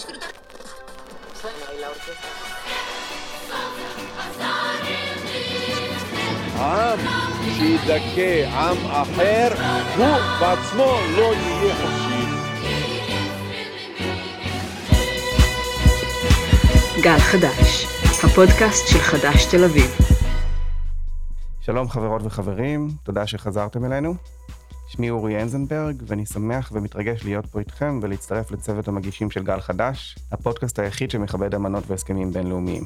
disfrutar. 0.00 0.32
Suena 1.40 1.64
ahí 1.70 1.78
la 1.80 1.88
orquesta. 1.90 2.28
עם 6.60 6.98
שידכא 7.56 8.48
עם 8.48 8.76
אחר, 8.86 9.48
הוא 9.96 10.16
בעצמו 10.40 10.98
לא 11.16 11.34
יהיה 11.34 11.74
חופשי. 11.74 12.24
גל 17.02 17.18
חדש, 17.18 17.86
הפודקאסט 18.24 18.88
של 18.88 18.98
חדש 18.98 19.44
תל 19.44 19.64
אביב. 19.64 19.90
שלום 21.60 21.88
חברות 21.88 22.22
וחברים, 22.24 22.88
תודה 23.02 23.26
שחזרתם 23.26 23.84
אלינו. 23.84 24.14
שמי 25.00 25.10
אורי 25.10 25.42
אנזנברג, 25.42 26.02
ואני 26.06 26.26
שמח 26.26 26.70
ומתרגש 26.74 27.24
להיות 27.24 27.46
פה 27.46 27.58
איתכם 27.58 28.00
ולהצטרף 28.02 28.50
לצוות 28.50 28.88
המגישים 28.88 29.30
של 29.30 29.42
גל 29.42 29.60
חדש, 29.60 30.18
הפודקאסט 30.32 30.78
היחיד 30.78 31.10
שמכבד 31.10 31.54
אמנות 31.54 31.84
והסכמים 31.86 32.32
בינלאומיים. 32.32 32.82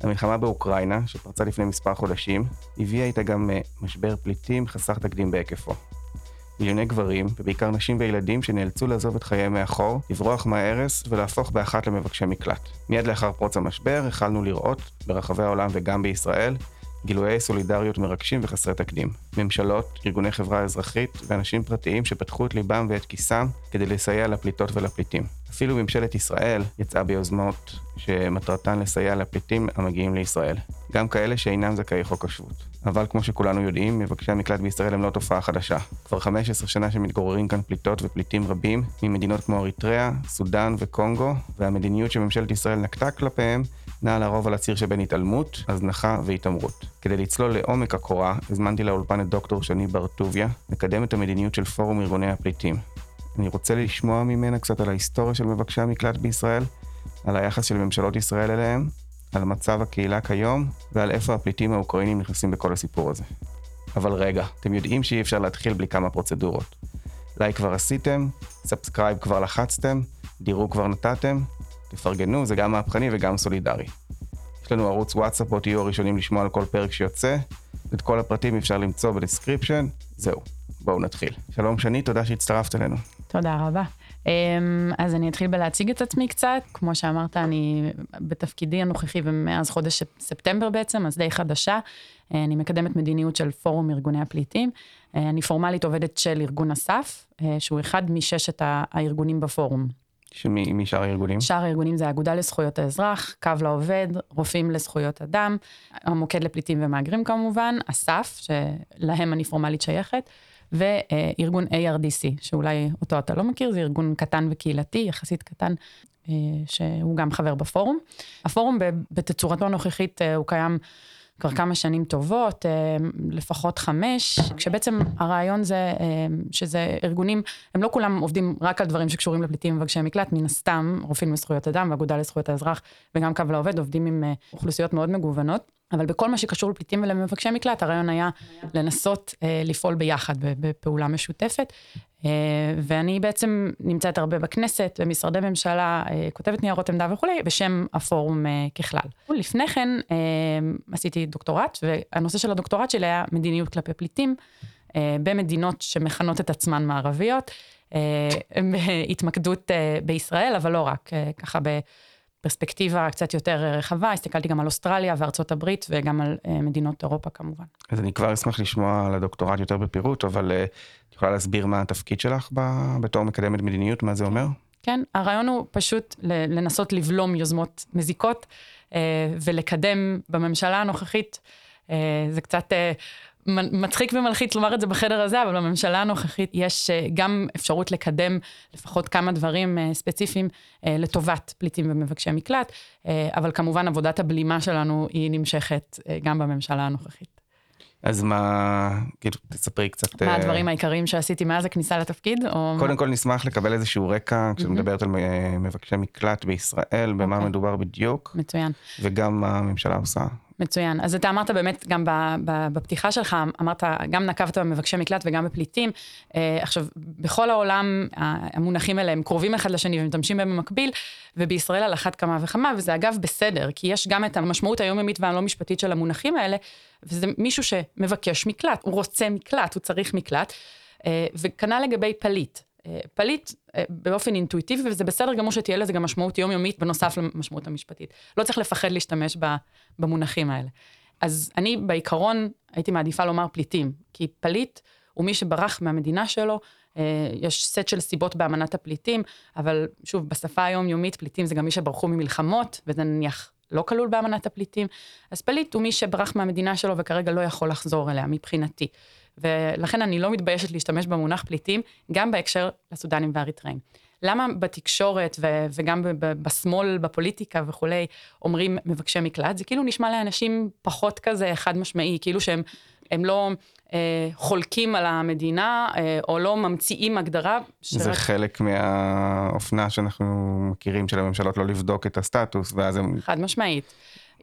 המלחמה 0.00 0.36
באוקראינה, 0.36 1.00
שפרצה 1.06 1.44
לפני 1.44 1.64
מספר 1.64 1.94
חודשים, 1.94 2.44
הביאה 2.78 3.06
איתה 3.06 3.22
גם 3.22 3.50
אה, 3.50 3.60
משבר 3.82 4.16
פליטים 4.16 4.66
חסר 4.66 4.94
תקדים 4.94 5.30
בהיקפו. 5.30 5.74
מיליוני 6.60 6.84
גברים, 6.84 7.26
ובעיקר 7.38 7.70
נשים 7.70 7.98
וילדים 8.00 8.42
שנאלצו 8.42 8.86
לעזוב 8.86 9.16
את 9.16 9.22
חייהם 9.22 9.52
מאחור, 9.52 10.00
לברוח 10.10 10.46
מההרס 10.46 11.04
ולהפוך 11.08 11.50
באחת 11.50 11.86
למבקשי 11.86 12.26
מקלט. 12.26 12.68
מיד 12.88 13.06
לאחר 13.06 13.32
פרוץ 13.32 13.56
המשבר 13.56 14.04
החלנו 14.08 14.44
לראות, 14.44 14.82
ברחבי 15.06 15.42
העולם 15.42 15.68
וגם 15.72 16.02
בישראל, 16.02 16.56
גילויי 17.06 17.40
סולידריות 17.40 17.98
מרגשים 17.98 18.40
וחסרי 18.42 18.74
תקדים. 18.74 19.08
ממשלות, 19.36 19.98
ארגוני 20.06 20.32
חברה 20.32 20.60
אזרחית 20.60 21.18
ואנשים 21.26 21.62
פרטיים 21.62 22.04
שפתחו 22.04 22.46
את 22.46 22.54
ליבם 22.54 22.86
ואת 22.90 23.04
כיסם 23.04 23.46
כדי 23.70 23.86
לסייע 23.86 24.28
לפליטות 24.28 24.76
ולפליטים. 24.76 25.22
אפילו 25.50 25.76
ממשלת 25.76 26.14
ישראל 26.14 26.62
יצאה 26.78 27.04
ביוזמות 27.04 27.78
שמטרתן 27.96 28.78
לסייע 28.78 29.14
לפליטים 29.14 29.68
המגיעים 29.76 30.14
לישראל. 30.14 30.56
גם 30.92 31.08
כאלה 31.08 31.36
שאינם 31.36 31.76
זכאי 31.76 32.04
חוק 32.04 32.24
השבות. 32.24 32.64
אבל 32.86 33.06
כמו 33.10 33.22
שכולנו 33.22 33.60
יודעים, 33.60 33.98
מבקשי 33.98 34.32
המקלט 34.32 34.60
בישראל 34.60 34.94
הם 34.94 35.02
לא 35.02 35.10
תופעה 35.10 35.40
חדשה. 35.40 35.78
כבר 36.04 36.18
15 36.18 36.68
שנה 36.68 36.90
שמתגוררים 36.90 37.48
כאן 37.48 37.62
פליטות 37.62 38.02
ופליטים 38.02 38.46
רבים 38.46 38.82
ממדינות 39.02 39.40
כמו 39.40 39.60
אריתריאה, 39.60 40.10
סודאן 40.26 40.74
וקונגו, 40.78 41.34
והמדיניות 41.58 42.12
שממשלת 42.12 42.50
ישראל 42.50 42.78
נקטה 42.78 43.10
כלפיהם 43.10 43.62
נעה 44.02 44.18
לרוב 44.18 44.46
על 44.46 44.54
הציר 44.54 44.76
שבין 44.76 45.00
התעלמות, 45.00 45.64
הזנחה 45.68 46.20
והתעמרות. 46.24 46.84
כדי 47.02 47.16
לצלול 47.16 47.52
לעומק 47.52 47.94
הקורה, 47.94 48.38
הזמנתי 48.50 48.84
לאולפן 48.84 49.20
את 49.20 49.28
דוקטור 49.28 49.62
שני 49.62 49.86
בר 49.86 50.06
טוביה, 50.06 50.48
לקדם 50.70 51.04
את 51.04 51.14
המדיניות 51.14 51.54
של 51.54 51.64
פורום 51.64 52.00
ארגוני 52.00 52.30
הפליטים. 52.30 52.76
אני 53.38 53.48
רוצה 53.48 53.74
לשמוע 53.74 54.24
ממנה 54.24 54.58
קצת 54.58 54.80
על 54.80 54.88
ההיסטוריה 54.88 55.34
של 55.34 55.44
מבקשי 55.44 55.80
המקלט 55.80 56.16
בישראל, 56.16 56.62
על 57.24 57.36
היחס 57.36 57.64
של 57.64 57.76
ממשלות 57.76 58.16
ישראל 58.16 58.50
אליהם, 58.50 58.88
על 59.34 59.44
מצב 59.44 59.82
הקהילה 59.82 60.20
כיום, 60.20 60.68
ועל 60.92 61.10
איפה 61.10 61.34
הפליטים 61.34 61.72
האוקראינים 61.72 62.20
נכנסים 62.20 62.50
בכל 62.50 62.72
הסיפור 62.72 63.10
הזה. 63.10 63.24
אבל 63.96 64.12
רגע, 64.12 64.46
אתם 64.60 64.74
יודעים 64.74 65.02
שאי 65.02 65.20
אפשר 65.20 65.38
להתחיל 65.38 65.72
בלי 65.72 65.88
כמה 65.88 66.10
פרוצדורות. 66.10 66.76
לייק 67.40 67.56
כבר 67.56 67.72
עשיתם, 67.72 68.28
subscribe 68.64 69.18
כבר 69.18 69.40
לחצתם, 69.40 70.00
דירוג 70.40 70.72
כבר 70.72 70.88
נתתם, 70.88 71.40
תפרגנו, 71.90 72.46
זה 72.46 72.54
גם 72.54 72.72
מהפכני 72.72 73.08
וגם 73.12 73.36
סולידרי. 73.36 73.86
יש 74.64 74.72
לנו 74.72 74.86
ערוץ 74.86 75.14
וואטסאפ 75.14 75.48
בו 75.48 75.60
תהיו 75.60 75.80
הראשונים 75.80 76.16
לשמוע 76.16 76.42
על 76.42 76.48
כל 76.48 76.64
פרק 76.64 76.92
שיוצא. 76.92 77.36
את 77.94 78.02
כל 78.02 78.18
הפרטים 78.18 78.56
אפשר 78.56 78.78
למצוא 78.78 79.10
ב-description. 79.10 79.86
זהו, 80.16 80.40
בואו 80.80 81.00
נתחיל. 81.00 81.30
שלום 81.50 81.78
שני, 81.78 82.02
תודה 82.02 82.24
שהצטרפת 82.24 82.74
אלינו. 82.74 82.96
תודה 83.28 83.66
רבה. 83.66 83.82
אמ, 84.26 84.92
אז 84.98 85.14
אני 85.14 85.28
אתחיל 85.28 85.46
בלהציג 85.46 85.90
את 85.90 86.02
עצמי 86.02 86.28
קצת. 86.28 86.62
כמו 86.74 86.94
שאמרת, 86.94 87.36
אני 87.36 87.92
בתפקידי 88.20 88.82
הנוכחי 88.82 89.20
ומאז 89.24 89.70
חודש 89.70 90.02
ספטמבר 90.20 90.70
בעצם, 90.70 91.06
אז 91.06 91.16
די 91.16 91.30
חדשה. 91.30 91.78
אה, 92.34 92.44
אני 92.44 92.56
מקדמת 92.56 92.96
מדיניות 92.96 93.36
של 93.36 93.50
פורום 93.50 93.90
ארגוני 93.90 94.20
הפליטים. 94.20 94.70
אה, 95.16 95.28
אני 95.28 95.42
פורמלית 95.42 95.84
עובדת 95.84 96.18
של 96.18 96.40
ארגון 96.40 96.70
אסף, 96.70 97.26
אה, 97.42 97.60
שהוא 97.60 97.80
אחד 97.80 98.10
מששת 98.10 98.62
הארגונים 98.64 99.40
בפורום. 99.40 100.05
שמי 100.36 100.86
שאר 100.86 101.02
הארגונים? 101.02 101.40
שאר 101.40 101.64
הארגונים 101.64 101.96
זה 101.96 102.06
האגודה 102.06 102.34
לזכויות 102.34 102.78
האזרח, 102.78 103.36
קו 103.42 103.50
לעובד, 103.60 104.08
רופאים 104.30 104.70
לזכויות 104.70 105.22
אדם, 105.22 105.56
המוקד 105.92 106.44
לפליטים 106.44 106.78
ומהגרים 106.82 107.24
כמובן, 107.24 107.74
אסף, 107.86 108.40
שלהם 108.40 109.32
אני 109.32 109.44
פורמלית 109.44 109.82
שייכת, 109.82 110.30
וארגון 110.72 111.64
ARDC, 111.66 112.40
שאולי 112.40 112.90
אותו 113.00 113.18
אתה 113.18 113.34
לא 113.34 113.44
מכיר, 113.44 113.72
זה 113.72 113.80
ארגון 113.80 114.14
קטן 114.14 114.48
וקהילתי, 114.50 115.04
יחסית 115.08 115.42
קטן, 115.42 115.74
אה, 116.28 116.34
שהוא 116.66 117.16
גם 117.16 117.30
חבר 117.30 117.54
בפורום. 117.54 117.98
הפורום 118.44 118.78
בתצורתו 119.10 119.64
הנוכחית 119.64 120.22
אה, 120.22 120.34
הוא 120.34 120.46
קיים 120.46 120.78
כבר 121.40 121.50
כמה 121.50 121.74
שנים 121.74 122.04
טובות, 122.04 122.66
אה, 122.66 122.96
לפחות 123.30 123.78
חמש, 123.78 124.40
כשבעצם 124.56 124.98
הרעיון 125.18 125.64
זה 125.64 125.74
אה, 125.74 126.26
שזה 126.52 126.98
ארגונים, 127.04 127.42
הם 127.74 127.82
לא 127.82 127.88
כולם 127.92 128.18
עובדים 128.18 128.56
רק 128.60 128.80
על 128.80 128.86
דברים 128.86 129.08
שקשורים 129.08 129.42
לפליטים 129.42 129.74
ומבקשי 129.74 130.02
מקלט, 130.02 130.32
מן 130.32 130.44
הסתם, 130.44 131.00
רופאים 131.02 131.32
לזכויות 131.32 131.68
אדם 131.68 131.90
ואגודה 131.90 132.16
לזכויות 132.16 132.48
האזרח 132.48 132.82
וגם 133.14 133.34
קו 133.34 133.42
לעובד 133.50 133.78
עובדים 133.78 134.06
עם 134.06 134.24
אה, 134.24 134.32
אוכלוסיות 134.52 134.92
מאוד 134.92 135.10
מגוונות. 135.10 135.72
אבל 135.92 136.06
בכל 136.06 136.30
מה 136.30 136.38
שקשור 136.38 136.70
לפליטים 136.70 137.02
ולמבקשי 137.02 137.50
מקלט, 137.50 137.82
הרעיון 137.82 138.08
היה 138.08 138.30
לנסות 138.74 139.34
לפעול 139.64 139.94
ביחד, 139.94 140.34
בפעולה 140.40 141.08
משותפת. 141.08 141.72
אה, 142.24 142.30
ואני 142.82 143.20
בעצם 143.20 143.70
נמצאת 143.80 144.18
הרבה 144.18 144.38
בכנסת, 144.38 145.00
במשרדי 145.02 145.40
ממשלה, 145.40 146.02
אה, 146.10 146.28
כותבת 146.32 146.62
ניירות 146.62 146.90
עמדה 146.90 147.08
וכולי, 147.12 147.42
בשם 147.44 147.86
הפורום 147.94 148.46
אה, 148.46 148.66
ככלל. 148.74 149.08
לפני 149.28 149.68
כן 149.68 149.88
עשיתי 150.92 151.26
דוקטורט, 151.26 151.78
והנושא 151.82 152.38
של 152.38 152.50
הדוקטורט 152.50 152.90
שלי 152.90 153.06
היה 153.06 153.24
מדיניות 153.32 153.68
כלפי 153.68 153.92
פליטים, 153.92 154.34
במדינות 155.22 155.82
שמכנות 155.82 156.40
את 156.40 156.50
עצמן 156.50 156.86
מערביות, 156.86 157.50
בהתמקדות 159.08 159.70
בישראל, 160.04 160.54
אבל 160.56 160.72
לא 160.72 160.82
רק, 160.82 161.10
ככה 161.36 161.58
ב... 161.62 161.68
פרספקטיבה 162.46 163.10
קצת 163.10 163.34
יותר 163.34 163.56
רחבה, 163.56 164.12
הסתכלתי 164.12 164.48
גם 164.48 164.60
על 164.60 164.66
אוסטרליה 164.66 165.14
וארצות 165.18 165.52
הברית 165.52 165.86
וגם 165.90 166.20
על 166.20 166.36
uh, 166.42 166.48
מדינות 166.48 167.02
אירופה 167.02 167.30
כמובן. 167.30 167.64
אז 167.90 168.00
אני 168.00 168.12
כבר 168.12 168.32
אשמח 168.32 168.60
לשמוע 168.60 169.06
על 169.06 169.14
הדוקטורט 169.14 169.60
יותר 169.60 169.76
בפירוט, 169.76 170.24
אבל 170.24 170.50
uh, 170.50 170.54
את 171.08 171.14
יכולה 171.14 171.30
להסביר 171.30 171.66
מה 171.66 171.80
התפקיד 171.80 172.20
שלך 172.20 172.48
ב, 172.54 172.60
בתור 173.00 173.22
מקדמת 173.22 173.62
מדיניות, 173.62 174.02
מה 174.02 174.14
זה 174.14 174.24
אומר? 174.24 174.46
כן, 174.82 175.00
הרעיון 175.14 175.48
הוא 175.48 175.66
פשוט 175.70 176.16
לנסות 176.22 176.92
לבלום 176.92 177.34
יוזמות 177.34 177.84
מזיקות 177.94 178.46
ולקדם 179.44 180.20
בממשלה 180.28 180.80
הנוכחית, 180.80 181.40
זה 182.30 182.40
קצת... 182.42 182.72
מצחיק 183.72 184.12
ומלחיץ 184.12 184.54
לומר 184.54 184.74
את 184.74 184.80
זה 184.80 184.86
בחדר 184.86 185.20
הזה, 185.20 185.42
אבל 185.42 185.56
בממשלה 185.56 186.02
הנוכחית 186.02 186.50
יש 186.54 186.90
אה, 186.90 187.06
גם 187.14 187.46
אפשרות 187.56 187.92
לקדם 187.92 188.38
לפחות 188.74 189.08
כמה 189.08 189.32
דברים 189.32 189.78
אה, 189.78 189.94
ספציפיים 189.94 190.48
אה, 190.86 190.96
לטובת 190.98 191.54
פליטים 191.58 191.90
ומבקשי 191.90 192.32
מקלט, 192.32 192.72
אבל 193.36 193.50
כמובן 193.54 193.88
עבודת 193.88 194.20
הבלימה 194.20 194.60
שלנו 194.60 195.08
היא 195.12 195.30
נמשכת 195.30 195.98
גם 196.22 196.38
בממשלה 196.38 196.86
הנוכחית. 196.86 197.40
אז 198.02 198.22
מה, 198.22 198.90
כאילו, 199.20 199.36
תספרי 199.48 199.88
קצת... 199.88 200.22
מה 200.22 200.34
הדברים 200.34 200.68
העיקריים 200.68 201.06
שעשיתי 201.06 201.44
מאז 201.44 201.64
הכניסה 201.64 201.98
לתפקיד? 201.98 202.46
או 202.46 202.76
קודם 202.78 202.96
כל 202.96 203.08
נשמח 203.08 203.44
לקבל 203.44 203.72
איזשהו 203.72 204.08
רקע, 204.08 204.52
כשאת 204.56 204.68
מדברת 204.68 205.02
על 205.02 205.08
מבקשי 205.60 205.96
מקלט 205.96 206.44
בישראל, 206.44 207.12
במה 207.12 207.36
אוקיי. 207.36 207.48
מדובר 207.48 207.76
בדיוק. 207.76 208.32
מצוין. 208.34 208.72
וגם 209.00 209.40
מה 209.40 209.58
הממשלה 209.58 209.96
עושה. 209.96 210.26
מצוין. 210.60 211.00
אז 211.00 211.14
אתה 211.14 211.30
אמרת 211.30 211.50
באמת, 211.50 211.84
גם 211.88 212.04
בפתיחה 212.72 213.12
שלך, 213.12 213.36
אמרת, 213.60 213.82
גם 214.10 214.26
נקבת 214.26 214.58
במבקשי 214.58 214.96
מקלט 214.96 215.22
וגם 215.26 215.44
בפליטים. 215.44 215.90
אה, 216.36 216.58
עכשיו, 216.62 216.86
בכל 216.96 217.50
העולם 217.50 218.08
המונחים 218.54 218.98
האלה 218.98 219.12
הם 219.12 219.22
קרובים 219.22 219.54
אחד 219.54 219.70
לשני 219.70 220.00
ומשתמשים 220.00 220.36
בהם 220.36 220.50
במקביל, 220.50 220.90
ובישראל 221.36 221.82
על 221.82 221.94
אחת 221.94 222.14
כמה 222.14 222.38
וכמה, 222.42 222.72
וזה 222.76 222.94
אגב 222.94 223.16
בסדר, 223.20 223.68
כי 223.74 223.86
יש 223.86 224.08
גם 224.08 224.24
את 224.24 224.36
המשמעות 224.36 224.80
היומיומית 224.80 225.20
והלא 225.20 225.42
משפטית 225.42 225.80
של 225.80 225.92
המונחים 225.92 226.36
האלה, 226.36 226.56
וזה 227.02 227.26
מישהו 227.38 227.62
שמבקש 227.62 228.46
מקלט, 228.46 228.80
הוא 228.82 228.94
רוצה 228.94 229.30
מקלט, 229.30 229.74
הוא 229.74 229.80
צריך 229.80 230.14
מקלט, 230.14 230.52
אה, 231.06 231.26
וכנ"ל 231.34 231.82
לגבי 231.84 232.12
פליט. 232.14 232.58
אה, 232.86 233.00
פליט 233.14 233.50
באופן 233.88 234.34
אינטואיטיבי, 234.34 234.88
וזה 234.88 235.04
בסדר 235.04 235.34
גמור 235.34 235.52
שתהיה 235.52 235.76
לזה 235.76 235.92
גם 235.92 236.02
משמעות 236.02 236.38
יומיומית 236.38 236.78
בנוסף 236.78 237.18
למשמעות 237.18 237.66
המשפטית. 237.66 238.14
לא 238.36 238.44
צריך 238.44 238.58
לפחד 238.58 238.90
להשתמש 238.90 239.36
במונחים 239.98 240.50
האלה. 240.50 240.68
אז 241.20 241.50
אני 241.56 241.76
בעיקרון 241.76 242.48
הייתי 242.72 242.90
מעדיפה 242.90 243.24
לומר 243.24 243.46
פליטים, 243.52 243.92
כי 244.12 244.26
פליט 244.40 244.80
הוא 245.14 245.24
מי 245.24 245.34
שברח 245.34 245.78
מהמדינה 245.82 246.26
שלו, 246.26 246.60
אה, 246.96 247.30
יש 247.32 247.66
סט 247.66 247.88
של 247.88 248.00
סיבות 248.00 248.36
באמנת 248.36 248.74
הפליטים, 248.74 249.22
אבל 249.56 249.88
שוב, 250.04 250.28
בשפה 250.28 250.64
היומיומית 250.64 251.16
פליטים 251.16 251.46
זה 251.46 251.54
גם 251.54 251.64
מי 251.64 251.70
שברחו 251.70 252.08
ממלחמות, 252.08 252.80
וזה 252.86 253.04
נניח 253.04 253.52
לא 253.70 253.82
כלול 253.82 254.08
באמנת 254.08 254.46
הפליטים. 254.46 254.86
אז 255.30 255.42
פליט 255.42 255.74
הוא 255.74 255.82
מי 255.82 255.92
שברח 255.92 256.36
מהמדינה 256.36 256.76
שלו 256.76 256.96
וכרגע 256.96 257.32
לא 257.32 257.40
יכול 257.40 257.68
לחזור 257.68 258.10
אליה, 258.10 258.26
מבחינתי. 258.26 258.86
ולכן 259.38 260.02
אני 260.02 260.18
לא 260.18 260.30
מתביישת 260.30 260.70
להשתמש 260.70 261.06
במונח 261.06 261.44
פליטים, 261.46 261.80
גם 262.12 262.30
בהקשר 262.30 262.68
לסודנים 262.92 263.30
והאריתראים. 263.34 263.78
למה 264.22 264.46
בתקשורת 264.58 265.36
ו- 265.40 265.66
וגם 265.70 266.02
בשמאל, 266.20 266.98
בפוליטיקה 266.98 267.62
וכולי, 267.66 268.06
אומרים 268.42 268.78
מבקשי 268.84 269.20
מקלט? 269.20 269.58
זה 269.58 269.64
כאילו 269.64 269.82
נשמע 269.82 270.10
לאנשים 270.10 270.70
פחות 270.82 271.18
כזה 271.18 271.50
חד 271.54 271.78
משמעי, 271.78 272.18
כאילו 272.20 272.40
שהם 272.40 272.62
הם 273.10 273.24
לא 273.24 273.50
אה, 273.94 274.28
חולקים 274.34 274.94
על 274.94 275.06
המדינה, 275.06 275.88
אה, 275.96 276.18
או 276.28 276.38
לא 276.38 276.56
ממציאים 276.56 277.18
הגדרה. 277.18 277.58
זה 277.82 278.14
חלק 278.14 278.60
מהאופנה 278.60 279.90
שאנחנו 279.90 280.58
מכירים 280.70 281.08
של 281.08 281.18
הממשלות 281.18 281.56
לא 281.56 281.66
לבדוק 281.66 282.06
את 282.06 282.16
הסטטוס, 282.16 282.72
ואז 282.76 282.96
הם... 282.96 283.20
חד 283.20 283.40
משמעית. 283.40 283.94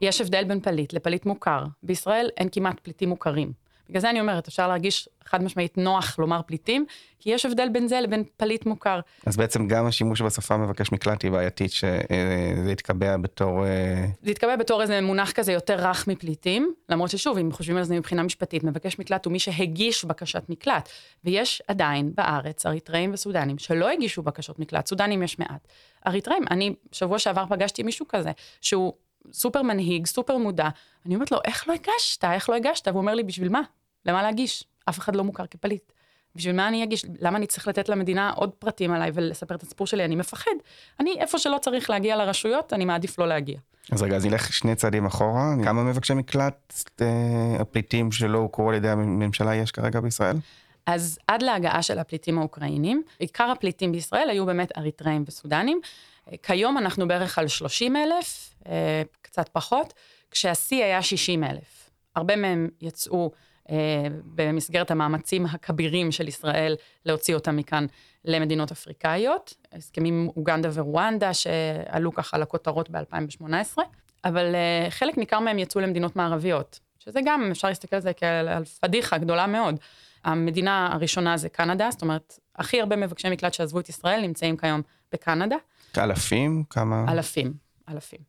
יש 0.02 0.20
הבדל 0.20 0.44
בין 0.44 0.60
פליט 0.60 0.92
לפליט 0.92 1.26
מוכר. 1.26 1.64
בישראל 1.82 2.28
אין 2.36 2.48
כמעט 2.52 2.80
פליטים 2.80 3.08
מוכרים. 3.08 3.63
בגלל 3.88 4.00
זה 4.00 4.10
אני 4.10 4.20
אומרת, 4.20 4.48
אפשר 4.48 4.68
להרגיש 4.68 5.08
חד 5.24 5.42
משמעית 5.42 5.78
נוח 5.78 6.18
לומר 6.18 6.40
פליטים, 6.46 6.86
כי 7.18 7.30
יש 7.30 7.46
הבדל 7.46 7.68
בין 7.68 7.88
זה 7.88 8.00
לבין 8.00 8.24
פליט 8.36 8.66
מוכר. 8.66 9.00
אז 9.26 9.36
בעצם 9.36 9.68
גם 9.68 9.86
השימוש 9.86 10.22
בשפה 10.22 10.56
מבקש 10.56 10.92
מקלט 10.92 11.22
היא 11.22 11.30
בעייתית, 11.30 11.72
שזה 11.72 12.72
יתקבע 12.72 13.16
בתור... 13.16 13.64
אה, 13.64 14.06
זה 14.22 14.30
יתקבע 14.30 14.56
בתור 14.56 14.82
איזה 14.82 15.00
מונח 15.00 15.32
כזה 15.32 15.52
יותר 15.52 15.88
רך 15.88 16.08
מפליטים, 16.08 16.74
למרות 16.88 17.10
ששוב, 17.10 17.38
אם 17.38 17.52
חושבים 17.52 17.76
על 17.76 17.84
זה 17.84 17.98
מבחינה 17.98 18.22
משפטית, 18.22 18.64
מבקש 18.64 18.98
מקלט 18.98 19.24
הוא 19.24 19.32
מי 19.32 19.38
שהגיש 19.38 20.04
בקשת 20.04 20.42
מקלט. 20.48 20.88
ויש 21.24 21.62
עדיין 21.68 22.12
בארץ 22.14 22.66
אריתראים 22.66 23.12
וסודנים 23.12 23.58
שלא 23.58 23.90
הגישו 23.90 24.22
בקשות 24.22 24.58
מקלט, 24.58 24.86
סודנים 24.86 25.22
יש 25.22 25.38
מעט. 25.38 25.68
אריתראים, 26.06 26.44
אני 26.50 26.74
שבוע 26.92 27.18
שעבר 27.18 27.44
פגשתי 27.48 27.82
מישהו 27.82 28.06
כזה, 28.08 28.30
שהוא 28.60 28.92
סופר 29.32 29.62
מנהיג, 29.62 30.06
סופר 30.06 30.36
מודע. 30.36 30.68
אני 31.06 31.14
אומרת 31.14 31.32
לו, 31.32 31.38
איך 31.44 31.68
לא 31.68 31.74
הגשת? 31.74 32.24
איך 32.24 32.50
לא 32.50 32.54
הגשת? 32.54 32.88
והוא 32.88 32.98
אומר 32.98 33.14
לי, 33.14 33.22
בשביל 33.22 33.48
מה? 33.48 33.60
למה 34.06 34.22
להגיש? 34.22 34.64
אף 34.88 34.98
אחד 34.98 35.16
לא 35.16 35.24
מוכר 35.24 35.46
כפליט. 35.46 35.92
בשביל 36.36 36.56
מה 36.56 36.68
אני 36.68 36.84
אגיש? 36.84 37.04
למה 37.20 37.38
אני 37.38 37.46
צריך 37.46 37.68
לתת 37.68 37.88
למדינה 37.88 38.30
עוד 38.30 38.50
פרטים 38.50 38.92
עליי 38.92 39.10
ולספר 39.14 39.54
את 39.54 39.62
הסיפור 39.62 39.86
שלי? 39.86 40.04
אני 40.04 40.16
מפחד. 40.16 40.50
אני, 41.00 41.14
איפה 41.18 41.38
שלא 41.38 41.58
צריך 41.60 41.90
להגיע 41.90 42.16
לרשויות, 42.16 42.72
אני 42.72 42.84
מעדיף 42.84 43.18
לא 43.18 43.28
להגיע. 43.28 43.58
אז 43.92 44.02
רגע, 44.02 44.16
אז 44.16 44.26
נלך 44.26 44.52
שני 44.52 44.74
צעדים 44.74 45.06
אחורה. 45.06 45.54
כמה 45.64 45.82
מבקשי 45.82 46.14
מקלט, 46.14 46.74
אה, 47.00 47.06
הפליטים 47.60 48.12
שלא 48.12 48.38
הוכרו 48.38 48.68
על 48.68 48.74
ידי 48.74 48.88
הממשלה 48.88 49.54
יש 49.54 49.70
כרגע 49.70 50.00
בישראל? 50.00 50.36
אז 50.86 51.18
עד 51.26 51.42
להגעה 51.42 51.82
של 51.82 51.98
הפליטים 51.98 52.38
האוקראינים, 52.38 53.02
עיקר 53.18 53.50
הפליטים 53.50 53.92
בישראל 53.92 54.30
היו 54.30 54.46
באמת 54.46 54.78
אריתראים 54.78 55.24
וסודנים. 55.26 55.80
כיום 56.42 56.78
אנחנו 56.78 57.08
בערך 57.08 57.38
על 57.38 57.48
30 57.48 57.96
אלף, 57.96 58.54
אה, 58.66 59.02
קצת 59.22 59.48
פחות, 59.48 59.94
כשהשיא 60.30 60.84
היה 60.84 61.02
60 61.02 61.44
אלף. 61.44 61.90
הרבה 62.16 62.36
מהם 62.36 62.68
יצאו 62.80 63.30
אה, 63.70 63.76
במסגרת 64.24 64.90
המאמצים 64.90 65.46
הכבירים 65.46 66.12
של 66.12 66.28
ישראל 66.28 66.76
להוציא 67.06 67.34
אותם 67.34 67.56
מכאן 67.56 67.86
למדינות 68.24 68.70
אפריקאיות, 68.70 69.54
הסכמים 69.72 70.28
אוגנדה 70.36 70.68
ורואנדה 70.72 71.34
שעלו 71.34 72.14
ככה 72.14 72.38
לכותרות 72.38 72.90
ב-2018, 72.90 73.78
אבל 74.24 74.54
אה, 74.54 74.90
חלק 74.90 75.18
ניכר 75.18 75.40
מהם 75.40 75.58
יצאו 75.58 75.80
למדינות 75.80 76.16
מערביות, 76.16 76.80
שזה 76.98 77.20
גם, 77.24 77.48
אפשר 77.50 77.68
להסתכל 77.68 77.96
על 77.96 78.02
זה 78.02 78.12
כעל 78.12 78.64
פדיחה 78.64 79.18
גדולה 79.18 79.46
מאוד. 79.46 79.76
המדינה 80.24 80.88
הראשונה 80.92 81.36
זה 81.36 81.48
קנדה, 81.48 81.90
זאת 81.90 82.02
אומרת, 82.02 82.38
הכי 82.56 82.80
הרבה 82.80 82.96
מבקשי 82.96 83.30
מקלט 83.30 83.54
שעזבו 83.54 83.80
את 83.80 83.88
ישראל 83.88 84.20
נמצאים 84.20 84.56
כיום 84.56 84.82
בקנדה. 85.12 85.56
אלפים? 85.98 86.64
כמה? 86.70 87.04
אלפים, 87.08 87.54
אלפים. 87.88 88.20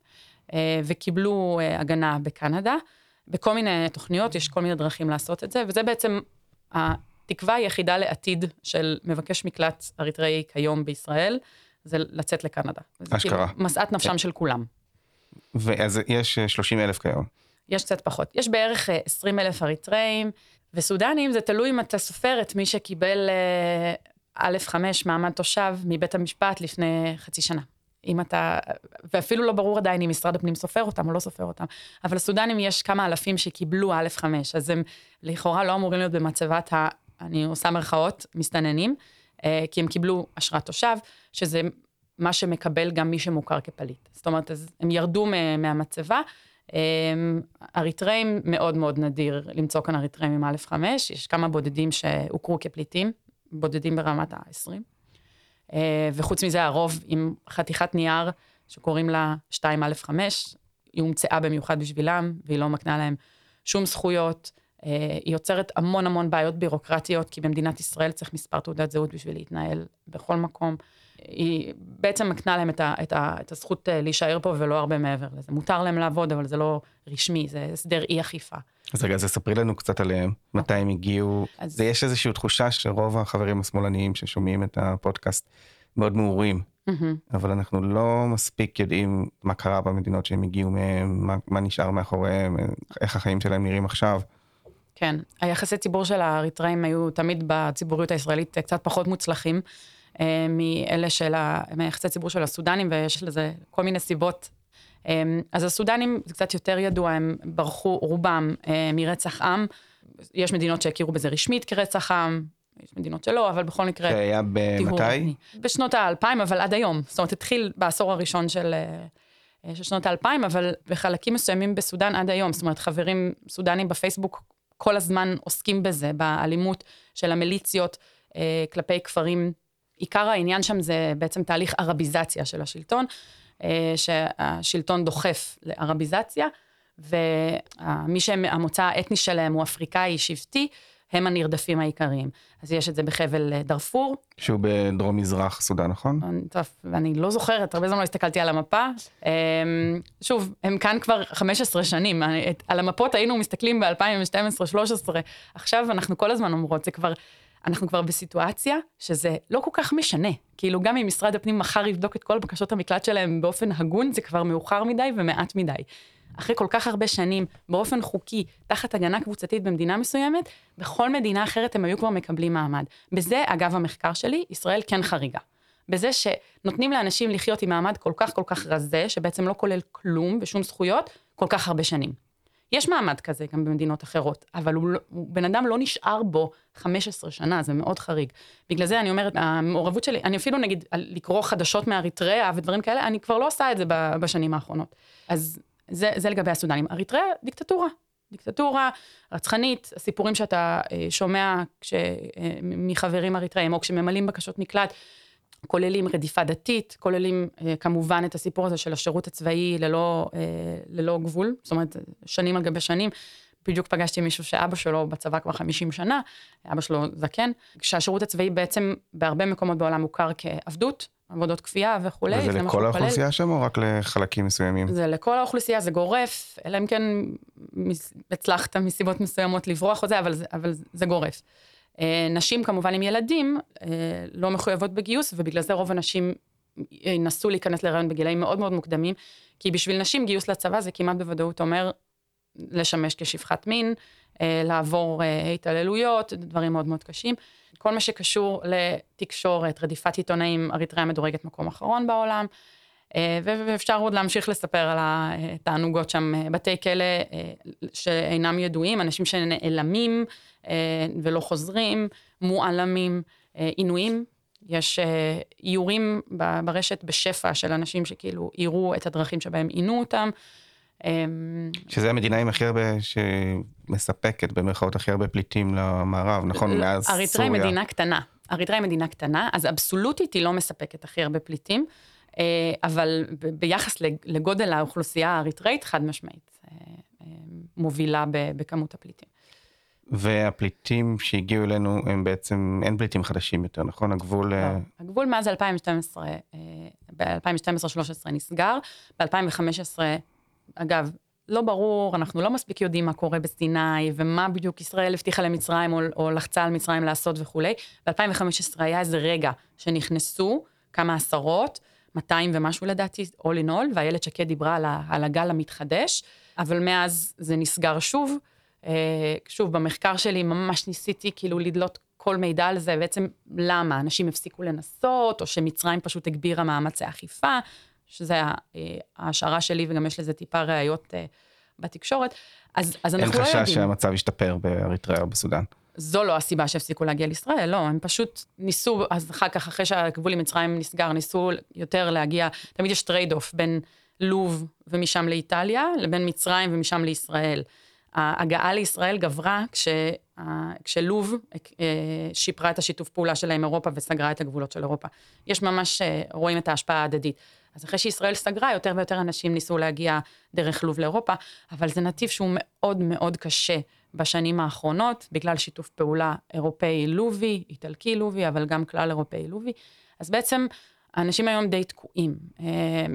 אה, 0.52 0.80
וקיבלו 0.84 1.60
אה, 1.62 1.80
הגנה 1.80 2.18
בקנדה. 2.22 2.74
בכל 3.28 3.54
מיני 3.54 3.88
תוכניות, 3.92 4.34
יש 4.34 4.48
כל 4.48 4.60
מיני 4.60 4.74
דרכים 4.74 5.10
לעשות 5.10 5.44
את 5.44 5.52
זה, 5.52 5.62
וזה 5.68 5.82
בעצם 5.82 6.20
התקווה 6.72 7.54
היחידה 7.54 7.98
לעתיד 7.98 8.44
של 8.62 8.98
מבקש 9.04 9.44
מקלט 9.44 9.84
אריתראי 10.00 10.42
כיום 10.52 10.84
בישראל, 10.84 11.38
זה 11.84 11.96
לצאת 11.98 12.44
לקנדה. 12.44 12.80
אשכרה. 13.10 13.48
כאילו 13.48 13.64
משאת 13.64 13.92
נפשם 13.92 14.10
כן. 14.10 14.18
של 14.18 14.32
כולם. 14.32 14.64
ואז 15.54 16.00
יש 16.08 16.38
30 16.38 16.78
אלף 16.78 16.98
כיום. 16.98 17.24
יש 17.68 17.84
קצת 17.84 18.00
פחות. 18.00 18.30
יש 18.34 18.48
בערך 18.48 18.88
20 19.04 19.38
אלף 19.38 19.62
אריתראים, 19.62 20.30
וסודנים, 20.74 21.32
זה 21.32 21.40
תלוי 21.40 21.70
אם 21.70 21.80
אתה 21.80 21.98
סופר 21.98 22.38
את 22.42 22.54
מי 22.54 22.66
שקיבל 22.66 23.28
א', 24.38 24.56
חמש, 24.58 25.06
מעמד 25.06 25.30
תושב 25.30 25.76
מבית 25.84 26.14
המשפט 26.14 26.60
לפני 26.60 27.14
חצי 27.16 27.42
שנה. 27.42 27.62
אם 28.06 28.20
אתה, 28.20 28.58
ואפילו 29.14 29.44
לא 29.44 29.52
ברור 29.52 29.78
עדיין 29.78 30.02
אם 30.02 30.10
משרד 30.10 30.36
הפנים 30.36 30.54
סופר 30.54 30.82
אותם 30.82 31.08
או 31.08 31.12
לא 31.12 31.18
סופר 31.18 31.44
אותם, 31.44 31.64
אבל 32.04 32.16
לסודנים 32.16 32.58
יש 32.58 32.82
כמה 32.82 33.06
אלפים 33.06 33.38
שקיבלו 33.38 33.92
א', 33.92 34.08
חמש, 34.16 34.54
אז 34.54 34.70
הם 34.70 34.82
לכאורה 35.22 35.64
לא 35.64 35.74
אמורים 35.74 35.98
להיות 35.98 36.12
במצבת 36.12 36.72
ה... 36.72 36.88
אני 37.20 37.44
עושה 37.44 37.70
מרכאות, 37.70 38.26
מסתננים, 38.34 38.94
אה, 39.44 39.64
כי 39.70 39.80
הם 39.80 39.86
קיבלו 39.86 40.26
אשרת 40.34 40.66
תושב, 40.66 40.96
שזה 41.32 41.60
מה 42.18 42.32
שמקבל 42.32 42.90
גם 42.90 43.10
מי 43.10 43.18
שמוכר 43.18 43.60
כפליט. 43.60 44.08
זאת 44.12 44.26
אומרת, 44.26 44.50
אז 44.50 44.68
הם 44.80 44.90
ירדו 44.90 45.26
מהמצבה. 45.58 46.20
אה, 46.74 46.80
אריתראים, 47.76 48.40
מאוד 48.44 48.76
מאוד 48.76 48.98
נדיר 48.98 49.48
למצוא 49.54 49.80
כאן 49.80 49.94
אריתראים 49.94 50.32
עם 50.32 50.44
א', 50.44 50.56
חמש, 50.56 51.10
יש 51.10 51.26
כמה 51.26 51.48
בודדים 51.48 51.92
שהוכרו 51.92 52.58
כפליטים. 52.60 53.12
בודדים 53.52 53.96
ברמת 53.96 54.32
ה-20. 54.32 54.72
אה, 55.72 56.10
וחוץ 56.12 56.44
מזה, 56.44 56.64
הרוב 56.64 57.00
עם 57.06 57.34
חתיכת 57.50 57.94
נייר 57.94 58.30
שקוראים 58.68 59.10
לה 59.10 59.34
2א5, 59.54 60.10
היא 60.92 61.02
הומצאה 61.02 61.40
במיוחד 61.40 61.80
בשבילם, 61.80 62.32
והיא 62.44 62.58
לא 62.58 62.68
מקנה 62.68 62.98
להם 62.98 63.16
שום 63.64 63.86
זכויות. 63.86 64.50
אה, 64.86 65.18
היא 65.24 65.32
יוצרת 65.32 65.72
המון 65.76 66.06
המון 66.06 66.30
בעיות 66.30 66.54
בירוקרטיות, 66.58 67.30
כי 67.30 67.40
במדינת 67.40 67.80
ישראל 67.80 68.12
צריך 68.12 68.32
מספר 68.32 68.60
תעודת 68.60 68.90
זהות 68.90 69.14
בשביל 69.14 69.34
להתנהל 69.34 69.86
בכל 70.08 70.36
מקום. 70.36 70.76
היא 71.18 71.74
בעצם 71.76 72.28
מקנה 72.28 72.56
להם 72.56 72.70
את, 72.70 72.80
ה, 72.80 72.94
את, 73.02 73.12
ה, 73.12 73.36
את 73.40 73.52
הזכות 73.52 73.88
אה, 73.88 74.00
להישאר 74.00 74.38
פה 74.42 74.54
ולא 74.58 74.74
הרבה 74.74 74.98
מעבר 74.98 75.28
לזה. 75.38 75.52
מותר 75.52 75.82
להם 75.82 75.98
לעבוד, 75.98 76.32
אבל 76.32 76.46
זה 76.46 76.56
לא 76.56 76.80
רשמי, 77.06 77.48
זה 77.48 77.68
הסדר 77.72 78.02
אי 78.02 78.20
אכיפה. 78.20 78.56
אז 78.94 79.04
רגע, 79.04 79.14
אז 79.14 79.24
ספרי 79.24 79.54
לנו 79.54 79.76
קצת 79.76 80.00
עליהם, 80.00 80.32
מתי 80.54 80.74
הם 80.74 80.88
הגיעו. 80.88 81.46
אז... 81.58 81.80
יש 81.80 82.04
איזושהי 82.04 82.32
תחושה 82.32 82.70
שרוב 82.70 83.18
החברים 83.18 83.60
השמאלניים 83.60 84.14
ששומעים 84.14 84.62
את 84.62 84.78
הפודקאסט 84.80 85.48
מאוד 85.96 86.16
מעורים, 86.16 86.62
mm-hmm. 86.90 86.92
אבל 87.34 87.50
אנחנו 87.50 87.82
לא 87.82 88.24
מספיק 88.28 88.80
יודעים 88.80 89.26
מה 89.42 89.54
קרה 89.54 89.80
במדינות 89.80 90.26
שהם 90.26 90.42
הגיעו 90.42 90.70
מהם, 90.70 91.26
מה, 91.26 91.36
מה 91.48 91.60
נשאר 91.60 91.90
מאחוריהם, 91.90 92.56
איך 93.00 93.16
החיים 93.16 93.40
שלהם 93.40 93.64
נראים 93.64 93.84
עכשיו. 93.84 94.20
כן, 94.94 95.16
היחסי 95.40 95.78
ציבור 95.78 96.04
של 96.04 96.20
האריתראים 96.20 96.84
היו 96.84 97.10
תמיד 97.10 97.44
בציבוריות 97.46 98.10
הישראלית 98.10 98.58
קצת 98.58 98.80
פחות 98.84 99.06
מוצלחים. 99.06 99.60
אה, 100.20 100.46
מאלה 100.48 101.10
של 101.10 101.34
היחסי 101.78 102.08
ציבור 102.08 102.30
של 102.30 102.42
הסודנים, 102.42 102.88
ויש 102.90 103.22
לזה 103.22 103.52
כל 103.70 103.82
מיני 103.82 104.00
סיבות. 104.00 104.50
אה, 105.08 105.22
אז 105.52 105.64
הסודנים, 105.64 106.20
זה 106.24 106.34
קצת 106.34 106.54
יותר 106.54 106.78
ידוע, 106.78 107.10
הם 107.10 107.36
ברחו 107.44 107.98
רובם 107.98 108.54
אה, 108.68 108.90
מרצח 108.94 109.42
עם. 109.42 109.66
יש 110.34 110.52
מדינות 110.52 110.82
שהכירו 110.82 111.12
בזה 111.12 111.28
רשמית 111.28 111.64
כרצח 111.64 112.10
עם, 112.10 112.44
יש 112.82 112.90
מדינות 112.96 113.24
שלא, 113.24 113.50
אבל 113.50 113.62
בכל 113.62 113.84
מקרה... 113.84 114.10
זה 114.10 114.18
היה 114.18 114.42
במתי? 114.42 115.34
בשנות 115.60 115.94
האלפיים, 115.94 116.40
אבל 116.40 116.60
עד 116.60 116.74
היום. 116.74 117.02
זאת 117.08 117.18
אומרת, 117.18 117.32
התחיל 117.32 117.72
בעשור 117.76 118.12
הראשון 118.12 118.48
של, 118.48 118.74
של 119.74 119.82
שנות 119.82 120.06
האלפיים, 120.06 120.44
אבל 120.44 120.72
בחלקים 120.88 121.34
מסוימים 121.34 121.74
בסודאן 121.74 122.14
עד 122.14 122.30
היום. 122.30 122.52
זאת 122.52 122.62
אומרת, 122.62 122.78
חברים 122.78 123.32
סודנים 123.48 123.88
בפייסבוק 123.88 124.42
כל 124.76 124.96
הזמן 124.96 125.34
עוסקים 125.40 125.82
בזה, 125.82 126.12
באלימות 126.12 126.84
של 127.14 127.32
המיליציות 127.32 127.96
כלפי 128.72 129.00
כפרים 129.00 129.52
עיקר 129.96 130.28
העניין 130.28 130.62
שם 130.62 130.80
זה 130.80 131.12
בעצם 131.18 131.42
תהליך 131.42 131.74
ערביזציה 131.78 132.44
של 132.44 132.62
השלטון, 132.62 133.04
אה, 133.04 133.14
שהשלטון 133.96 135.04
דוחף 135.04 135.58
לערביזציה, 135.62 136.46
ומי 136.98 138.20
שהמוצא 138.20 138.82
האתני 138.82 139.16
שלהם 139.16 139.52
הוא 139.52 139.62
אפריקאי 139.62 140.18
שבטי, 140.18 140.68
הם 141.12 141.26
הנרדפים 141.26 141.80
העיקריים. 141.80 142.30
אז 142.62 142.72
יש 142.72 142.88
את 142.88 142.94
זה 142.94 143.02
בחבל 143.02 143.52
אה, 143.52 143.62
דארפור. 143.62 144.16
שהוא 144.36 144.60
בדרום 144.62 145.16
מזרח 145.16 145.60
סודן, 145.60 145.86
נכון? 145.86 146.20
טוב, 146.50 146.68
ואני 146.84 147.14
לא 147.14 147.30
זוכרת, 147.30 147.74
הרבה 147.74 147.88
זמן 147.88 147.98
לא 147.98 148.02
הסתכלתי 148.02 148.40
על 148.40 148.48
המפה. 148.48 148.86
אמ, 149.26 149.30
שוב, 150.20 150.54
הם 150.64 150.78
כאן 150.78 150.98
כבר 151.00 151.24
15 151.24 151.84
שנים. 151.84 152.22
על 152.68 152.78
המפות 152.78 153.14
היינו 153.14 153.36
מסתכלים 153.38 153.80
ב-2012-2013, 153.80 155.08
עכשיו 155.54 155.86
אנחנו 155.90 156.16
כל 156.16 156.30
הזמן 156.30 156.52
אומרות, 156.52 156.84
זה 156.84 156.90
כבר 156.90 157.12
אנחנו 157.66 157.88
כבר 157.88 158.02
בסיטואציה 158.02 158.76
שזה 158.98 159.36
לא 159.50 159.60
כל 159.60 159.70
כך 159.72 159.92
משנה. 159.92 160.28
כאילו, 160.56 160.80
גם 160.80 160.96
אם 160.96 161.06
משרד 161.06 161.34
הפנים 161.34 161.58
מחר 161.58 161.86
יבדוק 161.86 162.16
את 162.16 162.24
כל 162.24 162.38
בקשות 162.38 162.72
המקלט 162.72 163.04
שלהם 163.04 163.40
באופן 163.40 163.72
הגון, 163.72 164.12
זה 164.12 164.20
כבר 164.20 164.42
מאוחר 164.42 164.84
מדי 164.84 165.10
ומעט 165.16 165.56
מדי. 165.56 165.72
אחרי 166.38 166.56
כל 166.56 166.66
כך 166.70 166.86
הרבה 166.86 167.06
שנים, 167.06 167.46
באופן 167.68 168.02
חוקי, 168.02 168.44
תחת 168.66 168.94
הגנה 168.94 169.20
קבוצתית 169.20 169.62
במדינה 169.62 169.96
מסוימת, 169.96 170.48
בכל 170.78 171.12
מדינה 171.12 171.44
אחרת 171.44 171.74
הם 171.74 171.84
היו 171.84 171.98
כבר 171.98 172.10
מקבלים 172.10 172.54
מעמד. 172.54 172.84
בזה, 173.12 173.42
אגב 173.46 173.74
המחקר 173.74 174.12
שלי, 174.12 174.44
ישראל 174.50 174.80
כן 174.86 175.02
חריגה. 175.02 175.38
בזה 175.88 176.10
שנותנים 176.12 176.92
לאנשים 176.92 177.30
לחיות 177.30 177.62
עם 177.62 177.68
מעמד 177.68 177.96
כל 177.96 178.12
כך 178.16 178.34
כל 178.34 178.42
כך 178.46 178.66
רזה, 178.66 179.08
שבעצם 179.08 179.48
לא 179.48 179.54
כולל 179.56 179.80
כלום 179.92 180.38
ושום 180.42 180.62
זכויות, 180.62 181.10
כל 181.34 181.46
כך 181.48 181.68
הרבה 181.68 181.84
שנים. 181.84 182.25
יש 182.72 182.88
מעמד 182.88 183.20
כזה 183.20 183.46
גם 183.52 183.64
במדינות 183.64 184.04
אחרות, 184.04 184.44
אבל 184.54 184.74
הוא, 184.74 184.88
לא- 184.88 185.00
הוא, 185.10 185.26
בן 185.30 185.44
אדם 185.44 185.66
לא 185.66 185.78
נשאר 185.78 186.22
בו 186.22 186.50
15 186.74 187.30
שנה, 187.30 187.62
זה 187.62 187.72
מאוד 187.72 187.98
חריג. 187.98 188.32
בגלל 188.70 188.86
זה 188.86 189.00
אני 189.00 189.10
אומרת, 189.10 189.32
המעורבות 189.36 190.04
שלי, 190.04 190.20
אני 190.24 190.36
אפילו 190.36 190.58
נגיד, 190.58 190.84
לקרוא 190.94 191.42
חדשות 191.42 191.86
מאריתריאה 191.86 192.50
ודברים 192.54 192.80
כאלה, 192.80 193.06
אני 193.06 193.20
כבר 193.20 193.38
לא 193.38 193.46
עושה 193.46 193.72
את 193.72 193.78
זה 193.78 193.84
בשנים 194.20 194.54
האחרונות. 194.54 194.94
אז 195.28 195.58
זה, 195.90 196.10
זה 196.16 196.30
לגבי 196.30 196.50
הסודנים. 196.50 196.86
אריתריאה, 196.90 197.24
דיקטטורה. 197.44 197.88
דיקטטורה 198.32 198.90
רצחנית, 199.32 199.90
הסיפורים 199.96 200.34
שאתה 200.34 200.80
אה, 200.92 201.06
שומע 201.10 201.62
כש, 201.80 201.94
אה, 201.94 202.00
מחברים 202.62 203.36
אריתראים, 203.36 203.72
או 203.72 203.80
כשממלאים 203.80 204.26
בקשות 204.26 204.58
מקלט, 204.58 204.92
כוללים 205.66 206.08
רדיפה 206.08 206.44
דתית, 206.44 206.96
כוללים 207.00 207.48
אה, 207.66 207.74
כמובן 207.76 208.22
את 208.26 208.34
הסיפור 208.34 208.66
הזה 208.66 208.76
של 208.76 208.92
השירות 208.92 209.26
הצבאי 209.26 209.78
ללא, 209.78 210.30
אה, 210.34 210.40
ללא 210.88 211.18
גבול, 211.22 211.54
זאת 211.62 211.72
אומרת, 211.72 211.96
שנים 212.26 212.56
על 212.56 212.62
גבי 212.62 212.80
שנים. 212.80 213.10
בדיוק 213.68 213.86
פגשתי 213.86 214.20
מישהו 214.20 214.44
שאבא 214.44 214.76
שלו 214.76 215.06
בצבא 215.06 215.38
כבר 215.38 215.52
50 215.52 215.92
שנה, 215.92 216.20
אבא 216.72 216.80
שלו 216.80 217.04
זקן, 217.12 217.50
כשהשירות 217.78 218.22
הצבאי 218.22 218.50
בעצם 218.50 218.94
בהרבה 219.12 219.46
מקומות 219.46 219.78
בעולם 219.78 220.00
מוכר 220.00 220.30
כעבדות, 220.38 221.08
עבודות 221.28 221.60
כפייה 221.60 221.98
וכולי. 222.02 222.36
וזה 222.38 222.52
לכל. 222.52 222.84
האוכלוסייה 222.84 223.32
שם 223.32 223.50
או 223.50 223.60
רק 223.60 223.78
לחלקים 223.78 224.46
מסוימים? 224.46 224.88
זה 224.88 225.06
לכל 225.06 225.38
האוכלוסייה, 225.38 225.80
זה 225.80 225.90
גורף, 225.90 226.58
אלא 226.64 226.78
אם 226.78 226.86
כן 226.86 227.02
הצלחת 228.30 228.76
מסיבות 228.76 229.20
מסוימות 229.20 229.66
לברוח 229.66 230.02
או 230.02 230.08
זה, 230.08 230.18
אבל 230.18 230.32
זה, 230.32 230.44
אבל 230.52 230.74
זה 230.92 231.06
גורף. 231.06 231.42
אה, 232.00 232.28
נשים 232.30 232.64
כמובן 232.64 232.94
עם 232.94 233.02
ילדים 233.02 233.58
אה, 233.82 233.88
לא 234.32 234.50
מחויבות 234.50 234.94
בגיוס, 234.94 235.34
ובגלל 235.36 235.62
זה 235.62 235.72
רוב 235.72 235.90
הנשים 235.90 236.34
ינסו 236.90 237.50
להיכנס 237.50 237.82
להיריון 237.82 238.08
בגילאים 238.08 238.40
מאוד 238.40 238.58
מאוד 238.58 238.72
מוקדמים, 238.72 239.14
כי 239.60 239.70
בשביל 239.70 240.00
נשים 240.00 240.26
גיוס 240.26 240.48
לצבא 240.48 240.80
זה 240.80 240.90
כמעט 240.90 241.16
בוודאות 241.16 241.60
אומר 241.60 241.90
לשמש 242.56 243.14
כשפחת 243.14 243.66
מין, 243.66 243.94
אה, 244.40 244.62
לעבור 244.64 245.22
אה, 245.22 245.52
התעללויות, 245.52 246.32
דברים 246.32 246.72
מאוד 246.72 246.86
מאוד 246.86 247.04
קשים. 247.04 247.34
כל 247.78 247.94
מה 247.94 248.00
שקשור 248.00 248.62
לתקשורת, 248.64 249.84
רדיפת 249.84 250.16
עיתונאים, 250.16 250.70
אריתריאה 250.72 251.04
מדורגת 251.04 251.44
מקום 251.44 251.66
אחרון 251.66 252.06
בעולם. 252.06 252.46
אה, 253.16 253.38
ואפשר 253.44 253.98
עוד 253.98 254.14
להמשיך 254.14 254.48
לספר 254.48 254.78
על 254.78 254.98
התענוגות 255.00 256.10
שם, 256.10 256.34
אה, 256.34 256.50
בתי 256.50 256.76
כלא 256.82 257.04
אה, 257.32 257.52
שאינם 257.92 258.58
ידועים, 258.58 259.00
אנשים 259.00 259.24
שנעלמים 259.24 260.24
ולא 261.22 261.40
חוזרים, 261.40 262.08
מועלמים, 262.40 263.22
עינויים. 263.54 264.24
יש 264.68 264.98
איורים 265.64 266.20
ברשת 266.64 267.04
בשפע 267.04 267.54
של 267.54 267.72
אנשים 267.72 268.04
שכאילו 268.04 268.50
יראו 268.58 268.94
את 268.94 269.06
הדרכים 269.06 269.40
שבהם 269.40 269.68
עינו 269.68 269.98
אותם. 270.00 270.30
שזה 271.88 272.10
המדינה 272.10 272.36
עם 272.36 272.48
הכי 272.48 272.64
הרבה, 272.64 272.82
שמספקת 273.00 274.52
במרכאות 274.52 274.96
הכי 274.96 275.10
הרבה 275.10 275.28
פליטים 275.28 275.74
למערב, 275.74 276.44
נכון? 276.44 276.78
מאז 276.78 277.04
סוריה. 277.04 277.18
אריתריאה 277.18 277.52
היא 277.52 277.60
מדינה 277.60 277.84
קטנה. 277.84 278.20
אריתריאה 278.52 278.80
היא 278.80 278.86
מדינה 278.86 279.08
קטנה, 279.08 279.48
אז 279.52 279.66
אבסולוטית 279.66 280.34
היא 280.34 280.42
לא 280.42 280.52
מספקת 280.52 281.04
הכי 281.04 281.22
הרבה 281.22 281.38
פליטים, 281.38 281.86
אבל 282.84 283.24
ב- 283.38 283.46
ביחס 283.48 284.00
לג- 284.00 284.16
לגודל 284.24 284.72
האוכלוסייה 284.72 285.30
האריתראית, 285.30 285.84
חד 285.84 286.04
משמעית, 286.04 286.50
אה, 286.64 286.76
אה, 287.22 287.26
מובילה 287.76 288.24
בכמות 288.56 288.94
הפליטים. 288.94 289.28
והפליטים 290.10 291.18
שהגיעו 291.18 291.64
אלינו 291.64 291.98
הם 292.06 292.24
בעצם, 292.24 292.80
אין 292.84 292.96
פליטים 292.96 293.24
חדשים 293.24 293.62
יותר, 293.62 293.82
נכון? 293.82 294.12
הגבול... 294.12 294.54
אה, 294.54 294.72
לא. 294.72 294.78
הגבול 295.00 295.26
מאז 295.26 295.48
2012, 295.48 296.26
ב-2012-2013 297.16 298.30
נסגר, 298.32 298.78
ב-2015, 299.20 299.98
אגב, 300.74 301.10
לא 301.48 301.62
ברור, 301.62 302.16
אנחנו 302.16 302.40
לא 302.40 302.50
מספיק 302.50 302.80
יודעים 302.80 303.04
מה 303.06 303.12
קורה 303.12 303.38
בסיני, 303.38 304.12
ומה 304.14 304.48
בדיוק 304.48 304.80
ישראל 304.80 305.14
הבטיחה 305.14 305.42
למצרים, 305.42 305.92
או, 305.92 306.00
או 306.16 306.30
לחצה 306.30 306.64
על 306.64 306.70
מצרים 306.70 307.04
לעשות 307.04 307.38
וכולי. 307.38 307.74
ב-2015 308.06 308.42
היה 308.78 309.00
איזה 309.00 309.18
רגע 309.18 309.50
שנכנסו 309.76 310.64
כמה 310.92 311.14
עשרות, 311.14 311.80
200 312.16 312.50
ומשהו 312.54 312.86
לדעתי, 312.86 313.24
all 313.38 313.66
in 313.66 313.68
all, 313.70 313.94
ואיילת 313.94 314.22
שקד 314.22 314.48
דיברה 314.48 314.76
על, 314.76 314.84
ה- 314.84 315.02
על 315.08 315.24
הגל 315.24 315.50
המתחדש, 315.50 316.22
אבל 316.58 316.80
מאז 316.80 317.34
זה 317.38 317.56
נסגר 317.56 317.98
שוב. 317.98 318.36
אה, 318.86 319.34
שוב, 319.48 319.72
במחקר 319.72 320.16
שלי 320.16 320.42
ממש 320.42 320.88
ניסיתי 320.88 321.30
כאילו 321.36 321.58
לדלות 321.58 321.98
כל 322.16 322.36
מידע 322.36 322.66
על 322.66 322.78
זה, 322.78 322.96
בעצם 322.96 323.26
למה? 323.56 324.00
אנשים 324.00 324.28
הפסיקו 324.28 324.62
לנסות, 324.62 325.40
או 325.40 325.46
שמצרים 325.46 326.00
פשוט 326.00 326.26
הגבירה 326.26 326.64
מאמצי 326.64 327.04
אכיפה, 327.08 327.58
שזה 328.06 328.34
אה, 328.34 328.50
ההשערה 329.16 329.60
שלי, 329.60 329.86
וגם 329.88 330.06
יש 330.06 330.20
לזה 330.20 330.32
טיפה 330.32 330.62
ראיות 330.62 331.14
אה, 331.14 331.24
בתקשורת. 331.78 332.34
אז, 332.74 332.96
אז 333.02 333.14
אין 333.14 333.24
אנחנו 333.24 333.40
לא 333.40 333.44
יודעים. 333.44 333.64
חשש 333.64 333.74
שהמצב 333.74 334.12
ישתפר 334.12 334.56
באריתריאה 334.56 335.20
או 335.20 335.26
בסודאן. 335.26 335.64
זו 335.96 336.24
לא 336.24 336.36
הסיבה 336.36 336.68
שהפסיקו 336.68 337.04
להגיע 337.04 337.26
לישראל, 337.26 337.70
לא, 337.70 337.76
הם 337.76 337.98
פשוט 338.02 338.44
ניסו, 338.58 339.04
אז 339.10 339.30
אחר 339.30 339.48
כך, 339.48 339.68
אחרי 339.68 339.86
שהגבול 339.86 340.32
עם 340.32 340.38
מצרים 340.38 340.78
נסגר, 340.78 341.12
ניסו 341.12 341.50
יותר 341.74 342.10
להגיע, 342.10 342.48
תמיד 342.72 342.90
יש 342.90 343.02
trade-off 343.02 343.54
בין 343.54 343.80
לוב 344.20 344.66
ומשם 344.86 345.28
לאיטליה, 345.28 345.84
לבין 346.00 346.28
מצרים 346.28 346.74
ומשם 346.74 347.04
לישראל. 347.04 347.62
ההגעה 348.14 348.74
לישראל 348.74 349.18
גברה 349.18 349.64
כש, 349.72 349.88
כשלוב 350.84 351.34
אה, 351.80 352.30
שיפרה 352.32 352.70
את 352.70 352.78
השיתוף 352.78 353.08
פעולה 353.08 353.34
שלה 353.34 353.54
עם 353.54 353.64
אירופה 353.64 353.90
וסגרה 353.94 354.30
את 354.30 354.40
הגבולות 354.40 354.72
של 354.72 354.82
אירופה. 354.82 355.08
יש 355.46 355.62
ממש, 355.62 356.02
אה, 356.02 356.22
רואים 356.32 356.58
את 356.58 356.68
ההשפעה 356.68 356.96
ההדדית. 356.96 357.36
אז 357.76 357.84
אחרי 357.84 357.98
שישראל 357.98 358.34
סגרה, 358.34 358.72
יותר 358.72 358.92
ויותר 358.96 359.20
אנשים 359.20 359.54
ניסו 359.54 359.78
להגיע 359.78 360.18
דרך 360.54 360.84
לוב 360.84 361.00
לאירופה, 361.00 361.32
אבל 361.72 361.88
זה 361.88 362.00
נתיב 362.00 362.28
שהוא 362.28 362.48
מאוד 362.54 363.02
מאוד 363.02 363.36
קשה 363.36 363.78
בשנים 364.14 364.60
האחרונות, 364.60 365.28
בגלל 365.32 365.56
שיתוף 365.56 365.88
פעולה 365.88 366.34
אירופאי-לובי, 366.54 367.64
איטלקי-לובי, 367.70 368.48
אבל 368.48 368.66
גם 368.66 368.84
כלל 368.84 369.10
אירופאי-לובי. 369.10 369.72
אז 370.20 370.30
בעצם 370.30 370.66
האנשים 371.14 371.48
היום 371.48 371.66
די 371.66 371.84
תקועים. 371.84 372.34
אה, 372.60 372.66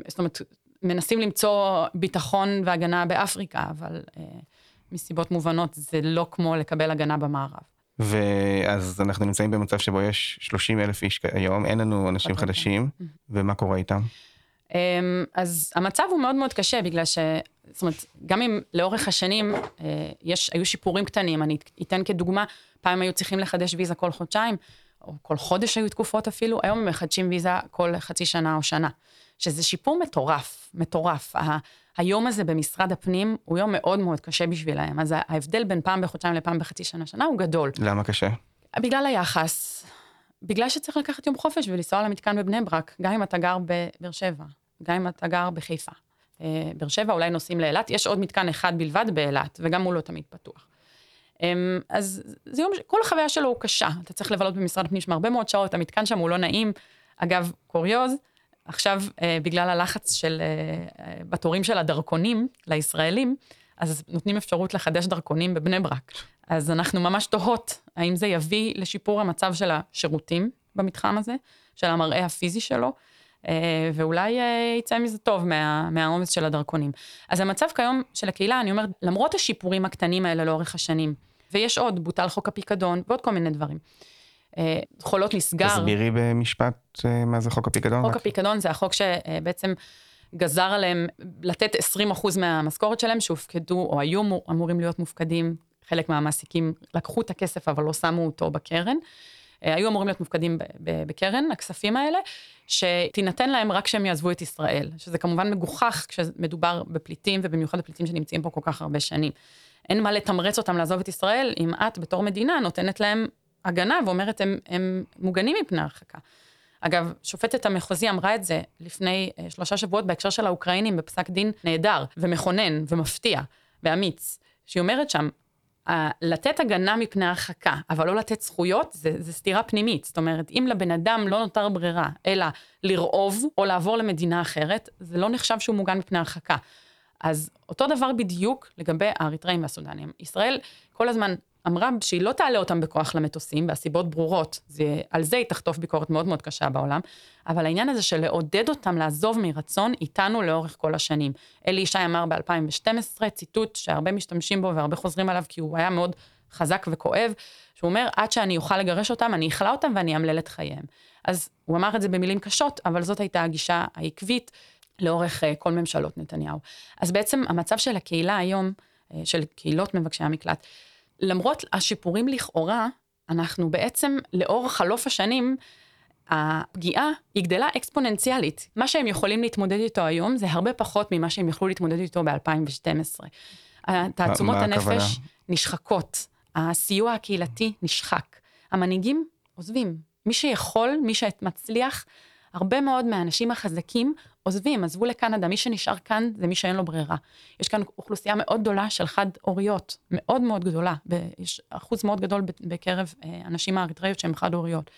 זאת 0.08 0.20
אומרת, 0.20 0.42
מנסים 0.84 1.20
למצוא 1.20 1.86
ביטחון 1.94 2.50
והגנה 2.66 3.06
באפריקה, 3.06 3.64
אבל 3.70 4.02
אה, 4.18 4.24
מסיבות 4.92 5.32
מובנות 5.32 5.74
זה 5.74 6.02
לא 6.04 6.28
כמו 6.32 6.56
לקבל 6.56 6.92
הגנה 6.92 7.18
במערב. 7.18 7.62
ואז 8.00 9.02
אנחנו 9.02 9.26
נמצאים 9.26 9.52
במצב 9.52 9.78
שבו 9.78 10.02
יש 10.02 10.40
30 10.42 10.80
אלף 10.80 11.04
איש 11.04 11.22
היום, 11.34 11.66
אין 11.66 11.80
לנו 11.80 12.10
אנשים 12.10 12.36
חדשים, 12.36 12.90
ומה 13.30 13.56
קורה 13.56 13.78
איתם? 13.78 14.02
אמ, 14.76 15.26
אז 15.36 15.72
המצב 15.76 16.04
הוא 16.10 16.20
מאוד 16.22 16.36
מאוד 16.36 16.54
קשה, 16.54 16.82
בגלל 16.82 17.06
ש... 17.06 17.18
זאת 17.72 17.82
אומרת, 17.82 18.06
גם 18.26 18.42
אם 18.42 18.60
לאורך 18.74 19.08
השנים 19.08 19.56
אה, 19.56 20.10
יש, 20.22 20.50
היו 20.54 20.66
שיפורים 20.66 21.06
קטנים, 21.06 21.44
אני 21.44 21.58
אתן 21.82 22.04
כדוגמה, 22.04 22.46
פעם 22.82 23.02
היו 23.02 23.14
צריכים 23.14 23.40
לחדש 23.40 23.74
ויזה 23.74 23.96
כל 23.96 24.12
חודשיים, 24.12 24.56
או 25.02 25.14
כל 25.22 25.38
חודש 25.38 25.78
היו 25.78 25.90
תקופות 25.90 26.28
אפילו, 26.28 26.60
היום 26.64 26.80
הם 26.80 26.86
מחדשים 26.86 27.30
ויזה 27.30 27.50
כל 27.72 28.00
חצי 28.00 28.26
שנה 28.26 28.56
או 28.56 28.64
שנה, 28.64 28.90
שזה 29.38 29.64
שיפור 29.64 30.00
מטורף, 30.00 30.70
מטורף. 30.74 31.36
ה- 31.36 31.58
היום 31.98 32.28
הזה 32.28 32.44
במשרד 32.44 32.92
הפנים 32.92 33.38
הוא 33.46 33.58
יום 33.58 33.72
מאוד 33.72 34.00
מאוד 34.00 34.20
קשה 34.20 34.48
בשבילהם, 34.48 35.00
אז 35.00 35.16
ההבדל 35.18 35.64
בין 35.64 35.82
פעם 35.82 36.02
בחודשיים 36.02 36.34
לפעם 36.34 36.60
בחצי 36.60 36.84
שנה 36.84 37.06
שנה 37.06 37.26
הוא 37.26 37.38
גדול. 37.38 37.72
למה 37.80 38.04
קשה? 38.04 38.28
בגלל 38.80 39.06
היחס, 39.06 39.86
בגלל 40.44 40.70
שצריך 40.70 40.98
לקחת 40.98 41.28
יום 41.28 41.38
חופש 41.38 41.68
ולנסוע 41.68 42.04
למתקן 42.04 42.38
בבני 42.38 42.62
ברק, 42.62 42.96
גם 43.02 43.12
אם 43.14 43.24
אתה 43.24 43.38
גר 43.38 43.58
בבאר 43.66 44.12
שבע, 44.12 44.44
גם 44.84 44.96
אם 44.96 45.08
אתה 45.08 45.28
גר 45.28 45.50
בחיפה. 45.50 45.92
אה, 46.42 46.72
באר 46.76 46.88
שבע 46.88 47.14
אולי 47.14 47.30
נוסעים 47.30 47.60
לאילת, 47.60 47.90
יש 47.90 48.08
עוד 48.08 48.20
מתקן 48.20 48.50
אחד 48.50 48.78
בלבד 48.78 49.06
באילת, 49.14 49.60
וגם 49.64 49.82
הוא 49.82 49.94
לא 49.94 50.02
תמיד 50.02 50.24
פתוח. 50.30 50.68
אמ, 51.42 51.80
אז 51.90 52.24
זה 52.46 52.62
יום, 52.62 52.72
כל 52.88 52.98
החוויה 53.04 53.30
שלו 53.30 53.48
הוא 53.48 53.60
קשה, 53.60 53.90
אתה 54.04 54.14
צריך 54.14 54.32
לבלות 54.32 54.54
במשרד 54.54 54.86
הפנים 54.86 55.02
שם 55.02 55.12
הרבה 55.12 55.30
מאוד 55.30 55.50
שעות, 55.50 55.74
המתקן 55.74 56.06
שם 56.06 56.20
הוא 56.20 56.30
לא 56.30 56.38
נעים. 56.38 56.74
אגב, 57.18 57.52
קוריוז, 57.68 58.12
עכשיו, 58.66 59.02
אה, 59.22 59.38
בגלל 59.44 59.70
הלחץ 59.70 60.14
של, 60.14 60.42
אה, 60.42 61.24
בתורים 61.30 61.64
של 61.64 61.78
הדרכונים 61.78 62.48
לישראלים, 62.68 63.36
אז 63.78 64.04
נותנים 64.08 64.38
אפשרות 64.38 64.74
לחדש 64.74 65.06
דרכונים 65.06 65.54
בבני 65.54 65.80
ברק. 65.80 66.12
אז 66.48 66.72
אנחנו 66.72 67.00
ממש 67.00 67.28
תוהות 67.28 67.82
האם 67.96 68.16
זה 68.16 68.28
יביא 68.28 68.74
לשיפור 68.76 69.22
המצב 69.22 69.54
של 69.54 69.72
השירותים 69.72 70.50
במתחם 70.76 71.18
הזה, 71.18 71.36
של 71.76 71.88
המראה 71.88 72.26
הפיזי 72.26 72.60
שלו, 72.60 72.94
ואולי 73.94 74.40
אה, 74.40 74.76
יצא 74.80 75.00
מזה 75.00 75.18
טוב 75.18 75.48
מה, 75.48 75.90
מהעומס 75.92 76.30
של 76.30 76.46
הדרכונים. 76.46 76.92
אז 77.30 77.40
המצב 77.40 77.66
כיום 77.76 78.02
של 78.14 78.30
הקהילה, 78.30 78.62
אני 78.62 78.72
אומרת, 78.72 78.90
למרות 79.02 79.36
השיפורים 79.36 79.86
הקטנים 79.86 80.26
האלה 80.26 80.46
לאורך 80.46 80.76
השנים, 80.76 81.14
ויש 81.54 81.78
עוד, 81.78 82.04
בוטל 82.04 82.28
חוק 82.30 82.48
הפיקדון 82.48 83.02
ועוד 83.08 83.22
כל 83.22 83.32
מיני 83.32 83.50
דברים. 83.50 83.78
אה, 84.58 84.80
חולות 85.02 85.34
נסגר. 85.34 85.68
תסבירי 85.68 86.12
במשפט 86.14 86.76
אה, 87.06 87.26
מה 87.26 87.40
זה 87.40 87.50
חוק 87.52 87.68
הפיקדון. 87.68 88.02
חוק 88.02 88.12
רק. 88.12 88.16
הפיקדון 88.16 88.60
זה 88.60 88.70
החוק 88.70 88.94
שבעצם 88.94 89.74
גזר 90.36 90.62
עליהם 90.62 91.08
לתת 91.44 91.76
20% 91.76 92.40
מהמשכורת 92.40 93.00
שלהם 93.00 93.20
שהופקדו, 93.20 93.80
או 93.80 94.00
היו 94.00 94.22
אמור- 94.22 94.44
אמורים 94.50 94.80
להיות 94.80 95.00
מופקדים, 95.00 95.56
חלק 95.90 96.10
מהמעסיקים 96.10 96.74
לקחו 96.96 97.22
את 97.22 97.30
הכסף 97.30 97.68
אבל 97.68 97.84
לא 97.84 97.94
שמו 97.94 98.26
אותו 98.26 98.52
בקרן, 98.52 98.88
אה, 98.88 98.98
היו 99.62 99.90
אמורים 99.90 100.08
להיות 100.08 100.20
מופקדים 100.20 100.58
בקרן, 100.80 101.52
הכספים 101.52 101.98
האלה, 101.98 102.20
שתינתן 102.68 103.50
להם 103.50 103.72
רק 103.72 103.86
כשהם 103.86 104.06
יעזבו 104.06 104.32
את 104.32 104.42
ישראל, 104.42 104.92
שזה 104.98 105.18
כמובן 105.18 105.52
מגוחך 105.52 106.06
כשמדובר 106.10 106.84
בפליטים, 106.88 107.42
ובמיוחד 107.44 107.78
בפליטים 107.78 108.06
שנמצאים 108.06 108.42
פה 108.42 108.50
כל 108.50 108.62
כך 108.64 108.82
הרבה 108.82 109.00
שנים. 109.00 109.32
אין 109.90 110.04
מה 110.04 110.12
לתמרץ 110.12 110.58
אותם 110.58 110.78
לעזוב 110.78 111.00
את 111.00 111.08
ישראל, 111.08 111.54
אם 111.60 111.74
את 111.74 112.00
בתור 112.00 112.24
מדינה 112.24 112.60
נותנת 112.60 113.00
להם 113.00 113.28
הגנה 113.66 114.00
ואומרת, 114.06 114.42
הם, 114.42 114.58
הם 114.68 115.04
מוגנים 115.20 115.58
מפני 115.62 115.82
הרחקה. 115.82 116.18
אגב, 116.82 117.14
שופטת 117.24 117.66
המחוזי 117.66 118.10
אמרה 118.10 118.36
את 118.36 118.44
זה 118.44 118.62
לפני 118.80 119.32
אה, 119.40 119.50
שלושה 119.50 119.78
שבועות 119.78 120.08
בהקשר 120.08 120.30
של 120.30 120.46
האוקראינים 120.46 120.98
בפסק 120.98 121.30
דין 121.30 121.52
נהדר 121.64 122.06
ומכונן 122.18 122.84
ומפתיע 122.88 123.42
ואמיץ, 123.84 124.40
שהיא 124.66 124.82
אומרת 124.82 125.10
שם, 125.10 125.26
אה, 125.26 125.30
לתת 126.22 126.60
הגנה 126.60 126.96
מפני 126.96 127.26
הרחקה, 127.26 127.76
אבל 127.90 128.08
לא 128.08 128.16
לתת 128.16 128.42
זכויות, 128.42 128.92
זה, 128.94 129.16
זה 129.18 129.34
סתירה 129.34 129.64
פנימית. 129.64 130.06
זאת 130.06 130.18
אומרת, 130.18 130.52
אם 130.52 130.66
לבן 130.70 130.92
אדם 130.92 131.28
לא 131.28 131.40
נותר 131.40 131.70
ברירה, 131.70 132.10
אלא 132.26 132.46
לרעוב 132.84 133.44
או 133.58 133.66
לעבור 133.66 133.98
למדינה 133.98 134.42
אחרת, 134.42 134.90
זה 135.00 135.18
לא 135.18 135.30
נחשב 135.30 135.60
שהוא 135.60 135.76
מוגן 135.76 135.98
מפני 135.98 136.18
הרחקה. 136.18 136.56
אז 137.24 137.50
אותו 137.70 137.88
דבר 137.88 138.12
בדיוק 138.18 138.70
לגבי 138.78 139.10
האריתראים 139.20 139.62
והסודנים. 139.62 140.12
ישראל 140.20 140.60
כל 140.94 141.10
הזמן 141.10 141.36
אמרה 141.68 141.90
שהיא 142.02 142.22
לא 142.22 142.32
תעלה 142.32 142.60
אותם 142.60 142.82
בכוח 142.82 143.16
למטוסים, 143.16 143.68
והסיבות 143.68 144.10
ברורות, 144.10 144.60
זה, 144.68 145.02
על 145.10 145.24
זה 145.24 145.38
היא 145.38 145.46
תחטוף 145.46 145.78
ביקורת 145.78 146.10
מאוד 146.10 146.28
מאוד 146.28 146.42
קשה 146.42 146.70
בעולם, 146.70 147.00
אבל 147.48 147.66
העניין 147.66 147.90
הזה 147.90 148.02
של 148.02 148.22
לעודד 148.22 148.70
אותם 148.70 148.98
לעזוב 148.98 149.40
מרצון, 149.40 149.94
איתנו 150.02 150.42
לאורך 150.42 150.76
כל 150.80 150.96
השנים. 150.96 151.32
אלי 151.68 151.82
ישי 151.82 152.06
אמר 152.06 152.26
ב-2012, 152.26 153.30
ציטוט 153.30 153.76
שהרבה 153.76 154.12
משתמשים 154.12 154.62
בו 154.62 154.76
והרבה 154.76 154.96
חוזרים 154.96 155.30
עליו, 155.30 155.44
כי 155.50 155.62
הוא 155.62 155.78
היה 155.78 155.90
מאוד 155.90 156.16
חזק 156.52 156.86
וכואב, 156.92 157.34
שהוא 157.76 157.90
אומר, 157.90 158.08
עד 158.16 158.32
שאני 158.32 158.58
אוכל 158.58 158.78
לגרש 158.78 159.12
אותם, 159.12 159.34
אני 159.34 159.48
אכלה 159.48 159.72
אותם 159.72 159.94
ואני 159.96 160.16
אמלל 160.16 160.40
את 160.40 160.48
חייהם. 160.48 160.84
אז 161.26 161.50
הוא 161.66 161.78
אמר 161.78 161.96
את 161.96 162.02
זה 162.02 162.10
במילים 162.10 162.40
קשות, 162.40 162.80
אבל 162.86 163.02
זאת 163.02 163.20
הייתה 163.20 163.44
הגישה 163.44 163.86
העקבית 163.96 164.52
לאורך 165.02 165.44
uh, 165.44 165.46
כל 165.60 165.72
ממשלות 165.72 166.18
נתניהו. 166.18 166.60
אז 167.02 167.12
בעצם 167.12 167.44
המצב 167.48 167.78
של 167.78 167.96
הקהילה 167.96 168.38
היום, 168.38 168.72
uh, 169.12 169.16
של 169.24 169.44
קהילות 169.56 169.94
מבקשי 169.94 170.24
המקלט, 170.24 170.66
למרות 171.22 171.66
השיפורים 171.74 172.28
לכאורה, 172.28 172.88
אנחנו 173.30 173.72
בעצם, 173.72 174.18
לאור 174.34 174.70
חלוף 174.70 175.08
השנים, 175.08 175.58
הפגיעה 176.30 177.10
היא 177.36 177.44
גדלה 177.44 177.68
אקספוננציאלית. 177.78 178.70
מה 178.76 178.88
שהם 178.88 179.08
יכולים 179.08 179.42
להתמודד 179.42 179.80
איתו 179.80 180.02
היום 180.02 180.38
זה 180.38 180.46
הרבה 180.50 180.74
פחות 180.74 181.08
ממה 181.12 181.30
שהם 181.30 181.50
יכלו 181.50 181.68
להתמודד 181.68 182.00
איתו 182.00 182.24
ב-2012. 182.24 183.26
תעצומות 184.16 184.56
הנפש 184.56 184.82
הכוונה? 184.82 185.06
נשחקות, 185.50 186.28
הסיוע 186.56 187.14
הקהילתי 187.14 187.74
נשחק, 187.82 188.40
המנהיגים 188.72 189.26
עוזבים. 189.56 189.98
מי 190.26 190.34
שיכול, 190.34 190.98
מי 191.04 191.14
שמצליח, 191.14 192.06
הרבה 192.54 192.82
מאוד 192.82 193.06
מהאנשים 193.06 193.52
החזקים 193.52 194.14
עוזבים, 194.44 194.84
עזבו 194.84 195.06
לקנדה, 195.06 195.48
מי 195.48 195.58
שנשאר 195.58 195.98
כאן 196.06 196.32
זה 196.38 196.48
מי 196.48 196.56
שאין 196.56 196.76
לו 196.76 196.86
ברירה. 196.86 197.16
יש 197.60 197.68
כאן 197.68 197.82
אוכלוסייה 197.98 198.36
מאוד 198.38 198.62
גדולה 198.62 198.90
של 198.90 199.08
חד-הוריות, 199.08 199.98
מאוד 200.12 200.42
מאוד 200.42 200.66
גדולה, 200.66 200.94
יש 201.40 201.62
אחוז 201.70 202.04
מאוד 202.04 202.22
גדול 202.22 202.42
בקרב 202.62 203.14
אה, 203.24 203.42
הנשים 203.46 203.78
האריתראיות 203.78 204.20
שהן 204.20 204.36
חד-הוריות. 204.36 204.92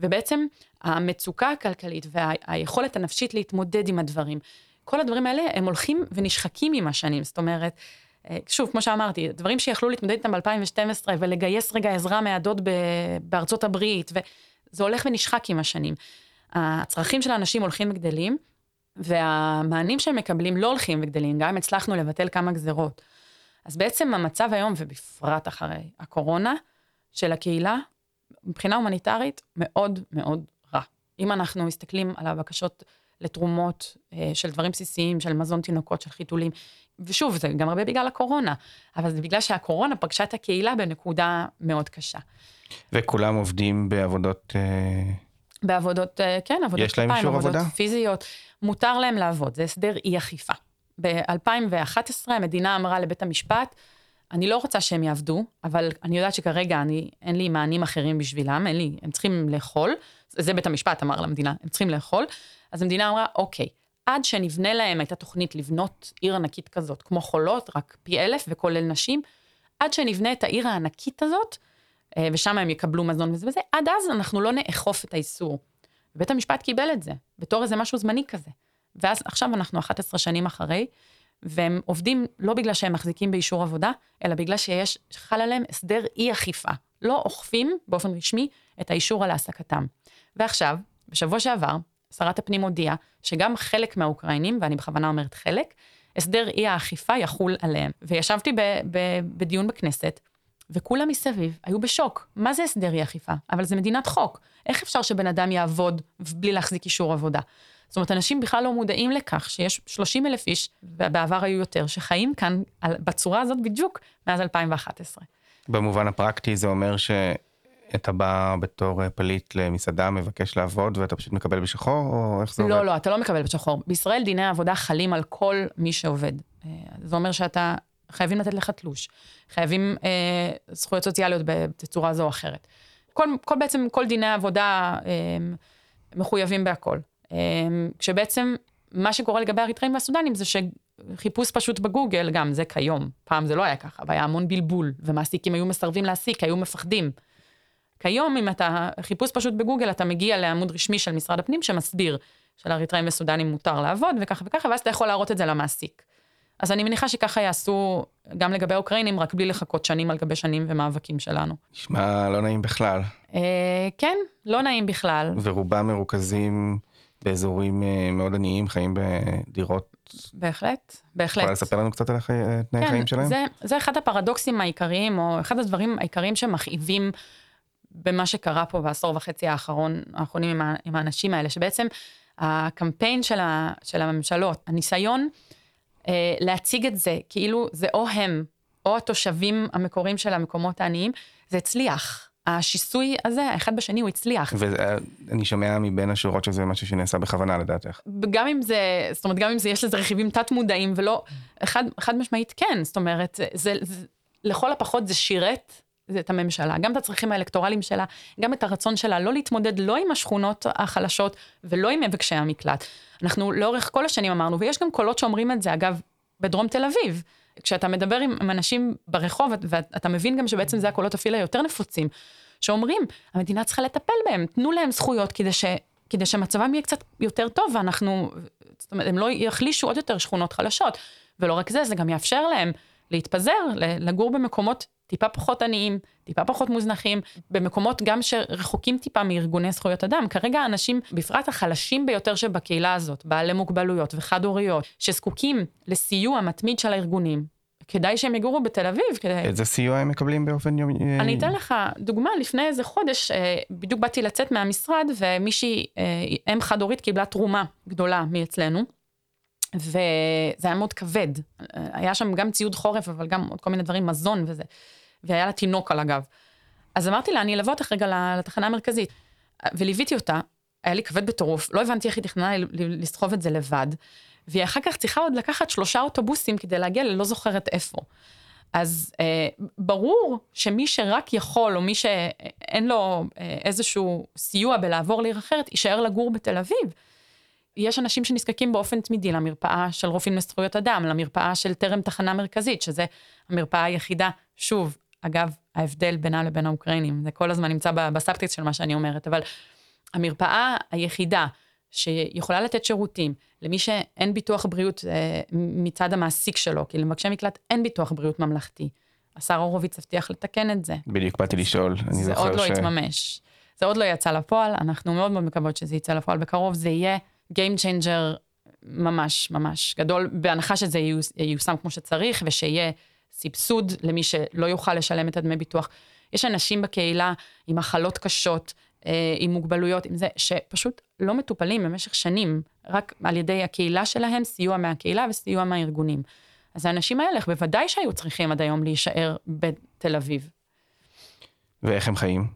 ובעצם 0.00 0.46
המצוקה 0.82 1.50
הכלכלית 1.50 2.06
והיכולת 2.10 2.96
הנפשית 2.96 3.34
להתמודד 3.34 3.88
עם 3.88 3.98
הדברים, 3.98 4.38
כל 4.84 5.00
הדברים 5.00 5.26
האלה 5.26 5.42
הם 5.54 5.64
הולכים 5.64 6.04
ונשחקים 6.12 6.72
עם 6.72 6.86
השנים, 6.86 7.24
זאת 7.24 7.38
אומרת, 7.38 7.76
אה, 8.30 8.38
שוב, 8.48 8.70
כמו 8.70 8.82
שאמרתי, 8.82 9.28
דברים 9.28 9.58
שיכלו 9.58 9.88
להתמודד 9.88 10.14
איתם 10.14 10.32
ב-2012 10.32 11.08
ולגייס 11.18 11.74
רגע 11.74 11.94
עזרה 11.94 12.20
מהדוד 12.20 12.68
בארצות 13.22 13.64
הברית, 13.64 14.12
וזה 14.14 14.82
הולך 14.82 15.06
ונשחק 15.06 15.50
עם 15.50 15.58
השנים. 15.58 15.94
הצרכים 16.52 17.22
של 17.22 17.30
האנשים 17.30 17.62
הולכים 17.62 17.90
וגדלים, 17.90 18.36
והמענים 18.96 19.98
שהם 19.98 20.16
מקבלים 20.16 20.56
לא 20.56 20.66
הולכים 20.66 21.00
וגדלים, 21.02 21.38
גם 21.38 21.48
אם 21.48 21.56
הצלחנו 21.56 21.96
לבטל 21.96 22.28
כמה 22.32 22.52
גזרות. 22.52 23.02
אז 23.64 23.76
בעצם 23.76 24.14
המצב 24.14 24.48
היום, 24.52 24.74
ובפרט 24.76 25.48
אחרי 25.48 25.90
הקורונה, 26.00 26.54
של 27.12 27.32
הקהילה, 27.32 27.76
מבחינה 28.44 28.76
הומניטרית, 28.76 29.42
מאוד 29.56 30.00
מאוד 30.12 30.44
רע. 30.74 30.80
אם 31.18 31.32
אנחנו 31.32 31.64
מסתכלים 31.64 32.12
על 32.16 32.26
הבקשות 32.26 32.82
לתרומות 33.20 33.96
אה, 34.12 34.30
של 34.34 34.50
דברים 34.50 34.70
בסיסיים, 34.70 35.20
של 35.20 35.32
מזון 35.32 35.60
תינוקות, 35.60 36.02
של 36.02 36.10
חיתולים, 36.10 36.50
ושוב, 36.98 37.36
זה 37.36 37.48
גם 37.48 37.68
הרבה 37.68 37.84
בגלל 37.84 38.06
הקורונה, 38.06 38.54
אבל 38.96 39.10
זה 39.10 39.22
בגלל 39.22 39.40
שהקורונה 39.40 39.96
פגשה 39.96 40.24
את 40.24 40.34
הקהילה 40.34 40.74
בנקודה 40.74 41.46
מאוד 41.60 41.88
קשה. 41.88 42.18
וכולם 42.92 43.34
עובדים 43.34 43.88
בעבודות... 43.88 44.52
בעבודות, 45.64 46.20
אה, 46.20 46.38
כן, 46.44 46.60
עבודות 46.64 46.86
יש 46.86 46.98
להם 46.98 47.08
כפיים, 47.08 47.26
אישור 47.26 47.36
עבודות 47.36 47.54
עבודה? 47.54 47.70
פיזיות. 47.70 48.24
מותר 48.62 48.98
להם 48.98 49.14
לעבוד, 49.14 49.54
זה 49.54 49.62
הסדר 49.62 49.96
אי 50.04 50.18
אכיפה. 50.18 50.52
ב-2011 51.00 52.32
המדינה 52.32 52.76
אמרה 52.76 53.00
לבית 53.00 53.22
המשפט, 53.22 53.74
אני 54.32 54.46
לא 54.46 54.56
רוצה 54.56 54.80
שהם 54.80 55.02
יעבדו, 55.02 55.44
אבל 55.64 55.90
אני 56.02 56.18
יודעת 56.18 56.34
שכרגע 56.34 56.82
אני, 56.82 57.10
אין 57.22 57.36
לי 57.36 57.48
מענים 57.48 57.82
אחרים 57.82 58.18
בשבילם, 58.18 58.66
אין 58.66 58.76
לי, 58.76 58.96
הם 59.02 59.10
צריכים 59.10 59.48
לאכול, 59.48 59.94
זה 60.30 60.54
בית 60.54 60.66
המשפט 60.66 61.02
אמר 61.02 61.20
למדינה, 61.20 61.54
הם 61.62 61.68
צריכים 61.68 61.90
לאכול, 61.90 62.24
אז 62.72 62.82
המדינה 62.82 63.10
אמרה, 63.10 63.26
אוקיי, 63.36 63.68
עד 64.06 64.24
שנבנה 64.24 64.74
להם, 64.74 65.00
הייתה 65.00 65.14
תוכנית 65.14 65.54
לבנות 65.54 66.12
עיר 66.20 66.34
ענקית 66.36 66.68
כזאת, 66.68 67.02
כמו 67.02 67.20
חולות, 67.20 67.70
רק 67.76 67.96
פי 68.02 68.20
אלף 68.20 68.44
וכולל 68.48 68.80
נשים, 68.80 69.22
עד 69.78 69.92
שנבנה 69.92 70.32
את 70.32 70.44
העיר 70.44 70.68
הענקית 70.68 71.22
הזאת, 71.22 71.56
ושם 72.32 72.58
הם 72.58 72.70
יקבלו 72.70 73.04
מזון 73.04 73.32
וזה 73.32 73.46
וזה, 73.46 73.60
עד 73.72 73.88
אז 73.88 74.10
אנחנו 74.10 74.40
לא 74.40 74.52
נאכוף 74.52 75.04
את 75.04 75.14
האיסור. 75.14 75.58
בית 76.14 76.30
המשפט 76.30 76.62
קיבל 76.62 76.88
את 76.92 77.02
זה, 77.02 77.12
בתור 77.38 77.62
איזה 77.62 77.76
משהו 77.76 77.98
זמני 77.98 78.24
כזה. 78.28 78.50
ואז 78.96 79.22
עכשיו 79.24 79.54
אנחנו 79.54 79.78
11 79.78 80.18
שנים 80.18 80.46
אחרי, 80.46 80.86
והם 81.42 81.80
עובדים 81.84 82.26
לא 82.38 82.54
בגלל 82.54 82.74
שהם 82.74 82.92
מחזיקים 82.92 83.30
באישור 83.30 83.62
עבודה, 83.62 83.92
אלא 84.24 84.34
בגלל 84.34 84.56
שיש, 84.56 84.98
חל 85.12 85.40
עליהם 85.40 85.62
הסדר 85.68 86.04
אי 86.16 86.32
אכיפה. 86.32 86.68
לא 87.02 87.22
אוכפים 87.24 87.78
באופן 87.88 88.10
רשמי 88.10 88.48
את 88.80 88.90
האישור 88.90 89.24
על 89.24 89.30
העסקתם. 89.30 89.86
ועכשיו, 90.36 90.78
בשבוע 91.08 91.40
שעבר, 91.40 91.76
שרת 92.16 92.38
הפנים 92.38 92.62
הודיעה 92.62 92.94
שגם 93.22 93.56
חלק 93.56 93.96
מהאוקראינים, 93.96 94.58
ואני 94.60 94.76
בכוונה 94.76 95.08
אומרת 95.08 95.34
חלק, 95.34 95.74
הסדר 96.16 96.48
אי 96.48 96.66
האכיפה 96.66 97.18
יחול 97.18 97.56
עליהם. 97.62 97.90
וישבתי 98.02 98.52
ב- 98.52 98.80
ב- 98.90 99.20
בדיון 99.36 99.66
בכנסת, 99.66 100.20
וכולם 100.70 101.08
מסביב 101.08 101.58
היו 101.64 101.80
בשוק. 101.80 102.28
מה 102.36 102.52
זה 102.52 102.62
הסדר 102.62 102.92
אי 102.92 103.02
אכיפה? 103.02 103.32
אבל 103.52 103.64
זה 103.64 103.76
מדינת 103.76 104.06
חוק. 104.06 104.40
איך 104.66 104.82
אפשר 104.82 105.02
שבן 105.02 105.26
אדם 105.26 105.52
יעבוד 105.52 106.02
בלי 106.34 106.52
להחזיק 106.52 106.84
אישור 106.84 107.12
עבודה? 107.12 107.40
זאת 107.88 107.96
אומרת, 107.96 108.10
אנשים 108.10 108.40
בכלל 108.40 108.64
לא 108.64 108.74
מודעים 108.74 109.10
לכך 109.10 109.50
שיש 109.50 109.80
30 109.86 110.26
אלף 110.26 110.46
איש, 110.46 110.70
ובעבר 110.82 111.44
היו 111.44 111.58
יותר, 111.58 111.86
שחיים 111.86 112.34
כאן 112.34 112.62
על, 112.80 112.96
בצורה 113.00 113.40
הזאת 113.40 113.58
בדיוק 113.62 114.00
מאז 114.26 114.40
2011. 114.40 115.24
במובן 115.68 116.06
הפרקטי 116.06 116.56
זה 116.56 116.66
אומר 116.66 116.96
שאתה 116.96 118.12
בא 118.12 118.56
בתור 118.60 119.08
פליט 119.08 119.54
למסעדה, 119.54 120.10
מבקש 120.10 120.56
לעבוד 120.56 120.98
ואתה 120.98 121.16
פשוט 121.16 121.32
מקבל 121.32 121.60
בשחור, 121.60 122.06
או 122.12 122.42
איך 122.42 122.54
זה 122.54 122.62
עובד? 122.62 122.74
לא, 122.74 122.84
לא, 122.84 122.96
אתה 122.96 123.10
לא 123.10 123.18
מקבל 123.18 123.42
בשחור. 123.42 123.82
בישראל 123.86 124.24
דיני 124.24 124.42
העבודה 124.42 124.74
חלים 124.74 125.12
על 125.12 125.22
כל 125.22 125.66
מי 125.78 125.92
שעובד. 125.92 126.32
אה, 126.66 126.70
זה 127.02 127.16
אומר 127.16 127.32
שאתה, 127.32 127.74
חייבים 128.14 128.38
לתת 128.38 128.54
לך 128.54 128.70
תלוש. 128.70 129.08
חייבים 129.50 129.96
אה, 130.04 130.50
זכויות 130.68 131.04
סוציאליות 131.04 131.42
בצורה 131.44 132.14
זו 132.14 132.22
או 132.22 132.28
אחרת. 132.28 132.66
כל, 133.12 133.28
כל 133.44 133.54
בעצם, 133.60 133.86
כל 133.92 134.06
דיני 134.06 134.26
העבודה 134.26 134.98
אה, 135.06 135.10
מחויבים 136.16 136.64
בהכל. 136.64 136.98
אה, 137.32 137.38
כשבעצם 137.98 138.54
מה 138.92 139.12
שקורה 139.12 139.40
לגבי 139.40 139.60
האריתראים 139.60 139.94
והסודנים 139.94 140.34
זה 140.34 140.44
שחיפוש 140.44 141.50
פשוט 141.50 141.78
בגוגל, 141.78 142.30
גם 142.30 142.52
זה 142.52 142.64
כיום, 142.64 143.10
פעם 143.24 143.46
זה 143.46 143.54
לא 143.54 143.62
היה 143.62 143.76
ככה, 143.76 144.02
והיה 144.06 144.24
המון 144.24 144.48
בלבול, 144.48 144.92
ומעסיקים 145.00 145.54
היו 145.54 145.66
מסרבים 145.66 146.04
להעסיק, 146.04 146.44
היו 146.44 146.56
מפחדים. 146.56 147.10
כיום, 148.00 148.36
אם 148.36 148.48
אתה, 148.48 148.88
חיפוש 149.00 149.30
פשוט 149.30 149.54
בגוגל, 149.54 149.90
אתה 149.90 150.04
מגיע 150.04 150.38
לעמוד 150.38 150.70
רשמי 150.70 150.98
של 150.98 151.12
משרד 151.12 151.38
הפנים 151.38 151.62
שמסביר 151.62 152.18
שלאריתראים 152.56 153.06
וסודנים 153.06 153.50
מותר 153.50 153.80
לעבוד, 153.80 154.16
וככה 154.20 154.44
וככה, 154.46 154.68
ואז 154.68 154.80
אתה 154.80 154.90
יכול 154.90 155.06
להראות 155.06 155.30
את 155.30 155.38
זה 155.38 155.46
למעסיק. 155.46 156.02
אז 156.60 156.72
אני 156.72 156.84
מניחה 156.84 157.08
שככה 157.08 157.40
יעשו 157.40 158.04
גם 158.38 158.52
לגבי 158.52 158.74
האוקראינים, 158.74 159.20
רק 159.20 159.34
בלי 159.34 159.46
לחכות 159.46 159.84
שנים 159.84 160.10
על 160.10 160.16
גבי 160.16 160.36
שנים 160.36 160.64
ומאבקים 160.68 161.18
שלנו. 161.18 161.54
נשמע 161.72 162.28
לא 162.28 162.40
נעים 162.42 162.62
בכלל. 162.62 163.00
אה, 163.34 163.88
כן, 163.98 164.16
לא 164.46 164.62
נעים 164.62 164.86
בכלל. 164.86 165.34
ורובם 165.42 165.86
מרוכזים 165.86 166.78
באזורים 167.24 167.82
אה, 167.82 168.10
מאוד 168.12 168.34
עניים, 168.34 168.68
חיים 168.68 168.94
בדירות. 168.94 169.96
בהחלט, 170.32 170.96
בהחלט. 171.14 171.42
יכולה 171.42 171.52
לספר 171.52 171.76
לנו 171.76 171.90
קצת 171.90 172.10
על 172.10 172.16
החי... 172.16 172.32
אה, 172.32 172.62
תנאי 172.70 172.82
כן, 172.82 172.86
החיים 172.86 173.06
שלהם? 173.06 173.26
זה, 173.26 173.44
זה 173.64 173.76
אחד 173.76 173.96
הפרדוקסים 173.96 174.60
העיקריים, 174.60 175.18
או 175.18 175.40
אחד 175.40 175.58
הדברים 175.58 175.98
העיקריים 175.98 176.36
שמכאיבים 176.36 177.10
במה 177.90 178.26
שקרה 178.26 178.66
פה 178.66 178.80
בעשור 178.80 179.16
וחצי 179.16 179.46
האחרון, 179.46 180.02
האחרונים 180.14 180.50
עם, 180.50 180.62
ה, 180.62 180.74
עם 180.84 180.96
האנשים 180.96 181.34
האלה, 181.34 181.48
שבעצם 181.48 181.86
הקמפיין 182.38 183.22
של, 183.22 183.40
ה, 183.40 183.72
של 183.82 184.02
הממשלות, 184.02 184.62
הניסיון 184.66 185.28
להציג 186.40 186.86
את 186.86 186.96
זה 186.96 187.18
כאילו 187.28 187.68
זה 187.72 187.86
או 187.94 188.08
הם, 188.08 188.44
או 188.86 188.96
התושבים 188.96 189.66
המקוריים 189.72 190.18
של 190.18 190.32
המקומות 190.32 190.80
העניים, 190.80 191.12
זה 191.48 191.56
הצליח. 191.56 192.30
השיסוי 192.46 193.16
הזה, 193.24 193.42
האחד 193.42 193.76
בשני, 193.76 194.00
הוא 194.00 194.08
הצליח. 194.08 194.52
ואני 194.56 195.44
שומע 195.44 195.78
מבין 195.78 196.10
השורות 196.10 196.44
שזה 196.44 196.64
משהו 196.64 196.86
שנעשה 196.86 197.18
בכוונה 197.18 197.58
לדעתך. 197.58 198.00
גם 198.30 198.48
אם 198.48 198.62
זה, 198.62 199.08
זאת 199.12 199.24
אומרת, 199.24 199.38
גם 199.38 199.50
אם 199.50 199.58
זה, 199.58 199.68
יש 199.68 199.84
לזה 199.84 199.96
רכיבים 199.96 200.30
תת-מודעים 200.30 200.92
ולא, 200.96 201.24
חד, 201.64 201.84
חד 202.00 202.16
משמעית 202.16 202.54
כן, 202.56 202.78
זאת 202.82 202.96
אומרת, 202.96 203.34
זה, 203.34 203.46
זה, 203.54 203.74
זה, 203.80 204.06
לכל 204.44 204.72
הפחות 204.72 205.08
זה 205.08 205.14
שירת 205.14 205.72
את 206.20 206.30
הממשלה, 206.30 206.78
גם 206.78 206.92
את 206.92 206.96
הצרכים 206.96 207.32
האלקטורליים 207.32 207.82
שלה, 207.82 208.04
גם 208.40 208.52
את 208.52 208.62
הרצון 208.62 208.96
שלה 208.96 209.20
לא 209.20 209.32
להתמודד 209.32 209.78
לא 209.78 209.96
עם 209.96 210.10
השכונות 210.10 210.66
החלשות 210.74 211.36
ולא 211.64 211.88
עם 211.90 212.00
מבקשי 212.00 212.34
המקלט. 212.34 212.84
אנחנו 213.22 213.52
לאורך 213.52 213.90
כל 213.92 214.04
השנים 214.04 214.32
אמרנו, 214.32 214.58
ויש 214.58 214.78
גם 214.78 214.90
קולות 214.90 215.18
שאומרים 215.18 215.52
את 215.52 215.62
זה, 215.62 215.74
אגב, 215.74 216.00
בדרום 216.40 216.68
תל 216.68 216.84
אביב. 216.84 217.22
כשאתה 217.62 217.88
מדבר 217.88 218.16
עם 218.16 218.50
אנשים 218.50 218.94
ברחוב, 219.08 219.52
ואתה 219.62 220.08
מבין 220.08 220.36
גם 220.36 220.48
שבעצם 220.48 220.78
זה 220.78 220.88
הקולות 220.88 221.14
אפילו 221.14 221.36
היותר 221.36 221.62
נפוצים, 221.62 222.08
שאומרים, 222.60 223.02
המדינה 223.34 223.64
צריכה 223.64 223.82
לטפל 223.82 224.12
בהם, 224.30 224.46
תנו 224.46 224.72
להם 224.72 224.90
זכויות 224.90 225.32
כדי, 225.32 225.52
ש, 225.52 225.64
כדי 226.10 226.26
שמצבם 226.26 226.74
יהיה 226.74 226.82
קצת 226.82 227.04
יותר 227.20 227.48
טוב, 227.48 227.74
ואנחנו, 227.74 228.30
זאת 228.78 228.92
אומרת, 228.92 229.06
הם 229.06 229.18
לא 229.18 229.30
יחלישו 229.30 229.86
עוד 229.86 229.96
יותר 229.96 230.18
שכונות 230.18 230.52
חלשות. 230.52 230.98
ולא 231.40 231.54
רק 231.54 231.70
זה, 231.70 231.84
זה 231.84 231.94
גם 231.94 232.08
יאפשר 232.08 232.42
להם 232.48 232.72
להתפזר, 233.10 233.52
לגור 233.76 234.32
במקומות 234.32 234.86
טיפה 235.06 235.28
פחות 235.28 235.62
עניים, 235.62 235.98
טיפה 236.24 236.44
פחות 236.44 236.70
מוזנחים, 236.70 237.20
במקומות 237.50 238.02
גם 238.02 238.22
שרחוקים 238.22 238.98
טיפה 238.98 239.22
מארגוני 239.22 239.72
זכויות 239.72 240.04
אדם. 240.04 240.26
כרגע 240.30 240.60
האנשים, 240.60 241.00
בפרט 241.12 241.48
החלשים 241.48 242.06
ביותר 242.06 242.34
שבקהילה 242.34 242.94
הזאת, 242.94 243.26
בעלי 243.26 243.52
מוגבלויות 243.52 244.14
וחד-הוריות, 244.14 244.84
שזקוקים 244.98 245.66
לסיוע 245.88 246.40
מתמיד 246.40 246.78
של 246.78 246.92
הארגונים, 246.92 247.54
כדאי 247.88 248.16
שהם 248.16 248.34
יגורו 248.34 248.62
בתל 248.62 248.86
אביב. 248.86 249.04
כדי... 249.20 249.32
איזה 249.32 249.64
סיוע 249.64 249.98
הם 249.98 250.08
מקבלים 250.08 250.44
באופן 250.44 250.78
יומי? 250.78 250.94
אני 251.20 251.38
אתן 251.38 251.52
לך 251.52 251.74
דוגמה, 251.98 252.30
לפני 252.40 252.66
איזה 252.66 252.84
חודש, 252.84 253.30
אה, 253.30 253.56
בדיוק 253.70 254.00
באתי 254.00 254.22
לצאת 254.22 254.52
מהמשרד, 254.52 255.06
ומישהי, 255.18 255.86
אה, 255.98 256.52
אם 256.52 256.60
חד-הורית, 256.60 257.00
קיבלה 257.00 257.24
תרומה 257.24 257.64
גדולה 257.88 258.24
מאצלנו. 258.30 258.80
וזה 259.74 260.68
היה 260.68 260.74
מאוד 260.74 260.92
כבד. 260.92 261.28
היה 261.72 262.14
שם 262.14 262.34
גם 262.34 262.50
ציוד 262.50 262.74
חורף, 262.74 263.08
אבל 263.08 263.26
גם 263.26 263.48
עוד 263.48 263.60
כל 263.60 263.70
מיני 263.70 263.82
דברים, 263.82 264.06
מזון 264.06 264.44
וזה. 264.46 264.62
והיה 265.24 265.46
לה 265.46 265.52
תינוק 265.52 265.90
על 265.90 265.98
הגב. 265.98 266.24
אז 266.94 267.08
אמרתי 267.08 267.32
לה, 267.32 267.40
אני 267.40 267.54
אלווה 267.54 267.72
אותך 267.72 267.92
רגע 267.92 268.34
לתחנה 268.38 268.66
המרכזית. 268.66 269.12
וליוויתי 269.74 270.14
אותה, 270.14 270.40
היה 270.84 270.94
לי 270.94 271.02
כבד 271.02 271.26
בטירוף, 271.26 271.74
לא 271.74 271.82
הבנתי 271.82 272.08
איך 272.08 272.16
היא 272.16 272.24
תכננה 272.24 272.50
לסחוב 272.72 273.32
את 273.32 273.42
זה 273.42 273.50
לבד. 273.50 273.86
והיא 274.48 274.64
אחר 274.64 274.80
כך 274.84 274.96
צריכה 274.96 275.20
עוד 275.20 275.34
לקחת 275.34 275.70
שלושה 275.70 276.00
אוטובוסים 276.00 276.58
כדי 276.58 276.78
להגיע 276.78 277.04
ללא 277.04 277.24
זוכרת 277.24 277.68
איפה. 277.68 277.98
אז 278.72 279.12
אה, 279.20 279.48
ברור 279.78 280.38
שמי 280.52 280.86
שרק 280.86 281.32
יכול, 281.32 281.76
או 281.76 281.82
מי 281.82 281.94
שאין 281.94 282.86
לו 282.86 283.24
אה, 283.38 283.58
איזשהו 283.64 284.26
סיוע 284.36 284.76
בלעבור 284.76 285.22
לעיר 285.22 285.38
אחרת, 285.38 285.70
יישאר 285.72 286.00
לגור 286.00 286.32
בתל 286.32 286.56
אביב. 286.56 286.94
יש 287.76 287.98
אנשים 287.98 288.24
שנזקקים 288.24 288.72
באופן 288.72 289.00
תמידי 289.00 289.32
למרפאה 289.32 289.92
של 289.92 290.08
רופאים 290.08 290.36
לזכויות 290.36 290.76
אדם, 290.76 291.04
למרפאה 291.06 291.54
של 291.54 291.74
טרם 291.74 292.00
תחנה 292.00 292.34
מרכזית, 292.34 292.82
שזה 292.82 293.04
המרפאה 293.50 293.84
היחידה, 293.84 294.30
שוב, 294.56 294.96
אגב, 295.20 295.50
ההבדל 295.74 296.16
בינה 296.16 296.42
לבין 296.42 296.66
האוקראינים, 296.66 297.22
זה 297.24 297.30
כל 297.30 297.50
הזמן 297.50 297.68
נמצא 297.68 297.90
בסאבטקסט 297.90 298.54
של 298.54 298.62
מה 298.62 298.72
שאני 298.72 298.94
אומרת, 298.94 299.26
אבל 299.26 299.40
המרפאה 300.14 300.76
היחידה 300.90 301.46
שיכולה 301.90 302.60
לתת 302.60 302.84
שירותים 302.84 303.34
למי 303.62 303.78
שאין 303.78 304.34
ביטוח 304.34 304.66
בריאות 304.66 305.04
אה, 305.08 305.40
מצד 305.52 306.12
המעסיק 306.12 306.56
שלו, 306.56 306.88
כי 306.88 306.98
למבקשי 306.98 307.28
מקלט 307.28 307.58
אין 307.70 307.82
ביטוח 307.82 308.12
בריאות 308.12 308.40
ממלכתי. 308.40 308.88
השר 309.36 309.54
הורוביץ 309.54 309.98
הבטיח 309.98 310.30
לתקן 310.30 310.70
את 310.70 310.84
זה. 310.84 310.96
בדיוק 311.06 311.38
באתי 311.38 311.56
לשאול, 311.56 311.96
אני 312.08 312.24
זוכר 312.24 312.40
ש... 312.40 312.42
זה 312.42 312.48
עוד 312.48 312.54
לא 312.54 312.64
התממש. 312.64 313.40
זה 313.78 313.86
עוד 313.86 313.96
לא 313.96 314.04
יצא 314.04 314.32
לפועל, 314.32 314.74
אנחנו 314.80 315.14
מאוד 315.14 315.32
מאוד 315.32 315.44
מקוות 315.44 315.76
שזה 315.76 315.96
יצא 315.96 316.14
לפועל 316.14 316.38
בקרוב, 316.38 316.74
זה 316.74 316.88
יהיה 316.88 317.18
Game 317.52 317.76
Changer 317.76 318.38
ממש 318.82 319.50
ממש 319.50 319.94
גדול, 319.98 320.30
בהנחה 320.32 320.76
שזה 320.76 320.98
ייושם 321.36 321.74
כמו 321.82 321.90
שצריך, 321.90 322.42
ושיהיה 322.46 322.90
סבסוד 323.32 323.92
למי 324.02 324.22
שלא 324.22 324.66
יוכל 324.66 324.94
לשלם 324.94 325.28
את 325.28 325.36
הדמי 325.36 325.56
ביטוח. 325.56 325.88
יש 326.32 326.44
אנשים 326.44 326.82
בקהילה 326.82 327.32
עם 327.66 327.76
מחלות 327.76 328.18
קשות, 328.18 328.74
אה, 329.06 329.34
עם 329.38 329.50
מוגבלויות, 329.50 330.06
עם 330.06 330.16
זה, 330.16 330.28
שפשוט 330.36 331.00
לא 331.20 331.34
מטופלים 331.34 331.84
במשך 331.84 332.14
שנים, 332.14 332.62
רק 332.88 333.14
על 333.24 333.36
ידי 333.36 333.62
הקהילה 333.62 334.06
שלהם, 334.06 334.44
סיוע 334.44 334.76
מהקהילה 334.76 335.26
וסיוע 335.30 335.64
מהארגונים. 335.64 336.22
אז 336.74 336.86
האנשים 336.86 337.20
האלה 337.20 337.40
בוודאי 337.46 337.88
שהיו 337.88 338.12
צריכים 338.12 338.52
עד 338.52 338.60
היום 338.60 338.84
להישאר 338.84 339.36
בתל 339.46 340.16
אביב. 340.16 340.48
ואיך 341.82 342.08
הם 342.08 342.16
חיים? 342.16 342.46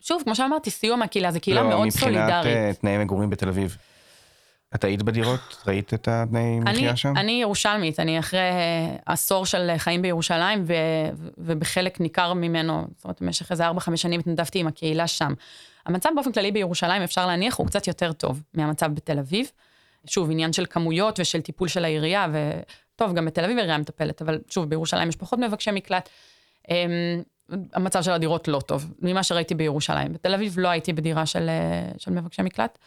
שוב, 0.00 0.22
כמו 0.24 0.34
שאמרתי, 0.34 0.70
סיוע 0.70 0.96
מהקהילה, 0.96 1.32
זו 1.32 1.40
קהילה 1.40 1.62
לא, 1.62 1.68
מאוד 1.68 1.88
סולידרית. 1.88 2.28
לא, 2.28 2.38
מבחינת 2.38 2.78
תנאי 2.80 2.98
מגורים 2.98 3.30
בתל 3.30 3.48
אביב. 3.48 3.76
את 4.74 4.84
היית 4.84 5.02
בדירות? 5.02 5.40
ראית 5.66 5.94
את 5.94 6.08
התנאי 6.08 6.60
מחיה 6.60 6.96
שם? 6.96 7.16
אני 7.16 7.32
ירושלמית, 7.32 8.00
אני 8.00 8.18
אחרי 8.18 8.40
עשור 9.06 9.46
של 9.46 9.70
חיים 9.78 10.02
בירושלים, 10.02 10.64
ו, 10.66 10.72
ובחלק 11.38 12.00
ניכר 12.00 12.32
ממנו, 12.32 12.86
זאת 12.96 13.04
אומרת, 13.04 13.22
במשך 13.22 13.52
איזה 13.52 13.68
4-5 13.68 13.96
שנים 13.96 14.20
התנדבתי 14.20 14.58
עם 14.58 14.66
הקהילה 14.66 15.06
שם. 15.06 15.32
המצב 15.86 16.08
באופן 16.14 16.32
כללי 16.32 16.52
בירושלים, 16.52 17.02
אפשר 17.02 17.26
להניח, 17.26 17.56
הוא 17.56 17.66
קצת 17.66 17.86
יותר 17.86 18.12
טוב 18.12 18.42
מהמצב 18.54 18.94
בתל 18.94 19.18
אביב. 19.18 19.50
שוב, 20.06 20.30
עניין 20.30 20.52
של 20.52 20.66
כמויות 20.70 21.20
ושל 21.20 21.40
טיפול 21.40 21.68
של 21.68 21.84
העירייה, 21.84 22.26
וטוב, 22.32 23.14
גם 23.14 23.24
בתל 23.24 23.44
אביב 23.44 23.56
העירייה 23.56 23.78
מטפלת, 23.78 24.22
אבל 24.22 24.38
שוב, 24.48 24.70
בירושלים 24.70 25.08
יש 25.08 25.16
פחות 25.16 25.38
מבקשי 25.38 25.70
מקלט. 25.70 26.08
אמ, 26.70 26.76
המצב 27.72 28.02
של 28.02 28.12
הדירות 28.12 28.48
לא 28.48 28.60
טוב, 28.66 28.94
ממה 29.02 29.22
שראיתי 29.22 29.54
בירושלים. 29.54 30.12
בתל 30.12 30.34
אביב 30.34 30.54
לא 30.58 30.68
הייתי 30.68 30.92
בדירה 30.92 31.26
של, 31.26 31.50
של 31.98 32.10
מבקשי 32.10 32.42
מקלט. 32.42 32.78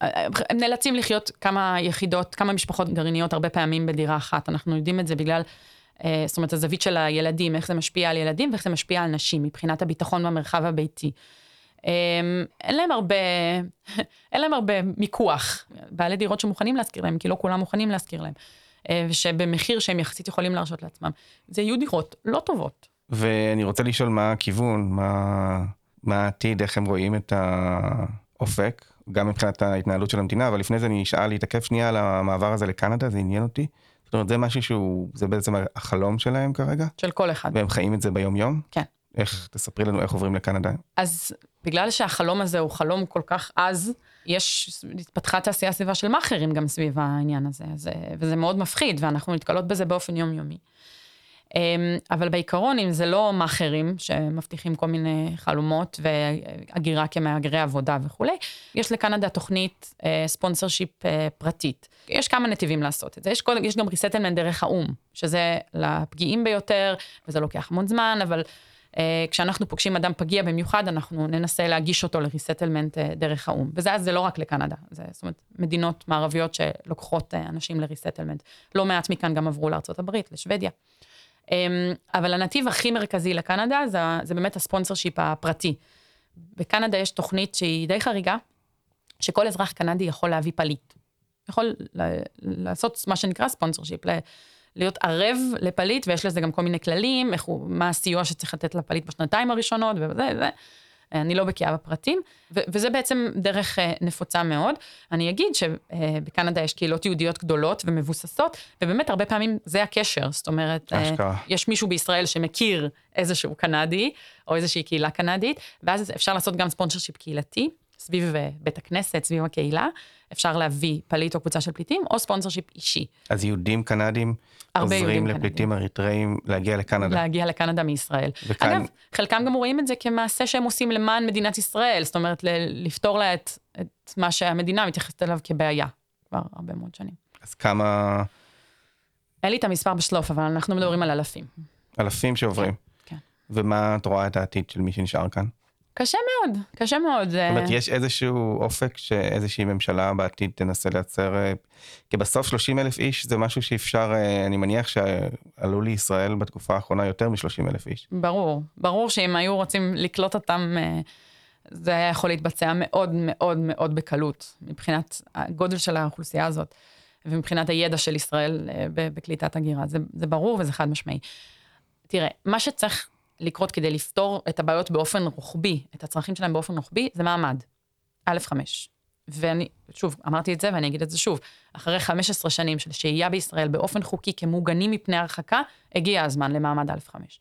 הם 0.00 0.56
נאלצים 0.56 0.94
לחיות 0.94 1.30
כמה 1.40 1.76
יחידות, 1.80 2.34
כמה 2.34 2.52
משפחות 2.52 2.88
גרעיניות 2.88 3.32
הרבה 3.32 3.48
פעמים 3.48 3.86
בדירה 3.86 4.16
אחת. 4.16 4.48
אנחנו 4.48 4.76
יודעים 4.76 5.00
את 5.00 5.06
זה 5.06 5.16
בגלל, 5.16 5.42
אה, 6.04 6.24
זאת 6.26 6.36
אומרת, 6.36 6.52
הזווית 6.52 6.82
של 6.82 6.96
הילדים, 6.96 7.56
איך 7.56 7.66
זה 7.66 7.74
משפיע 7.74 8.10
על 8.10 8.16
ילדים 8.16 8.50
ואיך 8.50 8.62
זה 8.62 8.70
משפיע 8.70 9.02
על 9.02 9.10
נשים 9.10 9.42
מבחינת 9.42 9.82
הביטחון 9.82 10.22
במרחב 10.26 10.64
הביתי. 10.64 11.10
אה, 11.86 11.92
אין 12.64 12.76
להם 12.76 12.90
הרבה, 12.90 13.14
אין 14.32 14.40
להם 14.40 14.52
הרבה 14.52 14.82
מיקוח. 14.96 15.66
בעלי 15.90 16.16
דירות 16.16 16.40
שמוכנים 16.40 16.76
להשכיר 16.76 17.02
להם, 17.02 17.18
כי 17.18 17.28
לא 17.28 17.36
כולם 17.40 17.60
מוכנים 17.60 17.90
להשכיר 17.90 18.22
להם. 18.22 18.32
אה, 18.90 19.06
ושבמחיר 19.08 19.78
שהם 19.78 20.00
יחסית 20.00 20.28
יכולים 20.28 20.54
להרשות 20.54 20.82
לעצמם. 20.82 21.10
זה 21.48 21.62
יהיו 21.62 21.78
דירות 21.78 22.16
לא 22.24 22.40
טובות. 22.40 22.88
ואני 23.10 23.64
רוצה 23.64 23.82
לשאול 23.82 24.08
מה 24.08 24.32
הכיוון, 24.32 24.88
מה, 24.90 25.64
מה 26.02 26.24
העתיד, 26.24 26.62
איך 26.62 26.78
הם 26.78 26.84
רואים 26.84 27.14
את 27.14 27.32
האופק. 27.36 28.84
גם 29.12 29.28
מבחינת 29.28 29.62
ההתנהלות 29.62 30.10
של 30.10 30.18
המדינה, 30.18 30.48
אבל 30.48 30.60
לפני 30.60 30.78
זה 30.78 30.86
אני 30.86 31.02
אשאל 31.02 31.26
להתעכב 31.26 31.60
שנייה 31.60 31.88
על 31.88 31.96
המעבר 31.96 32.52
הזה 32.52 32.66
לקנדה, 32.66 33.10
זה 33.10 33.18
עניין 33.18 33.42
אותי. 33.42 33.66
זאת 34.04 34.14
אומרת, 34.14 34.28
זה 34.28 34.38
משהו 34.38 34.62
שהוא, 34.62 35.08
זה 35.14 35.26
בעצם 35.26 35.54
החלום 35.76 36.18
שלהם 36.18 36.52
כרגע? 36.52 36.86
של 37.00 37.10
כל 37.10 37.30
אחד. 37.30 37.50
והם 37.54 37.68
חיים 37.68 37.94
את 37.94 38.02
זה 38.02 38.10
ביום-יום? 38.10 38.60
כן. 38.70 38.82
איך, 39.16 39.48
תספרי 39.50 39.84
לנו 39.84 40.02
איך 40.02 40.12
עוברים 40.12 40.34
לקנדה. 40.34 40.70
אז 40.96 41.32
בגלל 41.64 41.90
שהחלום 41.90 42.40
הזה 42.40 42.58
הוא 42.58 42.70
חלום 42.70 43.06
כל 43.06 43.22
כך 43.26 43.50
עז, 43.56 43.92
יש, 44.26 44.84
התפתחה 44.98 45.40
תעשייה 45.40 45.72
סביבה 45.72 45.94
של 45.94 46.08
מאכערים 46.08 46.52
גם 46.52 46.68
סביב 46.68 46.98
העניין 46.98 47.46
הזה, 47.46 47.64
זה, 47.74 47.92
וזה 48.18 48.36
מאוד 48.36 48.58
מפחיד, 48.58 48.96
ואנחנו 49.00 49.34
נתקלות 49.34 49.66
בזה 49.66 49.84
באופן 49.84 50.16
יומיומי. 50.16 50.58
אמ, 51.54 51.98
אבל 52.10 52.28
בעיקרון, 52.28 52.78
אם 52.78 52.92
זה 52.92 53.06
לא 53.06 53.32
מאכערים 53.32 53.94
שמבטיחים 53.98 54.74
כל 54.74 54.86
מיני 54.86 55.32
חלומות 55.36 56.00
והגירה 56.02 57.06
כמהגרי 57.06 57.58
עבודה 57.60 57.98
וכולי, 58.02 58.36
יש 58.74 58.92
לקנדה 58.92 59.28
תוכנית 59.28 59.94
ספונסר 60.26 60.68
שיפ 60.68 61.06
אה, 61.06 61.28
פרטית. 61.38 61.88
יש 62.08 62.28
כמה 62.28 62.48
נתיבים 62.48 62.82
לעשות 62.82 63.18
את 63.18 63.24
זה. 63.24 63.30
יש, 63.30 63.40
קודם, 63.40 63.64
יש 63.64 63.76
גם 63.76 63.88
ריסטלמנט 63.88 64.36
דרך 64.36 64.62
האו"ם, 64.62 64.86
שזה 65.14 65.58
לפגיעים 65.74 66.44
ביותר, 66.44 66.94
וזה 67.28 67.40
לוקח 67.40 67.68
המון 67.70 67.88
זמן, 67.88 68.18
אבל 68.22 68.42
uh, 68.92 68.96
כשאנחנו 69.30 69.68
פוגשים 69.68 69.96
אדם 69.96 70.12
פגיע 70.16 70.42
במיוחד, 70.42 70.88
אנחנו 70.88 71.26
ננסה 71.26 71.68
להגיש 71.68 72.02
אותו 72.02 72.20
ל-resettlement 72.20 72.98
דרך 72.98 73.48
האו"ם. 73.48 73.70
וזה 73.74 73.90
זה 73.98 74.12
לא 74.12 74.20
רק 74.20 74.38
לקנדה, 74.38 74.76
זה, 74.90 75.02
זאת 75.10 75.22
אומרת, 75.22 75.42
מדינות 75.58 76.04
מערביות 76.08 76.54
שלוקחות 76.54 77.34
אנשים 77.34 77.80
ל-resettlement. 77.80 78.42
לא 78.74 78.84
מעט 78.84 79.10
מכאן 79.10 79.34
גם 79.34 79.48
עברו 79.48 79.70
לארה"ב, 79.70 80.16
לשוודיה. 80.32 80.70
אמ, 81.50 81.92
אבל 82.14 82.34
הנתיב 82.34 82.68
הכי 82.68 82.90
מרכזי 82.90 83.34
לקנדה 83.34 83.82
זה, 83.86 83.98
זה 84.22 84.34
באמת 84.34 84.56
ה-sponsorship 84.56 85.18
הפרטי. 85.18 85.74
בקנדה 86.36 86.98
יש 86.98 87.10
תוכנית 87.10 87.54
שהיא 87.54 87.88
די 87.88 88.00
חריגה, 88.00 88.36
שכל 89.20 89.46
אזרח 89.46 89.72
קנדי 89.72 90.04
יכול 90.04 90.30
להביא 90.30 90.52
פליט. 90.54 90.94
יכול 91.48 91.74
לעשות 92.42 93.04
מה 93.06 93.16
שנקרא 93.16 93.48
sponsorship, 93.48 94.00
להיות 94.76 94.98
ערב 95.02 95.38
לפליט, 95.60 96.08
ויש 96.08 96.26
לזה 96.26 96.40
גם 96.40 96.52
כל 96.52 96.62
מיני 96.62 96.80
כללים, 96.80 97.32
איך 97.32 97.42
הוא, 97.42 97.70
מה 97.70 97.88
הסיוע 97.88 98.24
שצריך 98.24 98.54
לתת 98.54 98.74
לפליט 98.74 99.06
בשנתיים 99.06 99.50
הראשונות, 99.50 99.96
וזה, 100.00 100.28
זה. 100.38 100.50
אני 101.20 101.34
לא 101.34 101.44
בקיאה 101.44 101.72
בפרטים, 101.72 102.20
ו- 102.50 102.60
וזה 102.68 102.90
בעצם 102.90 103.28
דרך 103.36 103.78
אה, 103.78 103.92
נפוצה 104.00 104.42
מאוד. 104.42 104.74
אני 105.12 105.30
אגיד 105.30 105.54
שבקנדה 105.54 106.60
יש 106.60 106.72
קהילות 106.72 107.04
יהודיות 107.04 107.38
גדולות 107.38 107.82
ומבוססות, 107.86 108.56
ובאמת 108.82 109.10
הרבה 109.10 109.24
פעמים 109.24 109.58
זה 109.64 109.82
הקשר, 109.82 110.30
זאת 110.30 110.46
אומרת, 110.46 110.92
אשכרה. 110.92 111.36
יש 111.48 111.68
מישהו 111.68 111.88
בישראל 111.88 112.26
שמכיר 112.26 112.88
איזשהו 113.16 113.54
קנדי, 113.54 114.12
או 114.48 114.56
איזושהי 114.56 114.82
קהילה 114.82 115.10
קנדית, 115.10 115.60
ואז 115.82 116.10
אפשר 116.10 116.34
לעשות 116.34 116.56
גם 116.56 116.68
ספונסר 116.68 116.98
שיפ 116.98 117.16
קהילתי, 117.16 117.70
סביב 118.04 118.34
אה, 118.36 118.48
בית 118.60 118.78
הכנסת, 118.78 119.24
סביב 119.24 119.44
הקהילה. 119.44 119.88
אפשר 120.32 120.56
להביא 120.56 121.00
פליט 121.08 121.34
או 121.34 121.40
קבוצה 121.40 121.60
של 121.60 121.72
פליטים, 121.72 122.02
או 122.10 122.18
ספונסר 122.18 122.48
שיפ 122.48 122.64
אישי. 122.74 123.06
אז 123.30 123.44
יהודים 123.44 123.82
קנדים 123.82 124.34
עוזרים 124.78 125.02
יהודים 125.02 125.26
לפליטים 125.26 125.72
אריתראים 125.72 126.38
להגיע 126.44 126.76
לקנדה. 126.76 127.16
להגיע 127.16 127.46
לקנדה 127.46 127.82
מישראל. 127.82 128.30
וכאן- 128.46 128.70
אגב, 128.72 128.86
חלקם 129.14 129.42
גם 129.46 129.52
רואים 129.54 129.80
את 129.80 129.86
זה 129.86 129.94
כמעשה 130.00 130.46
שהם 130.46 130.62
עושים 130.62 130.90
למען 130.90 131.26
מדינת 131.26 131.58
ישראל, 131.58 132.02
זאת 132.04 132.16
אומרת, 132.16 132.44
ל- 132.44 132.48
לפתור 132.86 133.18
לה 133.18 133.34
את, 133.34 133.50
את 133.80 134.14
מה 134.16 134.32
שהמדינה 134.32 134.86
מתייחסת 134.86 135.22
אליו 135.22 135.38
כבעיה, 135.44 135.86
כבר 136.28 136.40
הרבה 136.56 136.74
מאוד 136.74 136.94
שנים. 136.94 137.14
אז 137.42 137.54
כמה 137.54 138.22
אין 139.42 139.50
לי 139.50 139.58
את 139.58 139.64
המספר 139.64 139.94
בשלוף, 139.94 140.30
אבל 140.30 140.42
אנחנו 140.42 140.74
מדברים 140.76 141.02
על 141.02 141.10
אלפים. 141.10 141.44
אלפים 142.00 142.36
שעוברים. 142.36 142.74
כן. 143.06 143.16
ומה 143.50 143.96
את 143.96 144.06
רואה 144.06 144.26
את 144.26 144.36
העתיד 144.36 144.70
של 144.70 144.80
מי 144.80 144.92
שנשאר 144.92 145.28
כאן? 145.28 145.44
קשה 145.94 146.18
מאוד, 146.30 146.58
קשה 146.76 146.98
מאוד. 146.98 147.30
זאת 147.30 147.40
אומרת, 147.50 147.70
יש 147.70 147.88
איזשהו 147.88 148.62
אופק 148.62 148.96
שאיזושהי 148.96 149.64
ממשלה 149.64 150.14
בעתיד 150.14 150.50
תנסה 150.54 150.90
לייצר, 150.90 151.34
אה, 151.34 151.52
כי 152.10 152.16
בסוף 152.16 152.46
30 152.46 152.78
אלף 152.78 152.98
איש 152.98 153.26
זה 153.26 153.36
משהו 153.36 153.62
שאפשר, 153.62 154.12
אה, 154.14 154.46
אני 154.46 154.56
מניח 154.56 154.88
שעלו 154.88 155.80
לישראל 155.80 156.34
בתקופה 156.34 156.74
האחרונה 156.74 157.06
יותר 157.06 157.28
מ-30 157.28 157.70
אלף 157.70 157.86
איש. 157.86 158.08
ברור, 158.12 158.62
ברור 158.78 159.10
שאם 159.10 159.36
היו 159.36 159.56
רוצים 159.56 159.94
לקלוט 159.94 160.34
אותם, 160.34 160.76
אה, 160.78 161.00
זה 161.70 161.90
היה 161.90 162.08
יכול 162.08 162.30
להתבצע 162.30 162.72
מאוד 162.74 163.10
מאוד 163.12 163.58
מאוד 163.58 163.94
בקלות, 163.94 164.54
מבחינת 164.62 165.22
הגודל 165.34 165.76
של 165.76 165.96
האוכלוסייה 165.96 166.46
הזאת, 166.46 166.74
ומבחינת 167.26 167.70
הידע 167.70 167.96
של 167.96 168.16
ישראל 168.16 168.68
בקליטת 168.94 169.56
הגירה. 169.56 169.86
זה, 169.86 169.98
זה 170.12 170.26
ברור 170.26 170.56
וזה 170.60 170.72
חד 170.72 170.88
משמעי. 170.88 171.18
תראה, 172.06 172.28
מה 172.44 172.60
שצריך 172.60 173.08
לקרות 173.40 173.70
כדי 173.70 173.90
לפתור 173.90 174.42
את 174.48 174.60
הבעיות 174.60 174.90
באופן 174.90 175.22
רוחבי, 175.22 175.84
את 175.94 176.04
הצרכים 176.04 176.34
שלהם 176.34 176.52
באופן 176.52 176.76
רוחבי, 176.76 177.08
זה 177.14 177.22
מעמד. 177.22 177.62
א', 178.26 178.38
חמש. 178.38 178.88
ואני, 179.28 179.68
שוב, 179.90 180.16
אמרתי 180.26 180.52
את 180.52 180.60
זה 180.60 180.70
ואני 180.72 180.86
אגיד 180.86 181.02
את 181.02 181.10
זה 181.10 181.18
שוב, 181.18 181.40
אחרי 181.72 182.00
15 182.00 182.50
שנים 182.50 182.78
של 182.78 182.92
שהייה 182.92 183.30
בישראל 183.30 183.68
באופן 183.68 184.02
חוקי 184.02 184.32
כמוגנים 184.36 184.90
מפני 184.90 185.16
הרחקה, 185.16 185.62
הגיע 185.94 186.24
הזמן 186.24 186.52
למעמד 186.52 186.90
א', 186.90 186.98
חמש. 187.06 187.40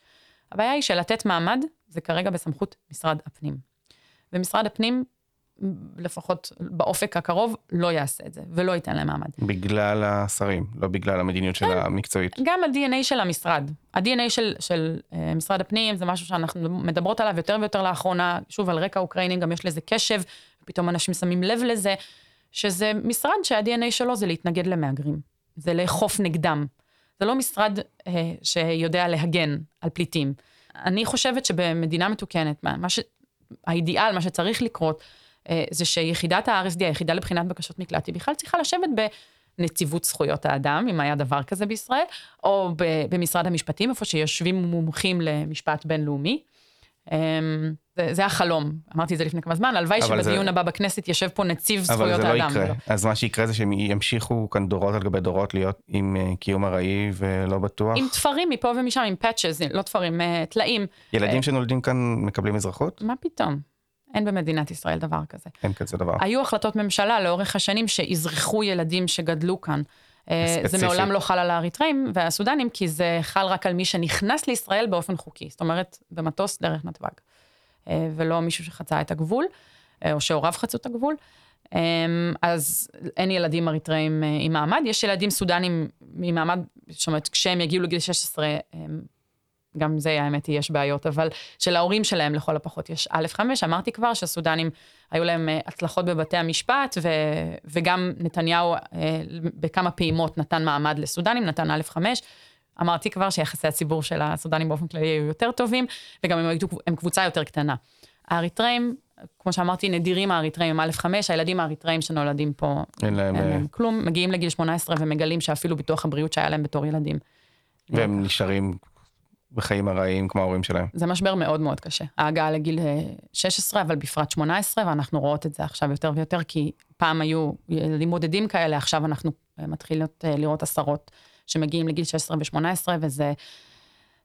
הבעיה 0.51 0.71
היא 0.71 0.82
שלתת 0.82 1.25
מעמד 1.25 1.60
זה 1.88 2.01
כרגע 2.01 2.29
בסמכות 2.29 2.75
משרד 2.91 3.19
הפנים. 3.25 3.58
ומשרד 4.34 4.65
הפנים, 4.65 5.03
לפחות 5.97 6.51
באופק 6.59 7.17
הקרוב, 7.17 7.55
לא 7.71 7.91
יעשה 7.91 8.23
את 8.25 8.33
זה, 8.33 8.41
ולא 8.49 8.71
ייתן 8.71 8.95
להם 8.95 9.07
מעמד. 9.07 9.27
בגלל 9.39 10.03
השרים, 10.03 10.65
לא 10.75 10.87
בגלל 10.87 11.19
המדיניות 11.19 11.57
כן. 11.57 11.65
של 11.65 11.77
המקצועית. 11.77 12.35
גם 12.43 12.59
ה-DNA 12.63 13.03
של 13.03 13.19
המשרד. 13.19 13.71
ה-DNA 13.93 14.29
של, 14.29 14.53
של 14.59 14.99
uh, 15.11 15.15
משרד 15.35 15.61
הפנים 15.61 15.95
זה 15.95 16.05
משהו 16.05 16.25
שאנחנו 16.25 16.69
מדברות 16.69 17.19
עליו 17.19 17.37
יותר 17.37 17.57
ויותר 17.59 17.83
לאחרונה, 17.83 18.39
שוב, 18.49 18.69
על 18.69 18.77
רקע 18.77 18.99
אוקראיני 18.99 19.37
גם 19.37 19.51
יש 19.51 19.65
לזה 19.65 19.81
קשב, 19.81 20.21
פתאום 20.65 20.89
אנשים 20.89 21.13
שמים 21.13 21.43
לב 21.43 21.59
לזה, 21.63 21.95
שזה 22.51 22.91
משרד 23.03 23.31
שה-DNA 23.43 23.91
שלו 23.91 24.15
זה 24.15 24.25
להתנגד 24.25 24.67
למהגרים, 24.67 25.19
זה 25.55 25.73
לאכוף 25.73 26.19
נגדם. 26.19 26.65
זה 27.19 27.25
לא 27.25 27.35
משרד 27.35 27.79
uh, 27.79 28.11
שיודע 28.43 29.07
להגן 29.07 29.57
על 29.81 29.89
פליטים. 29.89 30.33
אני 30.75 31.05
חושבת 31.05 31.45
שבמדינה 31.45 32.09
מתוקנת, 32.09 32.63
מה, 32.63 32.77
מה 32.77 32.89
ש... 32.89 32.99
האידיאל, 33.67 34.11
מה 34.13 34.21
שצריך 34.21 34.61
לקרות, 34.61 35.03
זה 35.71 35.86
שיחידת 35.86 36.47
ה-RSD, 36.47 36.77
היחידה 36.79 37.13
לבחינת 37.13 37.47
בקשות 37.47 37.79
מקלט, 37.79 38.08
היא 38.08 38.15
בכלל 38.15 38.36
צריכה 38.36 38.58
לשבת 38.58 38.89
בנציבות 39.60 40.03
זכויות 40.03 40.45
האדם, 40.45 40.88
אם 40.89 40.99
היה 40.99 41.15
דבר 41.15 41.43
כזה 41.43 41.65
בישראל, 41.65 42.03
או 42.43 42.73
ב- 42.77 42.84
במשרד 43.10 43.47
המשפטים, 43.47 43.89
איפה 43.89 44.06
שיושבים 44.06 44.56
מומחים 44.63 45.21
למשפט 45.21 45.86
בינלאומי. 45.86 46.41
אמ, 47.12 47.17
זה, 47.95 48.13
זה 48.13 48.25
החלום, 48.25 48.71
אמרתי 48.95 49.13
את 49.13 49.17
זה 49.19 49.25
לפני 49.25 49.41
כמה 49.41 49.56
זמן, 49.56 49.75
הלוואי 49.75 49.99
אבל 50.01 50.21
זה- 50.21 50.29
שבדיון 50.29 50.47
הבא 50.47 50.63
בכנסת 50.63 51.08
יושב 51.08 51.27
פה 51.27 51.43
נציב 51.43 51.79
אבל 51.88 51.95
זכויות 51.95 52.21
זה 52.21 52.27
לא 52.27 52.34
האדם. 52.34 52.49
יקרה. 52.51 52.63
ולא. 52.65 52.73
אז 52.88 53.06
מה 53.06 53.15
שיקרה 53.15 53.47
זה 53.47 53.53
שהם 53.53 53.71
ימשיכו 53.71 54.49
כאן 54.49 54.67
דורות 54.69 54.95
על 54.95 55.03
גבי 55.03 55.19
דורות 55.19 55.53
להיות 55.53 55.79
עם 55.88 56.15
אה, 56.19 56.36
קיום 56.39 56.65
ארעי 56.65 57.12
ולא 57.13 57.58
בטוח. 57.60 57.97
עם 57.97 58.08
תפרים 58.12 58.49
מפה 58.49 58.67
ומשם, 58.79 59.01
עם 59.01 59.15
פאצ'ז, 59.15 59.62
לא 59.71 59.82
תפרים, 59.82 60.21
אה, 60.21 60.43
טלאים. 60.49 60.86
ילדים 61.13 61.41
שנולדים 61.43 61.82
כאן 61.82 62.15
מקבלים 62.17 62.56
אזרחות? 62.56 63.01
מה 63.01 63.13
פתאום? 63.19 63.72
אין 64.13 64.26
במדינת 64.26 64.71
ישראל 64.71 64.99
דבר 64.99 65.26
כזה. 65.30 65.49
אין 65.63 65.73
כזה 65.73 65.97
דבר. 65.97 66.15
היו 66.19 66.41
החלטות 66.41 66.76
ממשלה 66.76 67.21
לאורך 67.21 67.56
השנים 67.56 67.88
שאזרחו 67.88 68.63
ילדים 68.63 69.08
שגדלו 69.08 69.62
כאן. 69.62 69.82
אה, 70.32 70.45
זה 70.47 70.54
ספציפית. 70.67 70.84
מעולם 70.84 71.12
לא 71.12 71.19
חל 71.19 71.39
על 71.39 71.52
האריתראים 71.52 72.12
והסודנים, 72.13 72.69
כי 72.69 72.88
זה 72.88 73.19
חל 73.21 73.45
רק 73.45 73.65
על 73.65 73.73
מי 73.73 73.86
שנכנס 73.86 74.47
לישראל 74.47 74.86
באופן 74.89 75.17
חוקי. 75.17 75.49
זאת 75.49 75.62
אומרת, 75.62 75.97
במטוס 76.12 76.62
דרך 76.62 76.86
נתב"ג. 76.86 77.12
אה, 77.88 78.10
ולא 78.15 78.39
מישהו 78.39 78.65
שחצה 78.65 79.02
את 79.02 79.12
הגבול, 79.12 79.45
אה, 80.06 80.13
או 80.13 80.21
שהוריו 80.21 80.52
חצו 80.52 80.78
את 80.78 80.86
הגבול. 80.86 81.15
אז 82.41 82.88
אין 83.17 83.32
ילדים 83.32 83.67
אריתראים 83.67 84.23
עם 84.39 84.54
מעמד, 84.54 84.82
יש 84.86 85.04
ילדים 85.04 85.30
סודנים 85.30 85.88
עם 86.21 86.36
מעמד, 86.36 86.60
זאת 86.89 87.08
אומרת, 87.08 87.28
כשהם 87.28 87.62
יגיעו 87.62 87.84
לגיל 87.84 87.99
16, 87.99 88.45
אה, 88.45 88.60
גם 89.77 89.99
זה, 89.99 90.21
האמת 90.21 90.45
היא, 90.45 90.59
יש 90.59 90.71
בעיות, 90.71 91.05
אבל 91.05 91.29
שלהורים 91.59 92.03
שלהם 92.03 92.36
לכל 92.36 92.55
הפחות 92.55 92.89
יש 92.89 93.07
א' 93.12 93.27
חמש, 93.27 93.63
אמרתי 93.63 93.91
כבר 93.91 94.13
שהסודנים, 94.13 94.69
היו 95.12 95.23
להם 95.23 95.49
אה, 95.49 95.59
הצלחות 95.65 96.05
בבתי 96.05 96.38
המשפט, 96.38 96.97
ו, 97.01 97.09
וגם 97.65 98.12
נתניהו 98.17 98.73
אה, 98.73 98.79
בכמה 99.59 99.91
פעימות 99.91 100.38
נתן 100.38 100.65
מעמד 100.65 100.99
לסודנים, 100.99 101.43
נתן 101.43 101.71
א' 101.71 101.81
חמש. 101.83 102.21
אמרתי 102.81 103.09
כבר 103.09 103.29
שיחסי 103.29 103.67
הציבור 103.67 104.03
של 104.03 104.21
הסודנים 104.21 104.69
באופן 104.69 104.88
כללי 104.88 105.07
היו 105.07 105.23
יותר 105.23 105.51
טובים, 105.51 105.86
וגם 106.23 106.39
הם, 106.39 106.45
היו, 106.45 106.57
הם 106.88 106.95
קבוצה 106.95 107.23
יותר 107.23 107.43
קטנה. 107.43 107.75
האריתראים, 108.27 108.95
כמו 109.39 109.53
שאמרתי, 109.53 109.89
נדירים 109.89 110.31
האריתראים 110.31 110.69
הם 110.69 110.79
א' 110.79 110.91
חמש, 110.91 111.29
הילדים 111.29 111.59
האריתראים 111.59 112.01
שנולדים 112.01 112.53
פה, 112.53 112.83
אין 113.03 113.13
להם... 113.13 113.36
אין 113.36 113.45
אה, 113.45 113.49
להם 113.49 113.67
כלום, 113.67 114.05
מגיעים 114.05 114.31
לגיל 114.31 114.49
18 114.49 114.95
ומגלים 114.99 115.41
שאפילו 115.41 115.75
ביטוח 115.75 116.05
הבריאות 116.05 116.33
שהיה 116.33 116.49
להם 116.49 116.63
בתור 116.63 116.86
ילדים. 116.86 117.19
והם 117.89 118.23
נשארים 118.23 118.73
בחיים 119.53 119.89
ארעיים 119.89 120.27
כמו 120.27 120.41
ההורים 120.41 120.63
שלהם. 120.63 120.87
זה 120.93 121.05
משבר 121.05 121.35
מאוד 121.35 121.61
מאוד 121.61 121.79
קשה. 121.79 122.05
ההגעה 122.17 122.51
לגיל 122.51 122.79
אה, 122.79 123.01
16, 123.33 123.81
אבל 123.81 123.95
בפרט 123.95 124.31
18, 124.31 124.87
ואנחנו 124.87 125.19
רואות 125.19 125.45
את 125.45 125.53
זה 125.53 125.63
עכשיו 125.63 125.91
יותר 125.91 126.11
ויותר, 126.15 126.43
כי 126.43 126.71
פעם 126.97 127.21
היו 127.21 127.51
ילדים 127.69 128.09
בודדים 128.09 128.47
כאלה, 128.47 128.77
עכשיו 128.77 129.05
אנחנו 129.05 129.31
אה, 129.59 129.67
מתחילות 129.67 130.25
אה, 130.27 130.35
לראות 130.37 130.63
עשרות 130.63 131.11
שמגיעים 131.47 131.87
לגיל 131.87 132.05
16 132.05 132.37
ו-18, 132.37 132.87
וזה 132.99 133.33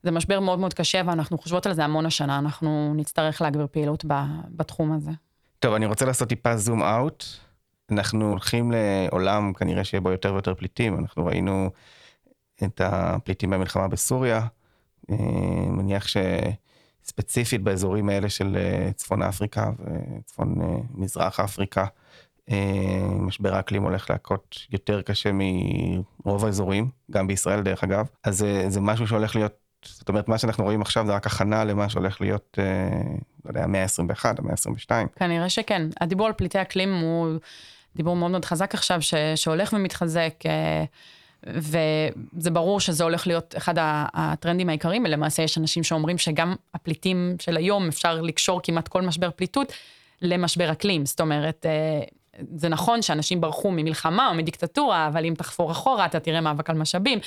זה 0.03 0.11
משבר 0.11 0.41
מאוד 0.41 0.59
מאוד 0.59 0.75
קשה, 0.75 1.03
ואנחנו 1.07 1.39
חושבות 1.39 1.67
על 1.67 1.73
זה 1.73 1.85
המון 1.85 2.07
השנה, 2.07 2.39
אנחנו 2.39 2.93
נצטרך 2.97 3.43
להגביר 3.43 3.67
פעילות 3.73 4.05
ב, 4.05 4.15
בתחום 4.49 4.93
הזה. 4.93 5.11
טוב, 5.59 5.75
אני 5.75 5.87
רוצה 5.87 6.05
לעשות 6.05 6.29
טיפה 6.29 6.57
זום 6.57 6.83
אאוט. 6.83 7.25
אנחנו 7.91 8.29
הולכים 8.29 8.73
לעולם 8.73 9.53
כנראה 9.53 9.85
שיהיה 9.85 10.01
בו 10.01 10.11
יותר 10.11 10.33
ויותר 10.33 10.55
פליטים. 10.55 10.99
אנחנו 10.99 11.27
ראינו 11.27 11.71
את 12.65 12.81
הפליטים 12.85 13.51
במלחמה 13.51 13.89
בסוריה. 13.89 14.47
אה, 15.11 15.17
מניח 15.71 16.07
שספציפית 16.09 17.63
באזורים 17.63 18.09
האלה 18.09 18.29
של 18.29 18.57
אה, 18.57 18.93
צפון 18.93 19.23
אפריקה 19.23 19.71
וצפון 19.79 20.61
אה, 20.61 20.79
מזרח 20.95 21.41
אפריקה, 21.41 21.85
משבר 23.21 23.55
האקלים 23.55 23.83
הולך 23.83 24.11
להכות 24.11 24.57
יותר 24.71 25.03
קשה 25.03 25.31
מרוב 26.25 26.45
האזורים, 26.45 26.89
גם 27.11 27.27
בישראל 27.27 27.63
דרך 27.63 27.85
אגב. 27.85 28.07
אז 28.25 28.39
זה, 28.39 28.65
זה 28.69 28.81
משהו 28.81 29.07
שהולך 29.07 29.37
להיות, 29.37 29.53
זאת 29.85 30.09
אומרת, 30.09 30.29
מה 30.29 30.39
שאנחנו 30.39 30.65
רואים 30.65 30.83
עכשיו 30.83 31.07
זה 31.07 31.13
רק 31.13 31.27
הכנה 31.27 31.65
למה 31.65 31.89
שהולך 31.89 32.21
להיות, 32.21 32.59
לא 33.45 33.51
יודע, 33.51 33.65
המאה 33.65 33.83
ה-21, 33.83 34.25
המאה 34.39 34.53
ה-22. 34.53 35.09
כנראה 35.17 35.49
שכן. 35.49 35.83
הדיבור 36.01 36.27
על 36.27 36.33
פליטי 36.33 36.63
אקלים 36.63 36.95
הוא 36.95 37.39
דיבור 37.97 38.17
מאוד 38.17 38.31
מאוד 38.31 38.45
חזק 38.45 38.75
עכשיו, 38.75 39.03
ש, 39.03 39.15
שהולך 39.37 39.73
ומתחזק, 39.73 40.35
וזה 41.47 42.51
ברור 42.53 42.81
שזה 42.81 43.05
הולך 43.05 43.27
להיות 43.27 43.55
אחד 43.57 43.75
הטרנדים 44.15 44.69
העיקריים, 44.69 45.05
ולמעשה 45.05 45.43
יש 45.43 45.59
אנשים 45.59 45.85
שאומרים 45.85 46.19
שגם 46.19 46.55
הפליטים 46.75 47.37
של 47.41 47.57
היום, 47.57 47.89
אפשר 47.89 48.21
לקשור 48.21 48.61
כמעט 48.63 48.89
כל 48.89 49.03
משבר 49.03 49.31
פליטות 49.37 49.73
למשבר 50.23 50.73
אקלים. 50.73 51.07
זאת 51.07 51.21
אומרת, 51.21 51.67
אה, 51.67 52.01
זה 52.57 52.69
נכון 52.69 53.03
שאנשים 53.03 53.41
ברחו 53.41 53.71
ממלחמה 53.71 54.29
או 54.29 54.35
מדיקטטורה, 54.35 55.07
אבל 55.07 55.25
אם 55.25 55.35
תחפור 55.35 55.71
אחורה, 55.71 56.07
אתה 56.07 56.21
תראה 56.21 56.41
מאבק 56.41 56.71
על 56.71 56.77
משאבים. 56.77 57.19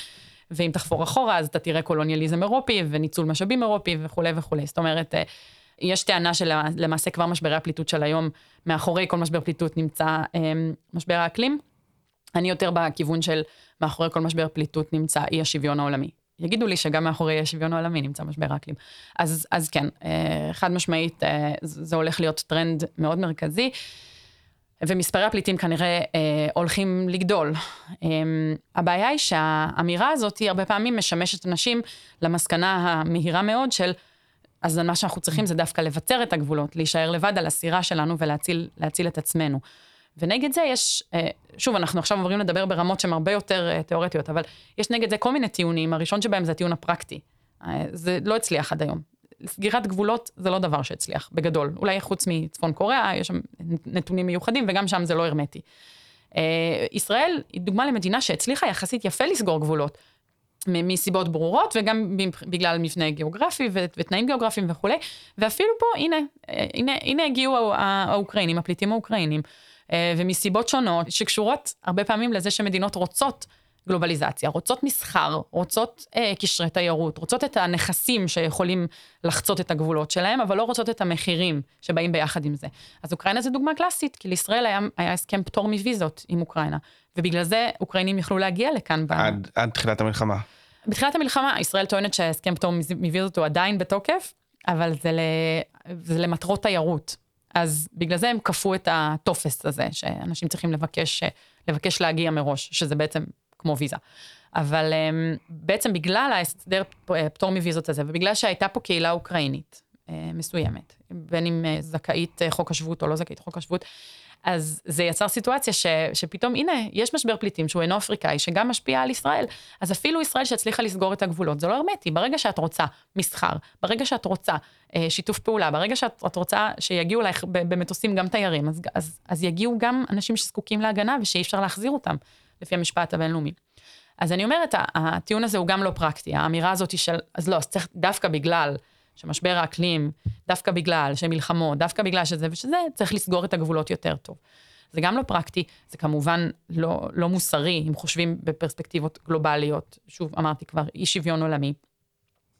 ואם 0.50 0.70
תחפור 0.72 1.02
אחורה, 1.02 1.38
אז 1.38 1.46
אתה 1.46 1.58
תראה 1.58 1.82
קולוניאליזם 1.82 2.42
אירופי 2.42 2.82
וניצול 2.90 3.26
משאבים 3.26 3.62
אירופי 3.62 3.96
וכולי 4.00 4.32
וכולי. 4.36 4.66
זאת 4.66 4.78
אומרת, 4.78 5.14
אה, 5.14 5.22
יש 5.80 6.02
טענה 6.02 6.34
שלמעשה 6.34 7.10
כבר 7.10 7.26
משברי 7.26 7.54
הפליטות 7.54 7.88
של 7.88 8.02
היום, 8.02 8.28
מאחורי 8.66 9.06
כל 9.08 9.16
משבר 9.16 9.40
פליטות 9.40 9.76
נמצא 9.76 10.04
אה, 10.34 10.52
משבר 10.94 11.14
האקלים. 11.14 11.58
אני 12.34 12.50
יותר 12.50 12.70
בכיוון 12.70 13.22
של 13.22 13.42
מאחורי 13.82 14.10
כל 14.10 14.20
משבר 14.20 14.46
פליטות 14.52 14.92
נמצא 14.92 15.24
אי 15.32 15.40
השוויון 15.40 15.80
העולמי. 15.80 16.10
יגידו 16.38 16.66
לי 16.66 16.76
שגם 16.76 17.04
מאחורי 17.04 17.40
השוויון 17.40 17.72
העולמי 17.72 18.02
נמצא 18.02 18.24
משבר 18.24 18.52
האקלים. 18.52 18.76
אז, 19.18 19.46
אז 19.50 19.68
כן, 19.68 19.88
אה, 20.04 20.50
חד 20.52 20.72
משמעית, 20.72 21.22
אה, 21.22 21.52
זה 21.62 21.96
הולך 21.96 22.20
להיות 22.20 22.44
טרנד 22.46 22.84
מאוד 22.98 23.18
מרכזי. 23.18 23.70
ומספרי 24.86 25.24
הפליטים 25.24 25.56
כנראה 25.56 26.00
אה, 26.14 26.48
הולכים 26.54 27.08
לגדול. 27.08 27.52
הבעיה 28.74 29.08
היא 29.08 29.18
שהאמירה 29.18 30.10
הזאת 30.10 30.38
היא 30.38 30.48
הרבה 30.48 30.64
פעמים 30.64 30.96
משמשת 30.96 31.46
אנשים 31.46 31.80
למסקנה 32.22 32.76
המהירה 32.76 33.42
מאוד 33.42 33.72
של, 33.72 33.92
אז 34.62 34.78
מה 34.78 34.96
שאנחנו 34.96 35.20
צריכים 35.20 35.46
זה 35.46 35.54
דווקא 35.54 35.80
לבצר 35.80 36.22
את 36.22 36.32
הגבולות, 36.32 36.76
להישאר 36.76 37.10
לבד 37.10 37.32
על 37.36 37.46
הסירה 37.46 37.82
שלנו 37.82 38.18
ולהציל 38.18 39.06
את 39.06 39.18
עצמנו. 39.18 39.60
ונגד 40.18 40.52
זה 40.52 40.62
יש, 40.66 41.02
אה, 41.14 41.28
שוב, 41.58 41.76
אנחנו 41.76 42.00
עכשיו 42.00 42.18
עוברים 42.18 42.38
לדבר 42.38 42.66
ברמות 42.66 43.00
שהן 43.00 43.12
הרבה 43.12 43.32
יותר 43.32 43.70
אה, 43.72 43.82
תיאורטיות, 43.82 44.30
אבל 44.30 44.42
יש 44.78 44.90
נגד 44.90 45.10
זה 45.10 45.18
כל 45.18 45.32
מיני 45.32 45.48
טיעונים, 45.48 45.92
הראשון 45.92 46.22
שבהם 46.22 46.44
זה 46.44 46.52
הטיעון 46.52 46.72
הפרקטי. 46.72 47.20
אה, 47.66 47.84
זה 47.92 48.18
לא 48.24 48.36
הצליח 48.36 48.72
עד 48.72 48.82
היום. 48.82 49.00
סגירת 49.46 49.86
גבולות 49.86 50.30
זה 50.36 50.50
לא 50.50 50.58
דבר 50.58 50.82
שהצליח, 50.82 51.30
בגדול. 51.32 51.72
אולי 51.76 52.00
חוץ 52.00 52.24
מצפון 52.26 52.72
קוריאה, 52.72 53.16
יש 53.16 53.26
שם 53.26 53.40
נתונים 53.86 54.26
מיוחדים, 54.26 54.66
וגם 54.68 54.88
שם 54.88 55.04
זה 55.04 55.14
לא 55.14 55.26
הרמטי. 55.26 55.60
ישראל 56.92 57.42
היא 57.52 57.60
דוגמה 57.60 57.86
למדינה 57.86 58.20
שהצליחה 58.20 58.66
יחסית 58.66 59.04
יפה 59.04 59.24
לסגור 59.24 59.60
גבולות, 59.60 59.98
מסיבות 60.66 61.32
ברורות, 61.32 61.76
וגם 61.80 62.16
בגלל 62.46 62.78
מבנה 62.78 63.10
גיאוגרפי 63.10 63.68
ותנאים 63.72 64.26
גיאוגרפיים 64.26 64.70
וכולי, 64.70 64.96
ואפילו 65.38 65.68
פה, 65.78 65.86
הנה, 65.98 66.16
הנה, 66.74 66.92
הנה 67.02 67.24
הגיעו 67.24 67.72
האוקראינים, 67.74 68.58
הפליטים 68.58 68.92
האוקראינים. 68.92 69.42
אה, 69.92 70.14
ומסיבות 70.16 70.68
שונות, 70.68 71.10
שקשורות 71.10 71.74
הרבה 71.84 72.04
פעמים 72.04 72.32
לזה 72.32 72.50
שמדינות 72.50 72.94
רוצות 72.94 73.46
גלובליזציה, 73.88 74.48
רוצות 74.48 74.82
מסחר, 74.82 75.40
רוצות 75.50 76.06
אה, 76.16 76.32
קשרי 76.38 76.70
תיירות, 76.70 77.18
רוצות 77.18 77.44
את 77.44 77.56
הנכסים 77.56 78.28
שיכולים 78.28 78.86
לחצות 79.24 79.60
את 79.60 79.70
הגבולות 79.70 80.10
שלהם, 80.10 80.40
אבל 80.40 80.56
לא 80.56 80.62
רוצות 80.62 80.90
את 80.90 81.00
המחירים 81.00 81.62
שבאים 81.80 82.12
ביחד 82.12 82.44
עם 82.44 82.54
זה. 82.54 82.66
אז 83.02 83.12
אוקראינה 83.12 83.40
זו 83.40 83.50
דוגמה 83.50 83.74
קלאסית, 83.74 84.16
כי 84.16 84.28
לישראל 84.28 84.66
היה, 84.66 84.78
היה 84.96 85.12
הסכם 85.12 85.42
פטור 85.42 85.68
מוויזות 85.68 86.24
עם 86.28 86.40
אוקראינה, 86.40 86.78
ובגלל 87.16 87.42
זה 87.42 87.70
אוקראינים 87.80 88.18
יכלו 88.18 88.38
להגיע 88.38 88.72
לכאן. 88.72 89.06
עד, 89.08 89.46
ב... 89.46 89.60
עד 89.60 89.70
תחילת 89.70 90.00
המלחמה. 90.00 90.36
בתחילת 90.86 91.14
המלחמה, 91.14 91.54
ישראל 91.60 91.86
טוענת 91.86 92.14
שההסכם 92.14 92.54
פטור 92.54 92.72
מוויזות 92.96 93.38
הוא 93.38 93.44
עדיין 93.44 93.78
בתוקף, 93.78 94.34
אבל 94.68 94.92
זה, 95.02 95.12
ל... 95.12 95.20
זה 96.02 96.18
למטרות 96.18 96.62
תיירות. 96.62 97.16
אז 97.54 97.88
בגלל 97.94 98.18
זה 98.18 98.28
הם 98.28 98.38
כפו 98.44 98.74
את 98.74 98.88
הטופס 98.90 99.66
הזה, 99.66 99.88
שאנשים 99.92 100.48
צריכים 100.48 100.72
לבקש, 100.72 101.22
לבקש 101.68 102.00
להגיע 102.00 102.30
מראש, 102.30 102.68
שזה 102.72 102.94
בעצם 102.94 103.24
כמו 103.58 103.76
ויזה. 103.78 103.96
אבל 104.54 104.92
um, 104.92 105.38
בעצם 105.48 105.92
בגלל 105.92 106.30
ההסדר 106.34 106.82
פטור 107.34 107.50
מוויזות 107.50 107.88
הזה, 107.88 108.02
ובגלל 108.06 108.34
שהייתה 108.34 108.68
פה 108.68 108.80
קהילה 108.80 109.10
אוקראינית 109.10 109.82
uh, 110.06 110.12
מסוימת, 110.34 110.94
בין 111.10 111.46
אם 111.46 111.64
uh, 111.64 111.82
זכאית 111.82 112.42
חוק 112.50 112.70
השבות 112.70 113.02
או 113.02 113.06
לא 113.06 113.16
זכאית 113.16 113.38
חוק 113.38 113.58
השבות, 113.58 113.84
אז 114.44 114.80
זה 114.84 115.04
יצר 115.04 115.28
סיטואציה 115.28 115.72
ש, 115.72 115.86
שפתאום, 116.14 116.54
הנה, 116.54 116.72
יש 116.92 117.14
משבר 117.14 117.36
פליטים 117.36 117.68
שהוא 117.68 117.82
אינו 117.82 117.96
אפריקאי, 117.96 118.38
שגם 118.38 118.68
משפיע 118.68 119.02
על 119.02 119.10
ישראל. 119.10 119.44
אז 119.80 119.92
אפילו 119.92 120.20
ישראל 120.20 120.44
שהצליחה 120.44 120.82
לסגור 120.82 121.12
את 121.12 121.22
הגבולות, 121.22 121.60
זה 121.60 121.66
לא 121.66 121.76
הרמטי. 121.76 122.10
ברגע 122.10 122.38
שאת 122.38 122.58
רוצה 122.58 122.84
מסחר, 123.16 123.52
ברגע 123.82 124.06
שאת 124.06 124.24
רוצה 124.24 124.54
אה, 124.96 125.06
שיתוף 125.10 125.38
פעולה, 125.38 125.70
ברגע 125.70 125.96
שאת 125.96 126.36
רוצה 126.36 126.70
שיגיעו 126.80 127.20
אלייך 127.20 127.44
במטוסים 127.48 128.14
גם 128.14 128.28
תיירים, 128.28 128.68
אז, 128.68 128.82
אז, 128.94 129.18
אז 129.28 129.44
יגיעו 129.44 129.78
גם 129.78 130.04
אנשים 130.10 130.36
שזקוקים 130.36 130.80
להגנה 130.80 131.16
ושאי 131.22 131.40
אפשר 131.40 131.60
להחזיר 131.60 131.90
אותם, 131.90 132.16
לפי 132.62 132.74
המשפט 132.74 133.14
הבינלאומי. 133.14 133.52
אז 134.18 134.32
אני 134.32 134.44
אומרת, 134.44 134.74
הטיעון 134.94 135.44
הזה 135.44 135.58
הוא 135.58 135.66
גם 135.66 135.82
לא 135.82 135.90
פרקטי, 135.90 136.34
האמירה 136.34 136.70
הזאת 136.70 136.98
של, 136.98 137.16
אז 137.34 137.48
לא, 137.48 137.56
אז 137.56 137.66
צריך 137.66 137.88
דווקא 137.94 138.28
בגלל 138.28 138.76
שמשבר 139.22 139.50
האקלים, 139.56 140.10
דווקא 140.48 140.72
בגלל 140.72 141.12
שמלחמות, 141.14 141.78
דווקא 141.78 142.02
בגלל 142.02 142.24
שזה 142.24 142.48
ושזה, 142.50 142.76
צריך 142.94 143.14
לסגור 143.14 143.44
את 143.44 143.54
הגבולות 143.54 143.90
יותר 143.90 144.16
טוב. 144.16 144.36
זה 144.92 145.00
גם 145.00 145.16
לא 145.16 145.22
פרקטי, 145.22 145.64
זה 145.88 145.98
כמובן 145.98 146.50
לא, 146.70 147.08
לא 147.12 147.28
מוסרי, 147.28 147.84
אם 147.88 147.94
חושבים 147.94 148.38
בפרספקטיבות 148.42 149.18
גלובליות, 149.26 149.98
שוב, 150.08 150.32
אמרתי 150.38 150.66
כבר, 150.66 150.82
אי 150.94 151.06
שוויון 151.06 151.42
עולמי. 151.42 151.72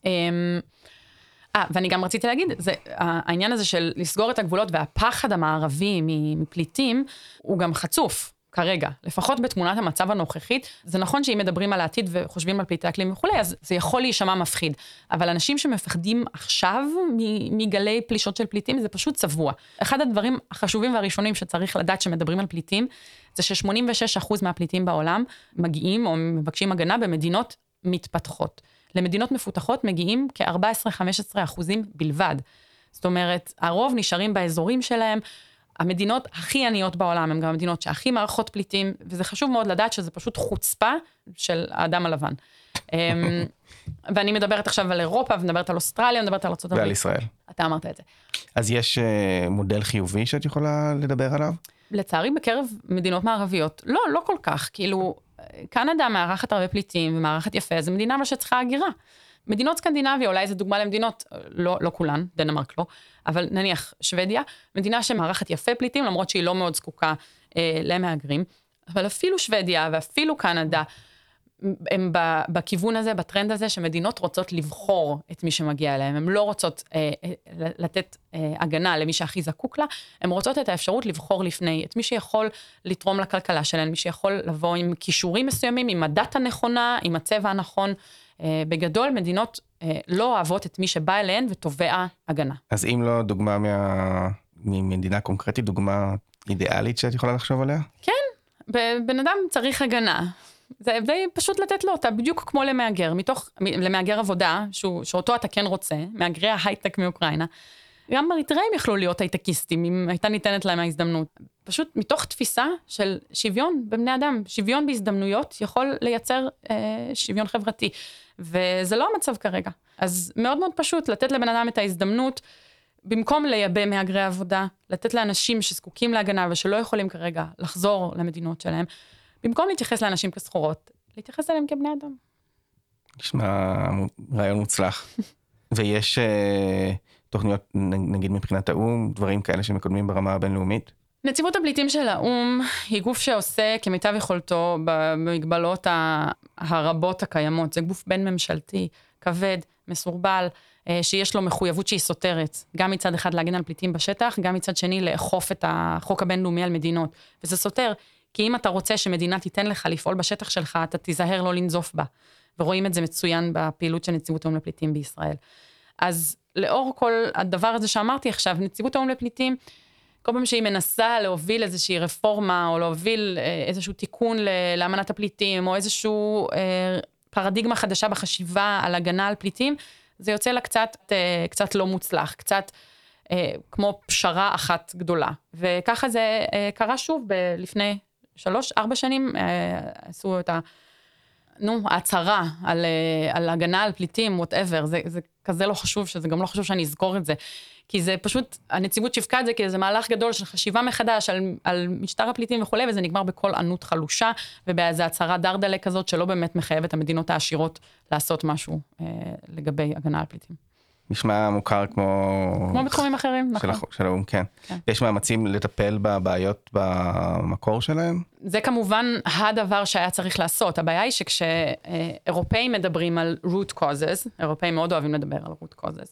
אמ, 0.05 0.61
אה, 1.57 1.65
ואני 1.71 1.89
גם 1.89 2.05
רציתי 2.05 2.27
להגיד, 2.27 2.49
זה, 2.59 2.73
העניין 2.87 3.53
הזה 3.53 3.65
של 3.65 3.93
לסגור 3.97 4.31
את 4.31 4.39
הגבולות 4.39 4.69
והפחד 4.73 5.33
המערבי 5.33 6.01
מפליטים, 6.37 7.05
הוא 7.43 7.59
גם 7.59 7.75
חצוף. 7.75 8.33
כרגע, 8.53 8.89
לפחות 9.05 9.41
בתמונת 9.41 9.79
המצב 9.79 10.11
הנוכחית, 10.11 10.69
זה 10.85 10.99
נכון 10.99 11.25
שאם 11.25 11.39
מדברים 11.39 11.73
על 11.73 11.81
העתיד 11.81 12.09
וחושבים 12.13 12.61
על 12.61 12.67
פליטי 12.67 12.89
אקלים 12.89 13.13
וכולי, 13.13 13.41
אז 13.41 13.57
זה 13.63 13.75
יכול 13.75 14.01
להישמע 14.01 14.35
מפחיד. 14.35 14.77
אבל 15.11 15.29
אנשים 15.29 15.59
שמפחדים 15.59 16.25
עכשיו 16.33 16.85
מגלי 17.51 18.01
פלישות 18.09 18.37
של 18.37 18.47
פליטים, 18.47 18.81
זה 18.81 18.89
פשוט 18.89 19.17
צבוע. 19.17 19.53
אחד 19.83 20.01
הדברים 20.01 20.39
החשובים 20.51 20.95
והראשונים 20.95 21.35
שצריך 21.35 21.77
לדעת 21.77 22.03
שמדברים 22.03 22.41
על 22.41 22.47
פליטים, 22.47 22.87
זה 23.35 23.43
ש-86% 23.43 24.35
מהפליטים 24.43 24.85
בעולם 24.85 25.25
מגיעים 25.57 26.07
או 26.07 26.17
מבקשים 26.17 26.73
הגנה 26.73 26.99
במדינות 26.99 27.57
מתפתחות. 27.85 28.61
למדינות 28.95 29.33
מפותחות 29.33 29.85
מגיעים 29.85 30.29
כ-14-15 30.35 31.45
אחוזים 31.45 31.83
בלבד. 31.95 32.37
זאת 32.93 33.05
אומרת, 33.05 33.53
הרוב 33.59 33.93
נשארים 33.97 34.35
באזורים 34.35 34.83
שלהם. 34.83 35.19
המדינות 35.79 36.29
הכי 36.33 36.67
עניות 36.67 36.97
בעולם 36.97 37.31
הן 37.31 37.41
גם 37.41 37.49
המדינות 37.49 37.83
שהכי 37.83 38.11
מערכות 38.11 38.51
פליטים, 38.51 38.93
וזה 39.01 39.25
חשוב 39.25 39.51
מאוד 39.51 39.67
לדעת 39.67 39.93
שזה 39.93 40.11
פשוט 40.11 40.37
חוצפה 40.37 40.93
של 41.37 41.67
האדם 41.71 42.07
הלבן. 42.07 42.33
אמ, 42.93 42.99
ואני 44.15 44.33
מדברת 44.33 44.67
עכשיו 44.67 44.93
על 44.93 45.01
אירופה, 45.01 45.35
ומדברת 45.41 45.71
על 45.71 45.77
אוסטרליה, 45.77 46.23
מדברת 46.23 46.45
על 46.45 46.53
ארה"ב. 46.53 46.77
ועל 46.77 46.91
ישראל. 46.91 47.21
אתה 47.51 47.67
אמרת 47.67 47.87
את 47.87 47.97
זה. 47.97 48.03
אז 48.55 48.71
יש 48.71 48.99
uh, 48.99 49.49
מודל 49.49 49.83
חיובי 49.83 50.27
שאת 50.27 50.45
יכולה 50.45 50.95
לדבר 51.01 51.35
עליו? 51.35 51.53
לצערי, 51.91 52.31
בקרב 52.31 52.67
מדינות 52.89 53.25
מערביות, 53.25 53.83
לא, 53.87 54.01
לא 54.13 54.23
כל 54.27 54.37
כך. 54.43 54.71
כאילו, 54.73 55.17
קנדה 55.71 56.09
מארחת 56.09 56.53
הרבה 56.53 56.69
פליטים, 56.69 57.17
ומארחת 57.17 57.55
יפה, 57.55 57.81
זו 57.81 57.93
מדינה 57.93 58.15
אבל 58.15 58.25
שצריכה 58.25 58.61
הגירה. 58.61 58.89
מדינות 59.47 59.77
סקנדינביה, 59.77 60.29
אולי 60.29 60.47
זו 60.47 60.55
דוגמה 60.55 60.79
למדינות, 60.79 61.25
לא, 61.49 61.79
לא 61.81 61.91
כולן, 61.95 62.25
דנמרק 62.37 62.75
לא, 62.79 62.87
אבל 63.27 63.49
נניח 63.51 63.95
שוודיה, 64.01 64.43
מדינה 64.75 65.03
שמארחת 65.03 65.51
יפה 65.51 65.75
פליטים, 65.75 66.05
למרות 66.05 66.31
שהיא 66.31 66.43
לא 66.43 66.55
מאוד 66.55 66.77
זקוקה 66.77 67.15
אה, 67.57 67.81
למהגרים, 67.83 68.45
אבל 68.89 69.07
אפילו 69.07 69.39
שוודיה 69.39 69.89
ואפילו 69.93 70.37
קנדה, 70.37 70.83
הם 71.91 72.13
בכיוון 72.49 72.97
הזה, 72.97 73.15
בטרנד 73.15 73.53
הזה, 73.53 73.69
שמדינות 73.69 74.19
רוצות 74.19 74.53
לבחור 74.53 75.19
את 75.33 75.45
מי 75.45 75.51
שמגיע 75.51 75.95
אליהם. 75.95 76.17
הן 76.17 76.29
לא 76.29 76.43
רוצות 76.43 76.85
אה, 76.95 77.11
אה, 77.25 77.33
לתת 77.79 78.17
אה, 78.35 78.55
הגנה 78.61 78.99
למי 78.99 79.13
שהכי 79.13 79.43
זקוק 79.43 79.79
לה, 79.79 79.85
הן 80.21 80.31
רוצות 80.31 80.59
את 80.59 80.69
האפשרות 80.69 81.07
לבחור 81.07 81.45
לפני, 81.45 81.85
את 81.85 81.97
מי 81.97 82.03
שיכול 82.03 82.49
לתרום 82.85 83.21
לכלכלה 83.21 83.65
שלהן, 83.65 83.89
מי 83.89 83.97
שיכול 83.97 84.33
לבוא 84.33 84.77
עם 84.77 84.95
כישורים 85.01 85.47
מסוימים, 85.47 85.89
עם 85.89 86.03
הדת 86.03 86.37
הנכונה, 86.37 86.99
עם 87.03 87.17
הצבע 87.17 87.51
הנכון. 87.51 87.95
אה, 88.43 88.63
בגדול, 88.69 89.11
מדינות 89.11 89.61
אה, 89.83 89.99
לא 90.09 90.35
אוהבות 90.35 90.67
את 90.67 90.79
מי 90.79 90.87
שבא 90.87 91.17
אליהן 91.17 91.47
ותובע 91.51 92.07
הגנה. 92.29 92.55
אז 92.71 92.85
אם 92.85 93.03
לא 93.03 93.23
דוגמה 93.23 93.59
מה... 93.59 94.29
ממדינה 94.65 95.21
קונקרטית, 95.21 95.65
דוגמה 95.65 96.15
אידיאלית 96.49 96.99
שאת 96.99 97.15
יכולה 97.15 97.33
לחשוב 97.33 97.63
עליה? 97.63 97.79
כן, 98.03 98.13
בן 99.07 99.21
אדם 99.21 99.37
צריך 99.51 99.83
הגנה. 99.83 100.27
זה 100.81 100.99
פשוט 101.35 101.61
לתת 101.61 101.85
לו 101.85 101.93
אותה, 101.93 102.11
בדיוק 102.11 102.45
כמו 102.47 102.65
למהגר, 102.65 103.15
מתוך, 103.15 103.49
למהגר 103.61 104.19
עבודה, 104.19 104.65
שהוא, 104.73 105.05
שאותו 105.05 105.35
אתה 105.35 105.49
כן 105.49 105.67
רוצה, 105.67 105.97
מהגרי 106.13 106.49
ההייטק 106.49 106.99
מאוקראינה. 106.99 107.47
גם 108.11 108.33
אריתראים 108.33 108.73
יכלו 108.75 108.97
להיות 108.97 109.21
הייטקיסטים, 109.21 109.85
אם 109.85 110.07
הייתה 110.09 110.29
ניתנת 110.29 110.65
להם 110.65 110.79
ההזדמנות. 110.79 111.29
פשוט 111.65 111.89
מתוך 111.97 112.25
תפיסה 112.25 112.67
של 112.87 113.19
שוויון 113.33 113.85
בבני 113.89 114.15
אדם, 114.15 114.43
שוויון 114.47 114.87
בהזדמנויות 114.87 115.57
יכול 115.61 115.95
לייצר 116.01 116.49
אה, 116.71 116.77
שוויון 117.15 117.47
חברתי. 117.47 117.91
וזה 118.39 118.97
לא 118.97 119.09
המצב 119.15 119.37
כרגע. 119.37 119.71
אז 119.99 120.33
מאוד 120.37 120.59
מאוד 120.59 120.73
פשוט 120.77 121.09
לתת 121.09 121.33
לבן 121.33 121.49
אדם 121.49 121.69
את 121.69 121.79
ההזדמנות, 121.79 122.41
במקום 123.05 123.45
לייבא 123.45 123.87
מהגרי 123.87 124.23
עבודה, 124.23 124.67
לתת 124.91 125.15
לאנשים 125.15 125.63
שזקוקים 125.63 126.13
להגנה 126.13 126.49
ושלא 126.51 126.77
יכולים 126.77 127.09
כרגע 127.09 127.45
לחזור 127.59 128.15
למדינות 128.17 128.61
שלהם, 128.61 128.85
במקום 129.43 129.69
להתייחס 129.69 130.03
לאנשים 130.03 130.31
כסחורות, 130.31 130.91
להתייחס 131.17 131.51
אליהם 131.51 131.67
כבני 131.67 131.89
אדם. 132.01 132.15
נשמע 133.19 133.75
רעיון 134.33 134.59
מוצלח. 134.59 135.07
ויש 135.75 136.19
uh, 136.19 136.97
תוכניות, 137.31 137.71
נגיד 137.75 138.31
מבחינת 138.31 138.69
האו"ם, 138.69 139.13
דברים 139.15 139.43
כאלה 139.43 139.63
שמקודמים 139.63 140.07
ברמה 140.07 140.33
הבינלאומית? 140.33 140.93
נציבות 141.25 141.57
הפליטים 141.57 141.89
של 141.89 142.09
האו"ם 142.09 142.61
היא 142.89 143.03
גוף 143.03 143.19
שעושה 143.19 143.77
כמיטב 143.83 144.15
יכולתו 144.17 144.79
במגבלות 144.85 145.87
הרבות 146.59 147.23
הקיימות. 147.23 147.73
זה 147.73 147.81
גוף 147.81 148.05
בין 148.07 148.29
ממשלתי, 148.29 148.89
כבד, 149.21 149.59
מסורבל, 149.89 150.47
אה, 150.89 151.03
שיש 151.03 151.35
לו 151.35 151.43
מחויבות 151.43 151.89
שהיא 151.89 152.01
סותרת. 152.01 152.57
גם 152.77 152.91
מצד 152.91 153.15
אחד 153.15 153.35
להגן 153.35 153.55
על 153.55 153.63
פליטים 153.63 153.93
בשטח, 153.93 154.39
גם 154.41 154.55
מצד 154.55 154.77
שני 154.77 155.01
לאכוף 155.01 155.53
את 155.53 155.65
החוק 155.69 156.23
הבינלאומי 156.23 156.63
על 156.63 156.71
מדינות. 156.71 157.11
וזה 157.45 157.57
סותר, 157.57 157.93
כי 158.35 158.47
אם 158.47 158.55
אתה 158.55 158.69
רוצה 158.69 158.97
שמדינה 158.97 159.39
תיתן 159.39 159.67
לך 159.67 159.87
לפעול 159.91 160.15
בשטח 160.15 160.51
שלך, 160.51 160.79
אתה 160.85 160.99
תיזהר 160.99 161.43
לא 161.43 161.55
לנזוף 161.55 161.95
בה. 161.95 162.05
ורואים 162.59 162.87
את 162.87 162.95
זה 162.95 163.01
מצוין 163.01 163.51
בפעילות 163.53 164.05
של 164.05 164.13
נציבות 164.13 164.45
האו"ם 164.45 164.57
לפליטים 164.57 164.93
בישראל. 164.93 165.35
אז 165.99 166.37
לאור 166.57 166.93
כל 166.97 167.13
הדבר 167.35 167.69
הזה 167.69 167.89
שאמרתי 167.89 168.29
עכשיו, 168.29 168.57
נציבות 168.61 168.97
האו"ם 168.97 169.09
לפליטים, 169.09 169.57
כל 170.23 170.33
פעם 170.33 170.47
שהיא 170.47 170.63
מנסה 170.63 171.21
להוביל 171.21 171.63
איזושהי 171.63 171.99
רפורמה, 171.99 172.69
או 172.69 172.79
להוביל 172.79 173.39
אה, 173.41 173.65
איזשהו 173.67 173.93
תיקון 173.93 174.37
לאמנת 174.77 175.11
הפליטים, 175.11 175.67
או 175.67 175.75
איזשהו 175.75 176.49
אה, 176.53 176.99
פרדיגמה 177.31 177.77
חדשה 177.77 178.09
בחשיבה 178.09 178.81
על 178.83 178.95
הגנה 178.95 179.27
על 179.29 179.35
פליטים, 179.35 179.77
זה 180.19 180.33
יוצא 180.33 180.51
לה 180.51 180.61
קצת, 180.61 180.97
אה, 181.13 181.47
קצת 181.51 181.75
לא 181.75 181.87
מוצלח, 181.87 182.35
קצת 182.35 182.71
אה, 183.33 183.53
כמו 183.71 184.01
פשרה 184.07 184.55
אחת 184.55 184.93
גדולה. 184.97 185.29
וככה 185.55 186.09
זה 186.09 186.45
אה, 186.53 186.71
קרה 186.75 186.99
שוב 186.99 187.25
ב- 187.27 187.55
לפני 187.59 187.99
שלוש, 188.37 188.73
ארבע 188.79 188.97
שנים, 188.97 189.37
אה, 189.37 189.81
עשו 190.09 190.41
את 190.41 190.49
ה... 190.49 190.61
נו, 191.61 191.81
ההצהרה 191.85 192.45
על, 192.65 192.85
אה, 192.85 193.37
על 193.37 193.49
הגנה 193.49 193.83
על 193.83 193.93
פליטים, 193.93 194.39
whatever, 194.39 194.87
זה, 194.87 195.01
זה 195.07 195.21
כזה 195.45 195.67
לא 195.67 195.75
חשוב, 195.75 196.07
שזה 196.07 196.29
גם 196.29 196.43
לא 196.43 196.47
חשוב 196.47 196.65
שאני 196.65 196.83
אזכור 196.83 197.17
את 197.17 197.27
זה. 197.27 197.35
כי 197.89 198.03
זה 198.03 198.17
פשוט, 198.23 198.59
הנציבות 198.71 199.15
שיווקה 199.15 199.41
את 199.41 199.47
זה 199.47 199.53
כאיזה 199.53 199.79
מהלך 199.79 200.11
גדול 200.11 200.33
של 200.33 200.45
חשיבה 200.45 200.83
מחדש 200.83 201.31
על, 201.31 201.55
על 201.65 201.89
משטר 201.89 202.29
הפליטים 202.29 202.63
וכולי, 202.63 202.85
וזה 202.89 203.01
נגמר 203.01 203.23
בקול 203.23 203.55
ענות 203.55 203.85
חלושה, 203.85 204.33
ובאיזו 204.67 205.03
הצהרה 205.03 205.39
דרדלה 205.39 205.79
כזאת, 205.79 206.09
שלא 206.09 206.25
באמת 206.25 206.57
מחייבת 206.57 206.95
המדינות 206.95 207.31
העשירות 207.31 207.81
לעשות 208.13 208.45
משהו 208.45 208.81
אה, 209.01 209.07
לגבי 209.49 209.93
הגנה 209.97 210.21
על 210.21 210.27
פליטים. 210.27 210.72
נשמע 211.13 211.51
מוכר 211.51 211.85
כמו... 211.87 212.69
כמו 212.71 212.85
בתחומים 212.85 213.15
אחרים, 213.15 213.55
של 213.61 213.69
נכון. 213.69 213.89
של 213.93 214.07
האו"ם, 214.07 214.25
כן. 214.25 214.43
כן. 214.67 214.77
יש 214.89 215.03
מאמצים 215.03 215.47
לטפל 215.47 215.99
בבעיות 216.03 216.71
במקור 216.73 217.83
שלהם? 217.83 218.23
זה 218.45 218.61
כמובן 218.61 219.07
הדבר 219.27 219.85
שהיה 219.85 220.11
צריך 220.11 220.39
לעשות. 220.39 220.79
הבעיה 220.79 221.01
היא 221.01 221.11
שכשאירופאים 221.11 222.73
מדברים 222.73 223.19
על 223.19 223.37
root 223.47 223.79
causes, 223.81 224.29
אירופאים 224.41 224.75
מאוד 224.75 224.93
אוהבים 224.93 225.15
לדבר 225.15 225.37
על 225.37 225.53
root 225.63 225.85
causes, 225.85 226.09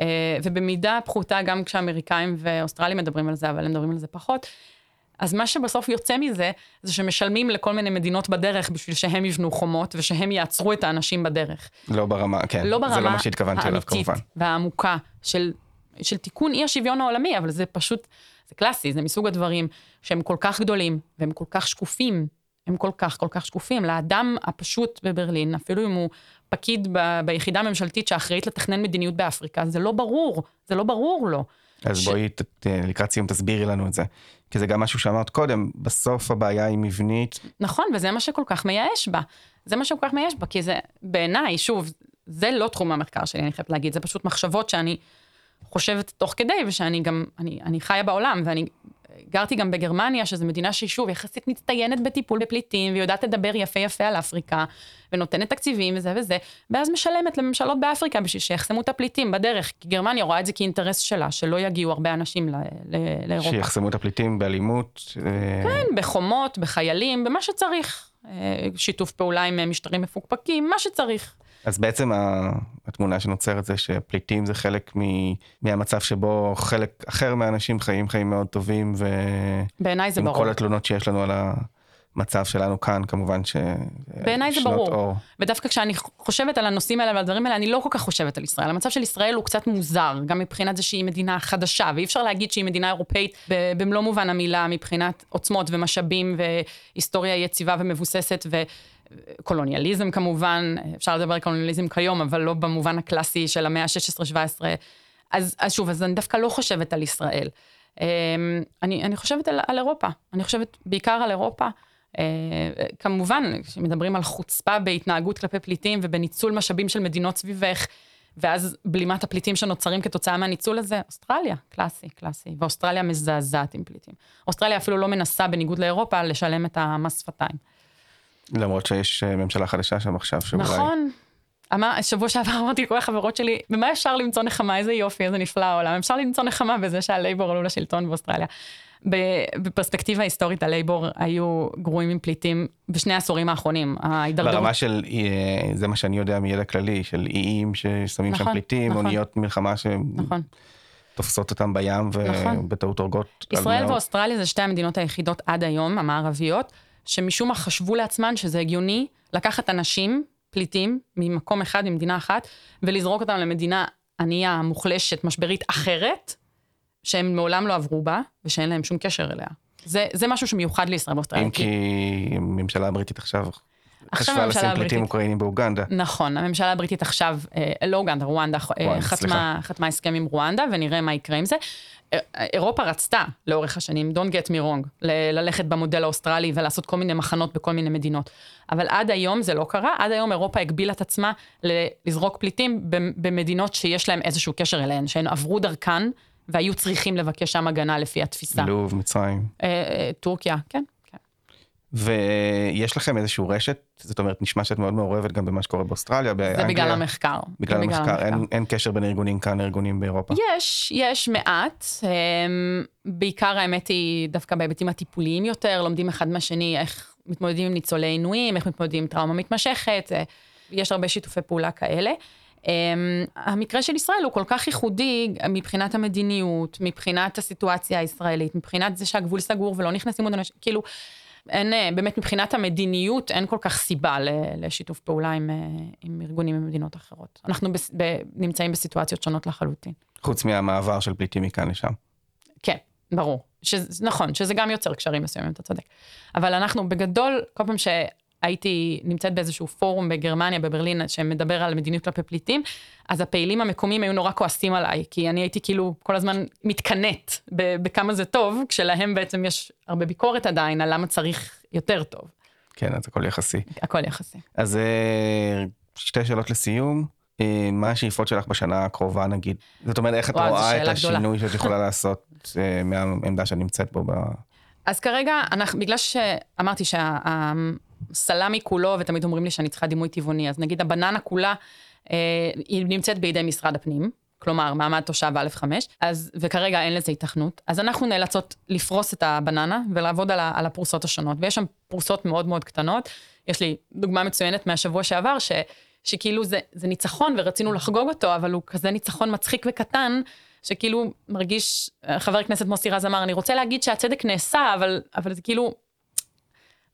אה, 0.00 0.36
ובמידה 0.42 0.98
פחותה 1.04 1.42
גם 1.42 1.64
כשאמריקאים 1.64 2.34
ואוסטרלים 2.38 2.96
מדברים 2.96 3.28
על 3.28 3.34
זה, 3.34 3.50
אבל 3.50 3.64
הם 3.64 3.70
מדברים 3.70 3.90
על 3.90 3.98
זה 3.98 4.06
פחות, 4.06 4.46
אז 5.20 5.34
מה 5.34 5.46
שבסוף 5.46 5.88
יוצא 5.88 6.18
מזה, 6.18 6.50
זה 6.82 6.92
שמשלמים 6.92 7.50
לכל 7.50 7.72
מיני 7.72 7.90
מדינות 7.90 8.28
בדרך 8.28 8.70
בשביל 8.70 8.96
שהם 8.96 9.24
יבנו 9.24 9.50
חומות 9.50 9.94
ושהם 9.98 10.32
יעצרו 10.32 10.72
את 10.72 10.84
האנשים 10.84 11.22
בדרך. 11.22 11.70
לא 11.88 12.06
ברמה, 12.06 12.46
כן. 12.46 12.66
לא 12.66 12.78
ברמה 12.78 12.94
זה 12.94 13.00
לא 13.00 13.10
מה 13.10 13.18
שהתכוונתי 13.18 13.68
אליו 13.68 13.82
כמובן. 13.86 14.14
והעמוקה 14.36 14.96
של, 15.22 15.52
של 16.02 16.16
תיקון 16.16 16.52
אי 16.52 16.64
השוויון 16.64 17.00
העולמי, 17.00 17.38
אבל 17.38 17.50
זה 17.50 17.66
פשוט, 17.66 18.06
זה 18.48 18.54
קלאסי, 18.54 18.92
זה 18.92 19.02
מסוג 19.02 19.26
הדברים 19.26 19.68
שהם 20.02 20.22
כל 20.22 20.36
כך 20.40 20.60
גדולים 20.60 20.98
והם 21.18 21.30
כל 21.30 21.44
כך 21.50 21.68
שקופים, 21.68 22.26
הם 22.66 22.76
כל 22.76 22.90
כך 22.98 23.18
כל 23.18 23.28
כך 23.30 23.46
שקופים. 23.46 23.84
לאדם 23.84 24.36
הפשוט 24.42 25.00
בברלין, 25.02 25.54
אפילו 25.54 25.86
אם 25.86 25.92
הוא 25.92 26.10
פקיד 26.48 26.88
ב, 26.92 27.20
ביחידה 27.24 27.60
הממשלתית 27.60 28.08
שאחראית 28.08 28.46
לתכנן 28.46 28.82
מדיניות 28.82 29.16
באפריקה, 29.16 29.66
זה 29.66 29.78
לא 29.78 29.92
ברור, 29.92 30.42
זה 30.68 30.74
לא 30.74 30.82
ברור 30.82 31.28
לו. 31.28 31.44
אז 31.84 31.98
ש- 31.98 32.04
בואי 32.08 32.28
ת- 32.28 32.42
לקראת 32.66 33.10
סיום 33.12 33.26
תסבירי 33.26 33.64
לנו 33.64 33.86
את 33.86 33.92
זה. 33.92 34.02
כי 34.50 34.58
זה 34.58 34.66
גם 34.66 34.80
משהו 34.80 34.98
שאמרת 34.98 35.30
קודם, 35.30 35.70
בסוף 35.74 36.30
הבעיה 36.30 36.66
היא 36.66 36.78
מבנית, 36.78 37.40
נכון, 37.60 37.84
וזה 37.94 38.10
מה 38.10 38.20
שכל 38.20 38.42
כך 38.46 38.64
מייאש 38.64 39.08
בה. 39.08 39.20
זה 39.64 39.76
מה 39.76 39.84
שכל 39.84 40.00
כך 40.02 40.12
מייאש 40.12 40.34
בה, 40.38 40.46
כי 40.46 40.62
זה, 40.62 40.78
בעיניי, 41.02 41.58
שוב, 41.58 41.92
זה 42.26 42.50
לא 42.50 42.68
תחום 42.68 42.92
המחקר 42.92 43.24
שלי, 43.24 43.40
אני 43.42 43.52
חייבת 43.52 43.70
להגיד, 43.70 43.92
זה 43.92 44.00
פשוט 44.00 44.24
מחשבות 44.24 44.68
שאני 44.68 44.96
חושבת 45.70 46.12
תוך 46.18 46.34
כדי, 46.36 46.52
ושאני 46.66 47.02
גם, 47.02 47.24
אני, 47.38 47.58
אני 47.64 47.80
חיה 47.80 48.02
בעולם, 48.02 48.42
ואני 48.44 48.66
גרתי 49.30 49.56
גם 49.56 49.70
בגרמניה, 49.70 50.26
שזו 50.26 50.44
מדינה 50.44 50.72
שהיא 50.72 50.88
שוב 50.88 51.08
יחסית 51.08 51.48
מצטיינת 51.48 52.02
בטיפול 52.02 52.38
בפליטים, 52.38 52.94
ויודעת 52.94 53.24
לדבר 53.24 53.50
יפה 53.54 53.80
יפה 53.80 54.04
על 54.04 54.16
אפריקה, 54.16 54.64
ונותנת 55.12 55.50
תקציבים 55.50 55.94
וזה 55.96 56.12
וזה, 56.16 56.38
ואז 56.70 56.90
משלמת 56.90 57.38
לממשלות 57.38 57.80
באפריקה 57.80 58.20
בשביל 58.20 58.40
שיחסמו 58.40 58.80
את 58.80 58.88
הפליטים 58.88 59.30
בדרך, 59.30 59.72
כי 59.80 59.88
גרמניה 59.88 60.24
רואה 60.24 60.40
את 60.40 60.46
זה 60.46 60.52
כאינטרס 60.52 60.98
שלה, 60.98 61.30
שלא 61.30 61.60
יגיעו 61.60 61.92
הרבה 61.92 62.14
אנשים 62.14 62.48
ל- 62.48 62.54
ל- 62.88 63.28
לאירופה. 63.28 63.50
שיחסמו 63.50 63.88
את 63.88 63.94
הפליטים 63.94 64.38
באלימות. 64.38 65.02
אה, 65.26 65.62
כן, 65.62 65.96
בחומות, 65.96 66.58
בחיילים, 66.58 67.24
במה 67.24 67.42
שצריך. 67.42 68.10
אה, 68.28 68.32
שיתוף 68.76 69.12
פעולה 69.12 69.42
עם 69.42 69.70
משטרים 69.70 70.02
מפוקפקים, 70.02 70.68
מה 70.68 70.78
שצריך. 70.78 71.34
אז 71.64 71.78
בעצם 71.78 72.10
התמונה 72.86 73.20
שנוצרת 73.20 73.64
זה 73.64 73.76
שפליטים 73.76 74.46
זה 74.46 74.54
חלק 74.54 74.92
מ- 74.96 75.34
מהמצב 75.62 76.00
שבו 76.00 76.54
חלק 76.56 77.04
אחר 77.08 77.34
מהאנשים 77.34 77.80
חיים 77.80 78.08
חיים 78.08 78.30
מאוד 78.30 78.46
טובים, 78.46 78.94
בעיניי 79.80 80.12
זה 80.12 80.22
ברור. 80.22 80.36
כל 80.36 80.48
התלונות 80.50 80.84
שיש 80.84 81.08
לנו 81.08 81.22
על 81.22 81.30
המצב 82.16 82.44
שלנו 82.44 82.80
כאן, 82.80 83.02
כמובן 83.08 83.44
ש... 83.44 83.56
בעיניי 84.06 84.52
זה 84.52 84.60
ברור. 84.64 84.94
אור. 84.94 85.14
ודווקא 85.40 85.68
כשאני 85.68 85.94
חושבת 86.18 86.58
על 86.58 86.66
הנושאים 86.66 87.00
האלה 87.00 87.12
ועל 87.12 87.20
הדברים 87.20 87.46
האלה, 87.46 87.56
אני 87.56 87.70
לא 87.70 87.80
כל 87.82 87.88
כך 87.92 88.00
חושבת 88.00 88.38
על 88.38 88.44
ישראל. 88.44 88.70
המצב 88.70 88.90
של 88.90 89.02
ישראל 89.02 89.34
הוא 89.34 89.44
קצת 89.44 89.66
מוזר, 89.66 90.18
גם 90.26 90.38
מבחינת 90.38 90.76
זה 90.76 90.82
שהיא 90.82 91.04
מדינה 91.04 91.40
חדשה, 91.40 91.90
ואי 91.94 92.04
אפשר 92.04 92.22
להגיד 92.22 92.52
שהיא 92.52 92.64
מדינה 92.64 92.88
אירופאית 92.88 93.36
במלוא 93.76 94.02
מובן 94.02 94.30
המילה, 94.30 94.66
מבחינת 94.68 95.24
עוצמות 95.28 95.66
ומשאבים 95.70 96.36
והיסטוריה 96.94 97.36
יציבה 97.36 97.76
ומבוססת 97.78 98.46
וקולוניאליזם 99.10 100.10
כמובן, 100.10 100.74
אפשר 100.96 101.16
לדבר 101.16 101.34
על 101.34 101.40
קולוניאליזם 101.40 101.88
כיום, 101.88 102.20
אבל 102.20 102.40
לא 102.40 102.54
במובן 102.54 102.98
הקלאסי 102.98 103.48
של 103.48 103.66
המאה 103.66 103.82
ה-16-17. 103.82 104.60
אז, 105.30 105.56
אז 105.58 105.72
שוב, 105.72 105.88
אז 105.88 106.02
אני 106.02 106.14
דווקא 106.14 106.36
לא 106.36 106.48
חושבת 106.48 106.92
על 106.92 107.02
ישראל. 107.02 107.48
אמ, 108.00 108.06
אני, 108.82 109.04
אני 109.04 109.16
חושבת 109.16 109.48
על, 109.48 109.60
על 109.68 109.78
אירופה, 109.78 110.08
אני 110.32 110.44
חושבת 110.44 110.76
בעיקר 110.86 111.20
על 111.24 111.30
אירופה. 111.30 111.68
אה, 112.18 112.24
כמובן, 112.98 113.62
כשמדברים 113.62 114.16
על 114.16 114.22
חוצפה 114.22 114.78
בהתנהגות 114.78 115.38
כלפי 115.38 115.58
פליטים 115.58 116.00
ובניצול 116.02 116.52
משאבים 116.52 116.88
של 116.88 117.00
מדינות 117.00 117.36
סביבך, 117.36 117.86
ואז 118.36 118.76
בלימת 118.84 119.24
הפליטים 119.24 119.56
שנוצרים 119.56 120.00
כתוצאה 120.00 120.36
מהניצול 120.36 120.78
הזה, 120.78 121.00
אוסטרליה, 121.06 121.54
קלאסי, 121.68 122.08
קלאסי. 122.08 122.54
ואוסטרליה 122.58 123.02
מזעזעת 123.02 123.74
עם 123.74 123.84
פליטים. 123.84 124.14
אוסטרליה 124.46 124.76
אפילו 124.76 124.96
לא 124.96 125.08
מנסה, 125.08 125.48
בניגוד 125.48 125.78
לאירופה, 125.78 126.22
לשלם 126.22 126.66
את 126.66 126.76
המס 126.76 127.20
שפתיים. 127.20 127.69
למרות 128.52 128.86
שיש 128.86 129.22
אה, 129.22 129.36
ממשלה 129.36 129.66
חדשה 129.66 130.00
שם 130.00 130.16
עכשיו, 130.16 130.40
שאולי... 130.40 130.64
נכון. 130.64 131.10
אמר, 131.74 132.02
שבוע 132.02 132.28
שעבר 132.28 132.52
אמרתי 132.60 132.82
לכל 132.82 132.96
החברות 132.96 133.36
שלי, 133.36 133.58
במה 133.70 133.92
אפשר 133.92 134.16
למצוא 134.16 134.42
נחמה? 134.42 134.78
איזה 134.78 134.92
יופי, 134.92 135.24
איזה 135.24 135.38
נפלא 135.38 135.64
העולם. 135.64 135.98
אפשר 135.98 136.16
למצוא 136.16 136.44
נחמה 136.44 136.78
בזה 136.78 137.02
שהלייבור 137.02 137.50
עלו 137.50 137.62
לשלטון 137.62 138.08
באוסטרליה. 138.08 138.46
בפרספקטיבה 139.56 140.22
היסטורית, 140.22 140.62
הלייבור 140.62 141.06
היו 141.16 141.68
גרועים 141.82 142.10
עם 142.10 142.18
פליטים 142.18 142.66
בשני 142.88 143.12
העשורים 143.12 143.48
האחרונים. 143.48 143.96
ההידרדרות... 144.00 144.54
ברמה 144.54 144.74
של, 144.74 145.04
אה, 145.10 145.74
זה 145.74 145.88
מה 145.88 145.96
שאני 145.96 146.18
יודע 146.18 146.38
מידע 146.38 146.64
כללי, 146.64 147.04
של 147.04 147.26
איים 147.26 147.74
ששמים 147.74 148.34
שם 148.34 148.42
נכון, 148.42 148.52
פליטים, 148.52 148.90
נכון. 148.90 149.06
אוניות 149.06 149.36
מלחמה 149.36 149.74
נכון. 150.14 150.42
שתופסות 151.12 151.50
אותם 151.50 151.74
בים, 151.74 152.08
נכון. 152.08 152.58
ובטעות 152.58 152.98
הורגות. 152.98 153.46
על 153.52 153.58
ישראל. 153.58 153.86
ואוסטרליה 153.86 154.36
זה 154.36 154.46
שתי 154.46 154.62
המדינות 154.62 154.98
היחידות 154.98 155.42
עד 155.46 155.64
היום, 155.64 155.98
המערביות, 155.98 156.72
שמשום 157.04 157.48
מה 157.48 157.54
חשבו 157.54 157.94
לעצמן 157.94 158.36
שזה 158.36 158.60
הגיוני 158.60 159.06
לקחת 159.32 159.70
אנשים, 159.70 160.24
פליטים, 160.50 161.00
ממקום 161.16 161.60
אחד, 161.60 161.84
ממדינה 161.84 162.16
אחת, 162.16 162.48
ולזרוק 162.82 163.20
אותם 163.20 163.36
למדינה 163.36 163.84
ענייה, 164.20 164.62
מוחלשת, 164.62 165.24
משברית 165.24 165.64
אחרת, 165.70 166.34
שהם 167.02 167.36
מעולם 167.36 167.66
לא 167.66 167.74
עברו 167.74 168.02
בה, 168.02 168.20
ושאין 168.44 168.68
להם 168.68 168.84
שום 168.84 168.98
קשר 168.98 169.32
אליה. 169.32 169.46
זה, 169.84 170.06
זה 170.12 170.26
משהו 170.26 170.46
שמיוחד 170.46 170.88
לישראל 170.88 171.16
ואוסטרליה. 171.16 171.44
אם 171.44 171.50
כי 171.50 171.64
הממשלה 172.36 172.88
הבריטית 172.88 173.18
עכשיו 173.18 173.46
חשבה 174.14 174.46
לשים 174.46 174.70
פליטים 174.74 175.02
אוקראינים 175.02 175.38
באוגנדה. 175.38 175.84
נכון, 175.90 176.36
הממשלה 176.36 176.72
הבריטית 176.72 177.02
עכשיו, 177.02 177.38
אה, 177.56 177.72
לא 177.86 177.96
אוגנדה, 177.96 178.24
רואנדה, 178.24 178.58
אה, 178.58 179.00
חתמה, 179.00 179.16
סליחה. 179.16 179.58
חתמה 179.62 179.86
הסכם 179.86 180.14
עם 180.14 180.24
רואנדה, 180.24 180.64
ונראה 180.72 181.00
מה 181.00 181.14
יקרה 181.14 181.36
עם 181.36 181.44
זה. 181.44 181.56
אירופה 182.52 182.82
רצתה 182.82 183.24
לאורך 183.46 183.76
השנים, 183.76 184.12
don't 184.14 184.30
get 184.32 184.46
me 184.46 184.54
wrong, 184.54 184.88
ל- 185.02 185.30
ללכת 185.38 185.64
במודל 185.64 186.02
האוסטרלי 186.02 186.52
ולעשות 186.54 186.86
כל 186.86 186.96
מיני 186.96 187.14
מחנות 187.14 187.52
בכל 187.54 187.72
מיני 187.72 187.90
מדינות. 187.90 188.30
אבל 188.72 188.86
עד 188.88 189.10
היום 189.10 189.42
זה 189.42 189.54
לא 189.54 189.66
קרה, 189.68 189.94
עד 189.98 190.12
היום 190.12 190.32
אירופה 190.32 190.60
הגבילה 190.60 190.92
את 190.92 191.00
עצמה 191.00 191.32
ל- 191.64 191.86
לזרוק 192.06 192.36
פליטים 192.36 192.80
במדינות 193.16 193.74
שיש 193.74 194.08
להם 194.08 194.20
איזשהו 194.22 194.52
קשר 194.56 194.84
אליהן, 194.84 195.06
שהן 195.06 195.26
עברו 195.26 195.58
דרכן 195.58 196.02
והיו 196.48 196.74
צריכים 196.74 197.16
לבקש 197.16 197.52
שם 197.52 197.66
הגנה 197.68 197.98
לפי 197.98 198.22
התפיסה. 198.22 198.64
לוב, 198.64 198.94
מצרים. 198.94 199.46
אה, 199.62 199.68
אה, 199.68 200.10
טורקיה, 200.20 200.56
כן. 200.68 200.84
ויש 201.92 202.96
לכם 202.96 203.16
איזשהו 203.18 203.48
רשת, 203.48 203.78
זאת 204.02 204.18
אומרת, 204.18 204.42
נשמע 204.42 204.64
שאת 204.64 204.78
מאוד 204.78 204.94
מעורבת 204.94 205.32
גם 205.32 205.44
במה 205.44 205.62
שקורה 205.62 205.84
באוסטרליה, 205.84 206.30
זה 206.30 206.34
באנגליה. 206.34 206.66
בגלל 206.66 206.90
המחקר. 206.90 207.40
בגלל 207.60 207.78
זה 207.78 207.84
המחקר, 207.84 208.26
אין, 208.26 208.46
אין 208.52 208.64
קשר 208.68 208.90
בין 208.90 209.04
ארגונים 209.04 209.38
כאן 209.38 209.60
לארגונים 209.60 210.00
באירופה. 210.00 210.34
יש, 210.56 210.92
יש 210.94 211.28
מעט. 211.28 211.86
אמ, 212.02 212.84
בעיקר 213.04 213.58
האמת 213.58 213.88
היא 213.88 214.28
דווקא 214.28 214.56
בהיבטים 214.56 214.88
הטיפוליים 214.88 215.44
יותר, 215.44 215.82
לומדים 215.82 216.08
אחד 216.08 216.28
מהשני 216.28 216.78
איך 216.78 217.14
מתמודדים 217.26 217.66
עם 217.66 217.74
ניצולי 217.74 218.06
עינויים, 218.06 218.56
איך 218.56 218.66
מתמודדים 218.66 219.02
עם 219.02 219.08
טראומה 219.08 219.34
מתמשכת, 219.34 220.12
יש 220.70 220.92
הרבה 220.92 221.08
שיתופי 221.08 221.40
פעולה 221.42 221.70
כאלה. 221.70 222.10
אמ, 222.68 223.24
המקרה 223.36 223.82
של 223.82 223.96
ישראל 223.96 224.18
הוא 224.24 224.32
כל 224.32 224.44
כך 224.46 224.66
ייחודי 224.66 225.34
מבחינת 225.48 225.94
המדיניות, 225.94 226.78
מבחינת 226.80 227.38
הסיטואציה 227.38 227.98
הישראלית, 227.98 228.54
מבחינת 228.54 228.96
זה 228.96 229.06
שהגבול 229.06 229.40
סגור 229.40 229.74
ולא 229.78 229.92
נכנסים 229.92 230.24
עוד 230.24 230.34
אנשים, 230.34 230.56
כאילו, 230.60 230.82
אין, 231.48 231.72
אה, 231.72 231.88
באמת 231.94 232.18
מבחינת 232.18 232.54
המדיניות, 232.54 233.30
אין 233.30 233.46
כל 233.46 233.58
כך 233.60 233.78
סיבה 233.78 234.16
לשיתוף 234.56 235.00
פעולה 235.00 235.32
עם, 235.32 235.50
אה, 235.50 235.56
עם 236.00 236.22
ארגונים 236.22 236.56
ממדינות 236.56 236.96
אחרות. 236.96 237.40
אנחנו 237.48 237.72
בס, 237.72 237.90
ב, 237.96 238.16
נמצאים 238.34 238.72
בסיטואציות 238.72 239.22
שונות 239.22 239.46
לחלוטין. 239.46 239.92
חוץ 240.22 240.44
מהמעבר 240.44 241.00
של 241.00 241.14
פליטים 241.14 241.42
מכאן 241.42 241.70
לשם. 241.70 241.92
כן, 242.62 242.76
ברור. 243.12 243.44
שזה, 243.62 244.06
נכון, 244.06 244.34
שזה 244.34 244.54
גם 244.54 244.70
יוצר 244.70 244.94
קשרים 244.94 245.22
מסוימים, 245.22 245.52
אתה 245.52 245.62
צודק. 245.62 245.82
אבל 246.34 246.54
אנחנו 246.54 246.88
בגדול, 246.88 247.42
כל 247.54 247.64
פעם 247.66 247.78
שהייתי 248.44 249.00
נמצאת 249.04 249.34
באיזשהו 249.34 249.66
פורום 249.66 250.08
בגרמניה, 250.08 250.58
בברלין, 250.58 251.08
שמדבר 251.08 251.62
על 251.62 251.74
מדיניות 251.74 252.04
כלפי 252.04 252.22
פליטים, 252.22 252.62
אז 253.08 253.20
הפעילים 253.20 253.60
המקומיים 253.60 254.02
היו 254.02 254.12
נורא 254.12 254.32
כועסים 254.34 254.72
עליי, 254.72 255.04
כי 255.10 255.30
אני 255.30 255.40
הייתי 255.40 255.60
כאילו 255.60 255.94
כל 256.02 256.16
הזמן 256.16 256.44
מתקנאת 256.64 257.32
בכמה 257.52 258.14
זה 258.14 258.24
טוב, 258.24 258.62
כשלהם 258.68 259.14
בעצם 259.14 259.44
יש 259.44 259.72
הרבה 259.88 260.06
ביקורת 260.06 260.46
עדיין 260.46 260.80
על 260.80 260.94
למה 260.94 261.06
צריך 261.06 261.60
יותר 261.72 262.02
טוב. 262.02 262.22
כן, 262.74 262.94
אז 262.94 263.02
הכל 263.08 263.24
יחסי. 263.24 263.60
הכל 263.82 264.04
יחסי. 264.04 264.38
אז 264.54 264.76
אה, 264.76 265.64
שתי 265.94 266.24
שאלות 266.24 266.50
לסיום. 266.50 267.06
אה, 267.40 267.70
מה 267.72 267.90
השאיפות 267.90 268.28
שלך 268.28 268.46
בשנה 268.46 268.84
הקרובה 268.84 269.26
נגיד? 269.26 269.56
זאת 269.86 269.98
אומרת, 269.98 270.14
איך 270.14 270.30
את 270.30 270.34
רואה 270.34 270.82
את. 270.82 270.88
השינוי 270.88 271.38
שאת 271.38 271.54
יכולה 271.54 271.78
לעשות 271.84 272.52
אה, 272.56 272.82
מהעמדה 272.84 273.46
שאת 273.46 273.58
נמצאת 273.58 273.92
בו? 273.92 274.04
ב... 274.04 274.12
אז 274.86 275.00
כרגע, 275.00 275.40
אנחנו, 275.52 275.78
בגלל 275.78 275.96
שאמרתי 275.96 276.84
שהסלמי 278.08 278.60
כולו, 278.62 278.96
ותמיד 279.00 279.24
אומרים 279.24 279.44
לי 279.44 279.50
שאני 279.50 279.68
צריכה 279.68 279.86
דימוי 279.86 280.08
טבעוני, 280.08 280.50
אז 280.50 280.58
נגיד 280.58 280.80
הבננה 280.80 281.20
כולה, 281.20 281.54
אה, 282.12 282.16
היא 282.68 282.86
נמצאת 282.86 283.18
בידי 283.18 283.42
משרד 283.42 283.74
הפנים, 283.74 284.10
כלומר, 284.38 284.74
מעמד 284.74 285.00
תושב 285.00 285.32
א'5, 285.36 285.64
אז, 286.00 286.30
וכרגע 286.34 286.82
אין 286.82 286.94
לזה 286.94 287.12
התכנות, 287.12 287.60
אז 287.66 287.80
אנחנו 287.80 288.06
נאלצות 288.06 288.54
לפרוס 288.68 289.14
את 289.14 289.22
הבננה 289.22 289.82
ולעבוד 289.94 290.30
על, 290.30 290.40
על 290.54 290.66
הפרוסות 290.66 291.04
השונות, 291.04 291.36
ויש 291.40 291.54
שם 291.54 291.64
פרוסות 291.88 292.24
מאוד 292.24 292.48
מאוד 292.48 292.64
קטנות. 292.64 293.08
יש 293.48 293.60
לי 293.60 293.76
דוגמה 293.92 294.24
מצוינת 294.24 294.66
מהשבוע 294.66 295.02
שעבר, 295.02 295.38
ש, 295.38 295.52
שכאילו 296.04 296.44
זה, 296.44 296.58
זה 296.72 296.88
ניצחון 296.88 297.34
ורצינו 297.38 297.72
לחגוג 297.72 298.08
אותו, 298.08 298.34
אבל 298.34 298.52
הוא 298.52 298.62
כזה 298.66 298.90
ניצחון 298.90 299.34
מצחיק 299.34 299.66
וקטן, 299.68 300.20
שכאילו 300.62 301.12
מרגיש, 301.28 301.90
חבר 302.18 302.38
הכנסת 302.38 302.66
מוסי 302.66 302.90
רז 302.90 303.06
אמר, 303.06 303.22
אני 303.22 303.32
רוצה 303.32 303.54
להגיד 303.54 303.82
שהצדק 303.82 304.24
נעשה, 304.24 304.74
אבל, 304.74 305.02
אבל 305.16 305.34
זה 305.34 305.42
כאילו, 305.42 305.74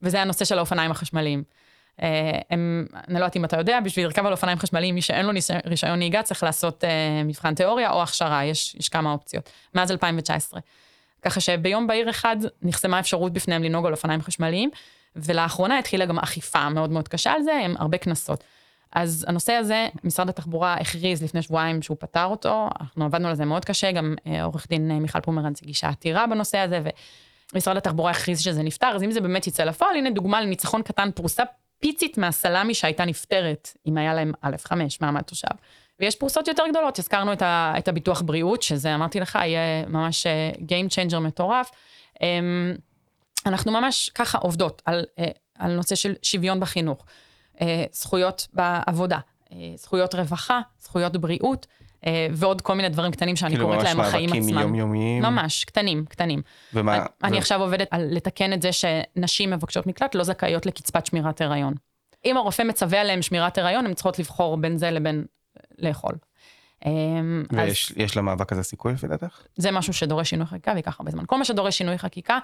וזה 0.07 0.23
הנושא 0.23 0.45
של 0.45 0.59
האופניים 0.59 0.91
החשמליים. 0.91 1.43
אה, 2.03 2.39
הם, 2.51 2.87
אני 3.09 3.15
לא 3.15 3.19
יודעת 3.19 3.37
אם 3.37 3.45
אתה 3.45 3.59
יודע, 3.59 3.81
בשביל 3.81 4.07
לרכב 4.07 4.27
על 4.27 4.33
אופניים 4.33 4.59
חשמליים, 4.59 4.95
מי 4.95 5.03
שאין 5.03 5.27
לו 5.27 5.33
רישיון 5.67 5.99
נהיגה 5.99 6.23
צריך 6.23 6.43
לעשות 6.43 6.85
אה, 6.85 7.23
מבחן 7.25 7.55
תיאוריה 7.55 7.91
או 7.91 8.03
הכשרה, 8.03 8.45
יש, 8.45 8.75
יש 8.75 8.89
כמה 8.89 9.13
אופציות, 9.13 9.51
מאז 9.75 9.91
2019. 9.91 10.61
ככה 11.23 11.41
שביום 11.41 11.87
בהיר 11.87 12.11
אחד 12.11 12.37
נחסמה 12.63 13.01
אפשרות 13.01 13.33
בפניהם 13.33 13.63
לנהוג 13.63 13.87
על 13.87 13.93
אופניים 13.93 14.23
חשמליים, 14.23 14.71
ולאחרונה 15.17 15.79
התחילה 15.79 16.05
גם 16.05 16.19
אכיפה 16.19 16.69
מאוד 16.69 16.91
מאוד 16.91 17.09
קשה 17.09 17.33
על 17.33 17.43
זה, 17.43 17.61
עם 17.65 17.75
הרבה 17.79 17.99
קנסות. 17.99 18.45
אז 18.93 19.25
הנושא 19.29 19.53
הזה, 19.53 19.89
משרד 20.05 20.29
התחבורה 20.29 20.75
הכריז 20.75 21.23
לפני 21.23 21.43
שבועיים 21.43 21.83
שהוא 21.83 21.97
פתר 22.01 22.25
אותו, 22.25 22.69
אנחנו 22.81 23.05
עבדנו 23.05 23.29
על 23.29 23.35
זה 23.35 23.45
מאוד 23.45 23.65
קשה, 23.65 23.93
גם 23.93 24.15
אה, 24.27 24.45
עורך 24.45 24.67
דין 24.69 24.99
מיכל 24.99 25.21
פומרנץ 25.21 25.63
הגישה 25.63 25.89
עתירה 25.89 26.27
בנושא 26.27 26.59
הזה, 26.59 26.81
ומשרד 27.55 27.77
התחבורה 27.77 28.11
הכריז 28.11 28.41
שזה 28.41 28.63
נפתר, 28.63 28.87
אז 28.87 29.03
אם 29.03 29.11
זה 29.11 29.21
באמת 29.21 29.47
יצא 29.47 29.65
לפועל, 29.65 29.97
הנה 29.97 30.11
דוגמה 30.11 30.41
לניצחון 30.41 30.83
קטן, 30.83 31.11
פרוסה 31.15 31.43
פיצית 31.79 32.19
מהסלמי 32.19 32.75
שהייתה 32.75 33.05
נפתרת, 33.05 33.73
אם 33.87 33.97
היה 33.97 34.15
להם 34.15 34.33
א', 34.43 34.57
5, 34.65 35.01
מעמד 35.01 35.23
תושב. 35.23 35.49
ויש 36.01 36.17
פרוסות 36.17 36.49
יותר 36.49 36.63
גדולות, 36.71 36.99
הזכרנו 36.99 37.33
את, 37.33 37.43
ה, 37.43 37.75
את 37.79 37.89
הביטוח 37.89 38.23
בריאות, 38.23 38.63
שזה, 38.63 38.95
אמרתי 38.95 39.21
לך, 39.21 39.35
יהיה 39.35 39.87
ממש 39.87 40.27
אה, 40.27 40.51
Game 40.55 40.91
Changer 40.91 41.19
מטורף. 41.19 41.71
אמ, 42.23 42.75
אנחנו 43.47 43.73
ממש 43.73 44.11
ככה 44.15 44.39
עובדות 44.39 44.83
על, 44.85 45.05
אה, 45.19 45.25
על 45.59 45.73
נושא 45.73 45.95
של 45.95 46.15
שוויון 46.23 46.61
בחינוך, 46.61 47.05
אה, 47.61 47.85
זכויות 47.93 48.47
בעבודה, 48.53 49.19
זכויות 49.77 50.15
רווחה, 50.15 50.61
זכויות 50.81 51.17
בריאות, 51.17 51.67
ועוד 52.33 52.61
כל 52.61 52.75
מיני 52.75 52.89
דברים 52.89 53.13
קטנים 53.13 53.37
שאני 53.37 53.51
כאילו 53.51 53.67
קוראת 53.67 53.79
ממש 53.79 53.89
להם 53.89 54.01
החיים 54.01 54.31
מאבקים 54.31 54.49
עצמם. 54.49 54.61
יומיומיים. 54.61 55.23
ממש, 55.23 55.65
קטנים, 55.65 56.05
קטנים. 56.05 56.43
ומה? 56.75 56.97
אני, 56.97 57.05
אני 57.25 57.37
ו- 57.37 57.39
עכשיו 57.39 57.61
עובדת 57.63 57.89
על 57.91 58.09
לתקן 58.11 58.53
את 58.53 58.63
זה 58.63 58.71
שנשים 58.73 59.51
מבקשות 59.51 59.87
מקלט 59.87 60.15
לא 60.15 60.25
זכאיות 60.25 60.67
לקצבת 60.67 61.07
שמירת 61.07 61.41
הריון. 61.41 61.75
אם 62.25 62.37
הרופא 62.37 62.63
מצווה 62.63 63.01
עליהם 63.01 63.23
שמירת 63.23 63.59
הריון, 63.59 63.87
הן 63.87 63.95
צריכות 63.95 64.19
לבחור 64.19 64.57
בין 64.57 64.77
זה 64.77 64.91
לבין 64.91 65.25
לאכול. 65.79 66.15
אז 66.81 66.91
ויש 67.51 67.93
יש 67.97 68.17
למאבק 68.17 68.53
הזה 68.53 68.63
סיכוי 68.63 68.93
לפי 68.93 69.07
דעתך? 69.07 69.41
זה 69.57 69.71
משהו 69.71 69.93
שדורש 69.93 70.31
שינוי 70.31 70.47
חקיקה 70.47 70.73
וייקח 70.73 71.01
הרבה 71.01 71.11
זמן. 71.11 71.25
כל 71.27 71.39
מה 71.39 71.45
שדורש 71.45 71.79
שינוי 71.79 71.99
חקיקה, 71.99 72.39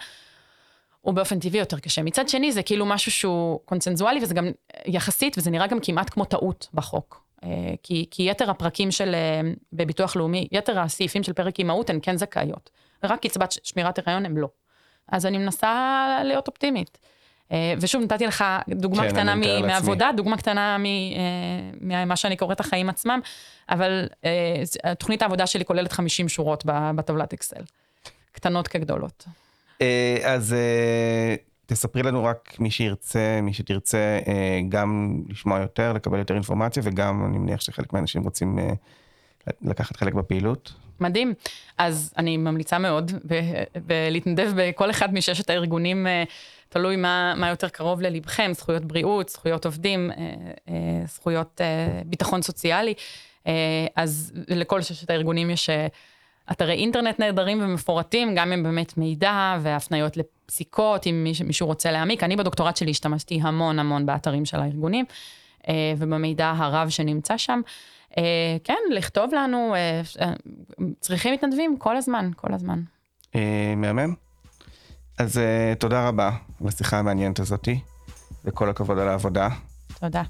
הוא 1.01 1.15
באופן 1.15 1.39
טבעי 1.39 1.61
יותר 1.61 1.79
קשה. 1.79 2.03
מצד 2.03 2.29
שני, 2.29 2.53
זה 2.53 2.63
כאילו 2.63 2.87
משהו 2.87 3.13
שהוא 3.13 3.61
קונצנזואלי, 3.65 4.21
וזה 4.23 4.35
גם 4.35 4.51
יחסית, 4.87 5.39
וזה 5.39 5.51
נראה 5.51 5.67
גם 5.67 5.79
כמעט 5.83 6.11
כמו 6.11 6.25
טעות 6.25 6.69
בחוק. 6.75 7.25
אה, 7.45 7.49
כי, 7.83 8.07
כי 8.11 8.31
יתר 8.31 8.51
הפרקים 8.51 8.91
של, 8.91 9.15
אה, 9.15 9.41
בביטוח 9.73 10.17
לאומי, 10.17 10.49
יתר 10.53 10.81
הסעיפים 10.81 11.23
של 11.23 11.33
פרק 11.33 11.59
אימהות 11.59 11.91
הן 11.91 11.99
כן 12.03 12.17
זכאיות. 12.17 12.71
רק 13.05 13.23
קצבת 13.23 13.55
שמירת 13.63 13.99
הריון 13.99 14.27
הן 14.27 14.37
לא. 14.37 14.49
אז 15.09 15.27
אני 15.27 15.39
מנסה 15.39 15.97
להיות 16.25 16.49
אופטימית. 16.49 16.99
אה, 17.53 17.75
ושוב, 17.81 18.03
נתתי 18.03 18.27
לך 18.27 18.45
דוגמה 18.69 19.03
כן, 19.03 19.09
קטנה 19.09 19.35
מ- 19.35 19.41
לעצמי. 19.41 19.67
מהעבודה, 19.67 20.11
דוגמה 20.17 20.37
קטנה 20.37 20.77
מ- 20.79 20.85
ממה 21.81 22.17
שאני 22.17 22.37
קוראת 22.37 22.61
החיים 22.61 22.89
עצמם, 22.89 23.21
אבל 23.69 24.07
תוכנית 24.99 25.23
העבודה 25.23 25.47
שלי 25.47 25.65
כוללת 25.65 25.93
50 25.93 26.29
שורות 26.29 26.63
ב- 26.67 26.91
בטבלת 26.97 27.33
אקסל. 27.33 27.63
קטנות 28.33 28.69
כגדולות. 28.69 29.25
אז 30.25 30.57
תספרי 31.67 32.03
לנו 32.03 32.25
רק 32.25 32.57
מי 32.59 32.71
שירצה, 32.71 33.41
מי 33.43 33.53
שתרצה 33.53 34.19
אה, 34.29 34.61
גם 34.69 35.21
לשמוע 35.29 35.61
יותר, 35.61 35.93
לקבל 35.93 36.19
יותר 36.19 36.35
אינפורמציה, 36.35 36.83
וגם 36.87 37.27
אני 37.27 37.39
מניח 37.39 37.61
שחלק 37.61 37.93
מהאנשים 37.93 38.23
רוצים 38.23 38.59
אה, 38.59 38.73
לקחת 39.63 39.97
חלק 39.97 40.15
בפעילות. 40.15 40.73
מדהים. 41.01 41.35
אז 41.79 42.15
אני 42.19 42.37
ממליצה 42.37 42.79
מאוד 42.79 43.13
ב- 43.27 43.63
בלהתנדב 43.87 44.53
בכל 44.57 44.91
אחד 44.91 45.15
מששת 45.15 45.51
הארגונים, 45.51 46.07
אה, 46.07 46.25
תלוי 46.69 46.97
מה, 46.97 47.35
מה 47.37 47.49
יותר 47.49 47.69
קרוב 47.69 48.01
ללבכם, 48.01 48.51
זכויות 48.55 48.85
בריאות, 48.85 49.29
זכויות 49.29 49.65
עובדים, 49.65 50.11
זכויות 51.07 51.61
ביטחון 52.07 52.43
סוציאלי. 52.43 52.95
אז 53.97 54.33
לכל 54.49 54.83
ששת 54.83 55.11
הארגונים 55.11 55.51
יש 55.51 55.71
אתרי 56.51 56.73
אינטרנט 56.73 57.19
נהדרים 57.21 57.59
ומפורטים, 57.63 58.35
גם 58.35 58.53
עם 58.53 58.63
באמת 58.63 58.99
מידע 58.99 59.57
והפניות 59.61 60.17
לפסיקות, 60.17 61.07
אם 61.07 61.27
מיש- 61.27 61.45
מישהו 61.45 61.67
רוצה 61.67 61.91
להעמיק. 61.91 62.23
אני 62.23 62.37
בדוקטורט 62.37 62.77
שלי 62.77 62.91
השתמשתי 62.91 63.41
המון 63.43 63.79
המון 63.79 64.07
באתרים 64.07 64.45
של 64.45 64.61
הארגונים, 64.61 65.05
אה, 65.69 65.75
ובמידע 65.99 66.53
הרב 66.57 66.89
שנמצא 66.89 67.37
שם. 67.37 67.61
אה, 68.19 68.23
כן, 68.65 68.79
לכתוב 68.91 69.35
לנו, 69.35 69.75
אה, 69.75 70.03
צריכים 71.01 71.35
מתנדבים 71.35 71.77
כל 71.79 71.97
הזמן, 71.97 72.31
כל 72.37 72.55
הזמן. 72.55 72.81
מהמם. 73.77 74.15
אז 75.19 75.41
תודה 75.79 76.09
רבה 76.09 76.31
על 76.61 76.69
השיחה 76.69 76.99
המעניינת 76.99 77.39
הזאתי, 77.39 77.81
וכל 78.45 78.71
הכבוד 78.71 78.99
על 78.99 79.09
העבודה. 79.09 79.49
תודה. 80.01 80.23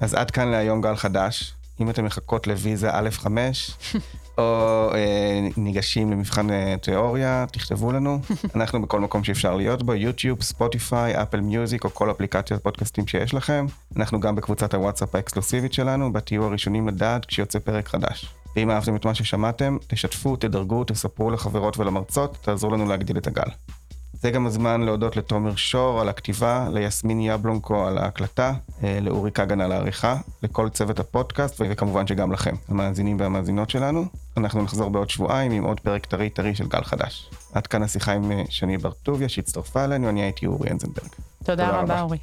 אז 0.00 0.14
עד 0.14 0.30
כאן 0.30 0.48
להיום 0.48 0.80
גל 0.80 0.96
חדש. 0.96 1.54
אם 1.80 1.90
אתם 1.90 2.04
מחכות 2.04 2.46
לוויזה 2.46 2.90
א'5, 2.90 3.26
או 4.38 4.90
אה, 4.94 5.48
ניגשים 5.56 6.10
למבחן 6.10 6.50
אה, 6.50 6.74
תיאוריה, 6.82 7.44
תכתבו 7.52 7.92
לנו. 7.92 8.20
אנחנו 8.56 8.82
בכל 8.82 9.00
מקום 9.00 9.24
שאפשר 9.24 9.54
להיות 9.54 9.82
בו, 9.82 9.94
יוטיוב, 9.94 10.42
ספוטיפיי, 10.42 11.22
אפל 11.22 11.40
מיוזיק, 11.40 11.84
או 11.84 11.90
כל 11.90 12.10
אפליקציות 12.10 12.62
פודקאסטים 12.62 13.06
שיש 13.06 13.34
לכם. 13.34 13.66
אנחנו 13.96 14.20
גם 14.20 14.34
בקבוצת 14.34 14.74
הוואטסאפ 14.74 15.14
האקסקלוסיבית 15.14 15.72
שלנו, 15.72 16.12
בה 16.12 16.20
תהיו 16.20 16.44
הראשונים 16.44 16.88
לדעת 16.88 17.24
כשיוצא 17.24 17.58
פרק 17.58 17.88
חדש. 17.88 18.26
ואם 18.56 18.70
אהבתם 18.70 18.96
את 18.96 19.04
מה 19.04 19.14
ששמעתם, 19.14 19.76
תשתפו, 19.86 20.36
תדרגו, 20.36 20.84
תספרו 20.84 21.30
לחברות 21.30 21.78
ולמרצות, 21.78 22.36
תעזרו 22.40 22.70
לנו 22.70 22.88
להגדיל 22.88 23.18
את 23.18 23.26
הגל. 23.26 23.50
זה 24.26 24.30
גם 24.30 24.46
הזמן 24.46 24.80
להודות 24.80 25.16
לתומר 25.16 25.56
שור 25.56 26.00
על 26.00 26.08
הכתיבה, 26.08 26.68
ליסמין 26.72 27.20
יבלונקו 27.20 27.86
על 27.86 27.98
ההקלטה, 27.98 28.52
אה, 28.84 28.98
לאורי 29.02 29.32
כגן 29.32 29.60
על 29.60 29.72
העריכה, 29.72 30.16
לכל 30.42 30.68
צוות 30.68 31.00
הפודקאסט, 31.00 31.54
וכמובן 31.58 32.06
שגם 32.06 32.32
לכם, 32.32 32.54
המאזינים 32.68 33.20
והמאזינות 33.20 33.70
שלנו. 33.70 34.04
אנחנו 34.36 34.62
נחזור 34.62 34.90
בעוד 34.90 35.10
שבועיים 35.10 35.52
עם 35.52 35.64
עוד 35.64 35.80
פרק 35.80 36.06
טרי 36.06 36.30
טרי 36.30 36.54
של 36.54 36.68
גל 36.68 36.82
חדש. 36.84 37.30
עד 37.52 37.66
כאן 37.66 37.82
השיחה 37.82 38.12
עם 38.12 38.32
אה, 38.32 38.42
שני 38.48 38.78
בר 38.78 38.90
טוביה 38.90 39.28
שהצטרפה 39.28 39.84
אלינו, 39.84 40.08
אני 40.08 40.22
הייתי 40.22 40.46
אורי 40.46 40.70
אנזנברג. 40.70 41.08
תודה 41.44 41.66
תודה 41.66 41.68
רבה, 41.68 41.80
רבה. 41.80 42.00
אורי. 42.00 42.18